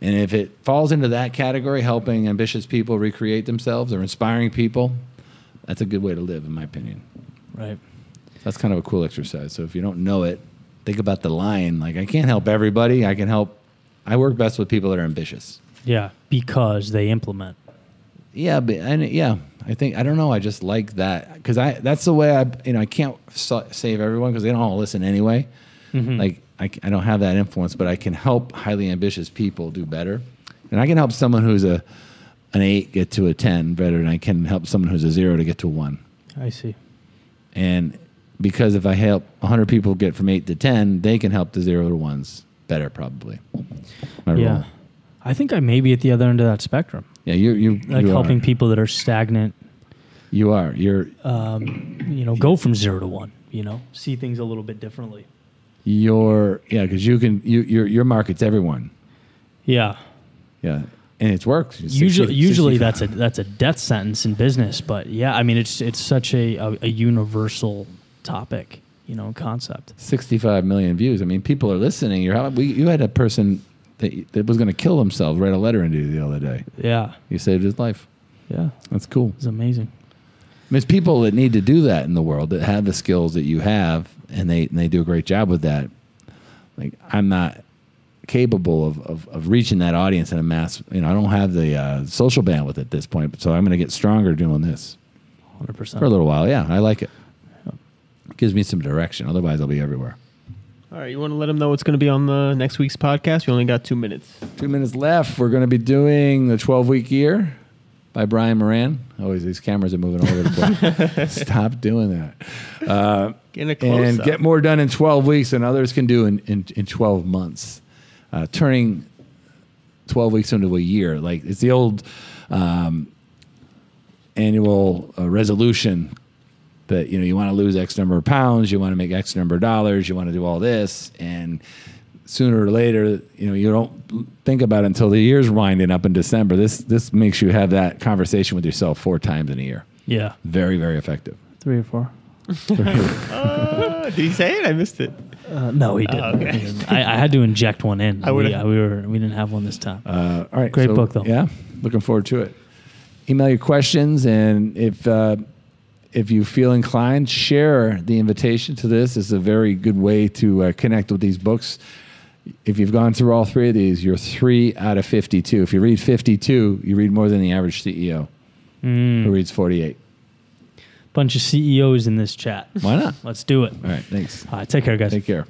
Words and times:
And 0.00 0.14
if 0.14 0.34
it 0.34 0.50
falls 0.62 0.92
into 0.92 1.08
that 1.08 1.32
category, 1.32 1.82
helping 1.82 2.28
ambitious 2.28 2.66
people 2.66 2.98
recreate 2.98 3.46
themselves 3.46 3.92
or 3.92 4.02
inspiring 4.02 4.50
people, 4.50 4.92
that's 5.64 5.80
a 5.80 5.86
good 5.86 6.02
way 6.02 6.14
to 6.14 6.20
live, 6.20 6.44
in 6.44 6.52
my 6.52 6.64
opinion. 6.64 7.02
Right. 7.54 7.78
That's 8.44 8.56
kind 8.56 8.72
of 8.72 8.78
a 8.78 8.82
cool 8.82 9.04
exercise. 9.04 9.52
So 9.52 9.62
if 9.62 9.74
you 9.74 9.82
don't 9.82 10.04
know 10.04 10.22
it, 10.22 10.40
think 10.86 10.98
about 10.98 11.20
the 11.20 11.28
line. 11.28 11.80
Like 11.80 11.96
I 11.96 12.06
can't 12.06 12.26
help 12.26 12.48
everybody. 12.48 13.04
I 13.04 13.14
can 13.14 13.28
help. 13.28 13.58
I 14.06 14.16
work 14.16 14.36
best 14.36 14.58
with 14.58 14.68
people 14.68 14.90
that 14.90 14.98
are 14.98 15.04
ambitious. 15.04 15.60
Yeah, 15.84 16.10
because 16.30 16.92
they 16.92 17.10
implement. 17.10 17.56
Yeah, 18.32 18.60
but 18.60 18.76
and 18.76 19.06
yeah, 19.06 19.36
I 19.66 19.74
think 19.74 19.96
I 19.96 20.02
don't 20.02 20.16
know. 20.16 20.32
I 20.32 20.38
just 20.38 20.62
like 20.62 20.94
that 20.96 21.34
because 21.34 21.58
I 21.58 21.72
that's 21.72 22.04
the 22.04 22.14
way 22.14 22.34
I 22.34 22.46
you 22.64 22.72
know 22.72 22.80
I 22.80 22.86
can't 22.86 23.16
so, 23.32 23.66
save 23.72 24.00
everyone 24.00 24.32
because 24.32 24.44
they 24.44 24.52
don't 24.52 24.60
all 24.60 24.78
listen 24.78 25.02
anyway. 25.02 25.48
Mm-hmm. 25.92 26.18
Like 26.18 26.42
I, 26.58 26.70
I 26.82 26.90
don't 26.90 27.02
have 27.02 27.20
that 27.20 27.36
influence, 27.36 27.74
but 27.74 27.86
I 27.86 27.96
can 27.96 28.14
help 28.14 28.52
highly 28.52 28.90
ambitious 28.90 29.28
people 29.28 29.70
do 29.70 29.84
better, 29.84 30.20
and 30.70 30.80
I 30.80 30.86
can 30.86 30.96
help 30.96 31.12
someone 31.12 31.42
who's 31.42 31.64
a 31.64 31.82
an 32.52 32.62
eight 32.62 32.92
get 32.92 33.10
to 33.12 33.26
a 33.26 33.34
ten 33.34 33.74
better 33.74 33.98
than 33.98 34.08
I 34.08 34.18
can 34.18 34.44
help 34.44 34.66
someone 34.66 34.90
who's 34.90 35.04
a 35.04 35.10
zero 35.10 35.36
to 35.36 35.44
get 35.44 35.58
to 35.58 35.66
a 35.66 35.70
one. 35.70 35.98
I 36.38 36.50
see. 36.50 36.74
And 37.54 37.98
because 38.40 38.74
if 38.74 38.86
I 38.86 38.94
help 38.94 39.24
100 39.40 39.68
people 39.68 39.94
get 39.94 40.14
from 40.14 40.28
8 40.28 40.46
to 40.46 40.54
10, 40.54 41.00
they 41.02 41.18
can 41.18 41.32
help 41.32 41.52
the 41.52 41.60
0 41.62 41.88
to 41.88 41.94
1s 41.96 42.42
better, 42.68 42.90
probably. 42.90 43.38
My 44.26 44.34
Yeah. 44.34 44.52
role. 44.54 44.64
I 45.24 45.34
think 45.34 45.52
I 45.52 45.60
may 45.60 45.80
be 45.80 45.92
at 45.92 46.00
the 46.00 46.12
other 46.12 46.26
end 46.26 46.40
of 46.40 46.46
that 46.46 46.62
spectrum, 46.62 47.04
Yeah, 47.24 47.34
you, 47.34 47.52
you, 47.52 47.80
like 47.88 48.02
you 48.06 48.10
helping 48.12 48.38
are. 48.38 48.40
people 48.44 48.68
that 48.68 48.78
are 48.78 48.86
stagnant. 48.86 49.54
You 50.30 50.52
are. 50.52 50.72
You're, 50.74 51.08
Um, 51.24 51.98
you 52.08 52.24
know, 52.24 52.36
go 52.36 52.56
from 52.56 52.74
zero 52.74 53.00
to 53.00 53.06
one. 53.06 53.32
You 53.50 53.62
know, 53.64 53.80
see 53.92 54.16
things 54.16 54.38
a 54.38 54.44
little 54.44 54.62
bit 54.62 54.80
differently. 54.80 55.24
you're, 55.84 56.60
yeah, 56.68 56.82
because 56.82 57.06
you 57.06 57.18
can, 57.18 57.40
you, 57.44 57.60
your, 57.62 57.86
your 57.86 58.04
market's 58.04 58.42
everyone. 58.42 58.90
Yeah. 59.64 59.96
Yeah. 60.62 60.82
And 61.20 61.32
it 61.32 61.46
works. 61.46 61.80
It's 61.80 61.94
Usually, 61.94 62.28
60 62.28 62.34
usually 62.34 62.74
65. 62.78 62.78
that's 62.78 63.00
a 63.00 63.16
that's 63.16 63.38
a 63.38 63.44
death 63.44 63.78
sentence 63.78 64.26
in 64.26 64.34
business, 64.34 64.80
but 64.82 65.06
yeah, 65.06 65.34
I 65.34 65.44
mean 65.44 65.56
it's 65.56 65.80
it's 65.80 65.98
such 65.98 66.34
a 66.34 66.56
a, 66.56 66.76
a 66.82 66.88
universal 66.88 67.86
topic, 68.26 68.80
you 69.06 69.14
know, 69.14 69.32
concept. 69.34 69.94
65 69.96 70.64
million 70.64 70.96
views. 70.96 71.22
I 71.22 71.24
mean, 71.24 71.40
people 71.42 71.72
are 71.72 71.76
listening. 71.76 72.22
You're, 72.22 72.50
we, 72.50 72.64
you 72.66 72.88
had 72.88 73.00
a 73.00 73.08
person 73.08 73.64
that, 73.98 74.32
that 74.32 74.46
was 74.46 74.56
going 74.58 74.68
to 74.68 74.74
kill 74.74 74.98
themselves 74.98 75.38
write 75.38 75.52
a 75.52 75.56
letter 75.58 75.82
into 75.82 75.98
you 75.98 76.10
the 76.12 76.24
other 76.24 76.38
day. 76.40 76.64
Yeah, 76.76 77.14
You 77.30 77.38
saved 77.38 77.62
his 77.64 77.78
life. 77.78 78.06
yeah, 78.48 78.70
That's 78.90 79.06
cool. 79.06 79.32
it's 79.36 79.46
amazing. 79.46 79.90
There's 80.70 80.84
people 80.84 81.20
that 81.22 81.32
need 81.32 81.52
to 81.52 81.60
do 81.60 81.82
that 81.82 82.04
in 82.06 82.14
the 82.14 82.22
world 82.22 82.50
that 82.50 82.62
have 82.62 82.84
the 82.84 82.92
skills 82.92 83.34
that 83.34 83.44
you 83.44 83.60
have, 83.60 84.08
and 84.28 84.50
they 84.50 84.62
and 84.66 84.76
they 84.76 84.88
do 84.88 85.00
a 85.00 85.04
great 85.04 85.24
job 85.24 85.48
with 85.48 85.62
that. 85.62 85.88
Like 86.76 86.94
I'm 87.12 87.28
not 87.28 87.60
capable 88.26 88.84
of, 88.84 88.98
of, 89.06 89.28
of 89.28 89.46
reaching 89.48 89.78
that 89.78 89.94
audience 89.94 90.32
in 90.32 90.38
a 90.38 90.42
mass. 90.42 90.82
You 90.90 91.02
know, 91.02 91.08
I 91.08 91.12
don't 91.12 91.30
have 91.30 91.52
the 91.52 91.76
uh, 91.76 92.06
social 92.06 92.42
bandwidth 92.42 92.78
at 92.78 92.90
this 92.90 93.06
point, 93.06 93.40
so 93.40 93.52
I'm 93.52 93.62
going 93.64 93.70
to 93.78 93.84
get 93.84 93.92
stronger 93.92 94.34
doing 94.34 94.62
this 94.62 94.98
100%. 95.62 95.98
for 96.00 96.04
a 96.04 96.08
little 96.08 96.26
while. 96.26 96.48
Yeah, 96.48 96.66
I 96.68 96.80
like 96.80 97.02
it. 97.02 97.10
Gives 98.36 98.54
me 98.54 98.62
some 98.62 98.80
direction. 98.80 99.26
Otherwise, 99.26 99.60
I'll 99.60 99.66
be 99.66 99.80
everywhere. 99.80 100.16
All 100.92 100.98
right, 100.98 101.10
you 101.10 101.18
want 101.18 101.32
to 101.32 101.34
let 101.34 101.46
them 101.46 101.58
know 101.58 101.70
what's 101.70 101.82
going 101.82 101.92
to 101.92 101.98
be 101.98 102.08
on 102.08 102.26
the 102.26 102.54
next 102.54 102.78
week's 102.78 102.96
podcast? 102.96 103.46
We 103.46 103.52
only 103.52 103.64
got 103.64 103.84
two 103.84 103.96
minutes. 103.96 104.32
Two 104.56 104.68
minutes 104.68 104.94
left. 104.94 105.38
We're 105.38 105.48
going 105.48 105.62
to 105.62 105.66
be 105.66 105.78
doing 105.78 106.48
the 106.48 106.56
12 106.56 106.88
week 106.88 107.10
year 107.10 107.56
by 108.12 108.24
Brian 108.24 108.56
Moran. 108.56 109.00
Always 109.20 109.44
these 109.44 109.60
cameras 109.60 109.92
are 109.92 109.98
moving 109.98 110.26
all 110.26 110.34
over 110.34 110.42
the 110.44 111.10
place. 111.14 111.42
Stop 111.42 111.80
doing 111.80 112.10
that. 112.18 112.88
Uh, 112.88 113.32
close 113.52 113.80
and 113.82 114.22
get 114.22 114.40
more 114.40 114.60
done 114.60 114.80
in 114.80 114.88
12 114.88 115.26
weeks 115.26 115.50
than 115.50 115.64
others 115.64 115.92
can 115.92 116.06
do 116.06 116.24
in, 116.24 116.38
in, 116.46 116.64
in 116.76 116.86
12 116.86 117.26
months. 117.26 117.82
Uh, 118.32 118.46
turning 118.52 119.04
12 120.08 120.32
weeks 120.32 120.52
into 120.52 120.74
a 120.76 120.80
year. 120.80 121.20
Like 121.20 121.44
it's 121.44 121.60
the 121.60 121.72
old 121.72 122.02
um, 122.48 123.12
annual 124.36 125.12
uh, 125.18 125.28
resolution 125.28 126.16
that 126.88 127.08
you 127.08 127.18
know 127.18 127.24
you 127.24 127.36
want 127.36 127.48
to 127.50 127.54
lose 127.54 127.76
X 127.76 127.96
number 127.98 128.16
of 128.16 128.24
pounds, 128.24 128.70
you 128.72 128.78
want 128.80 128.92
to 128.92 128.96
make 128.96 129.10
X 129.12 129.34
number 129.36 129.54
of 129.56 129.60
dollars, 129.60 130.08
you 130.08 130.14
want 130.14 130.28
to 130.28 130.32
do 130.32 130.44
all 130.44 130.58
this, 130.58 131.10
and 131.18 131.60
sooner 132.24 132.60
or 132.64 132.70
later, 132.70 133.20
you 133.36 133.46
know, 133.48 133.54
you 133.54 133.70
don't 133.70 134.28
think 134.44 134.60
about 134.62 134.82
it 134.82 134.88
until 134.88 135.08
the 135.10 135.20
year's 135.20 135.48
winding 135.48 135.90
up 135.92 136.04
in 136.04 136.12
December. 136.12 136.56
This 136.56 136.78
this 136.78 137.12
makes 137.12 137.40
you 137.42 137.50
have 137.50 137.70
that 137.70 138.00
conversation 138.00 138.56
with 138.56 138.64
yourself 138.64 138.98
four 138.98 139.18
times 139.18 139.50
in 139.50 139.58
a 139.58 139.62
year. 139.62 139.84
Yeah, 140.06 140.34
Very 140.44 140.76
very 140.78 140.96
effective. 140.98 141.36
three 141.60 141.78
or 141.78 141.82
four. 141.84 142.10
Uh, 142.48 144.04
did 144.04 144.14
he 144.14 144.32
say 144.32 144.52
it? 144.58 144.66
I 144.66 144.72
missed 144.72 145.00
it. 145.00 145.10
Uh, 145.50 145.70
no, 145.70 145.96
he 145.96 146.06
didn't. 146.06 146.24
Oh, 146.24 146.28
okay. 146.38 146.58
He 146.58 146.66
didn't. 146.66 146.92
I, 146.92 147.14
I 147.14 147.16
had 147.16 147.32
to 147.32 147.42
inject 147.42 147.84
one 147.84 148.00
in. 148.00 148.24
I 148.24 148.30
we, 148.32 148.44
would've- 148.44 148.54
uh, 148.54 148.66
we 148.66 148.78
were 148.78 149.00
we 149.02 149.18
didn't 149.18 149.34
have 149.34 149.52
one 149.52 149.64
this 149.64 149.78
time. 149.78 150.02
Uh, 150.06 150.44
all 150.52 150.60
right, 150.60 150.72
Great 150.72 150.90
book, 150.90 151.12
though. 151.12 151.24
Yeah, 151.24 151.46
looking 151.82 152.00
forward 152.00 152.26
to 152.26 152.42
it. 152.42 152.54
Email 153.28 153.48
your 153.48 153.58
questions, 153.58 154.26
and 154.26 154.76
if 154.76 155.06
uh, 155.08 155.36
if 156.16 156.30
you 156.30 156.44
feel 156.44 156.72
inclined, 156.72 157.28
share 157.28 158.00
the 158.02 158.18
invitation 158.18 158.74
to 158.76 158.88
this. 158.88 159.16
It's 159.16 159.30
a 159.32 159.38
very 159.38 159.74
good 159.74 159.96
way 159.98 160.26
to 160.28 160.64
uh, 160.64 160.72
connect 160.72 161.12
with 161.12 161.20
these 161.20 161.38
books. 161.38 161.78
If 162.64 162.78
you've 162.78 162.90
gone 162.92 163.12
through 163.12 163.32
all 163.32 163.44
three 163.44 163.68
of 163.68 163.74
these, 163.74 164.02
you're 164.04 164.16
three 164.16 164.74
out 164.76 164.98
of 164.98 165.04
fifty-two. 165.06 165.62
If 165.62 165.72
you 165.72 165.80
read 165.80 166.00
fifty-two, 166.00 166.80
you 166.82 166.96
read 166.96 167.12
more 167.12 167.28
than 167.28 167.40
the 167.40 167.52
average 167.52 167.82
CEO 167.84 168.28
Mm. 168.82 169.24
who 169.24 169.30
reads 169.30 169.50
forty-eight. 169.50 169.96
Bunch 171.12 171.34
of 171.34 171.40
CEOs 171.42 172.06
in 172.06 172.16
this 172.16 172.36
chat. 172.36 172.68
Why 172.82 172.96
not? 172.96 173.14
Let's 173.24 173.42
do 173.42 173.64
it. 173.64 173.72
All 173.84 173.90
right, 173.90 174.04
thanks. 174.04 174.46
All 174.52 174.58
right, 174.58 174.68
take 174.68 174.84
care, 174.84 174.96
guys. 174.96 175.10
Take 175.12 175.24
care. 175.26 175.46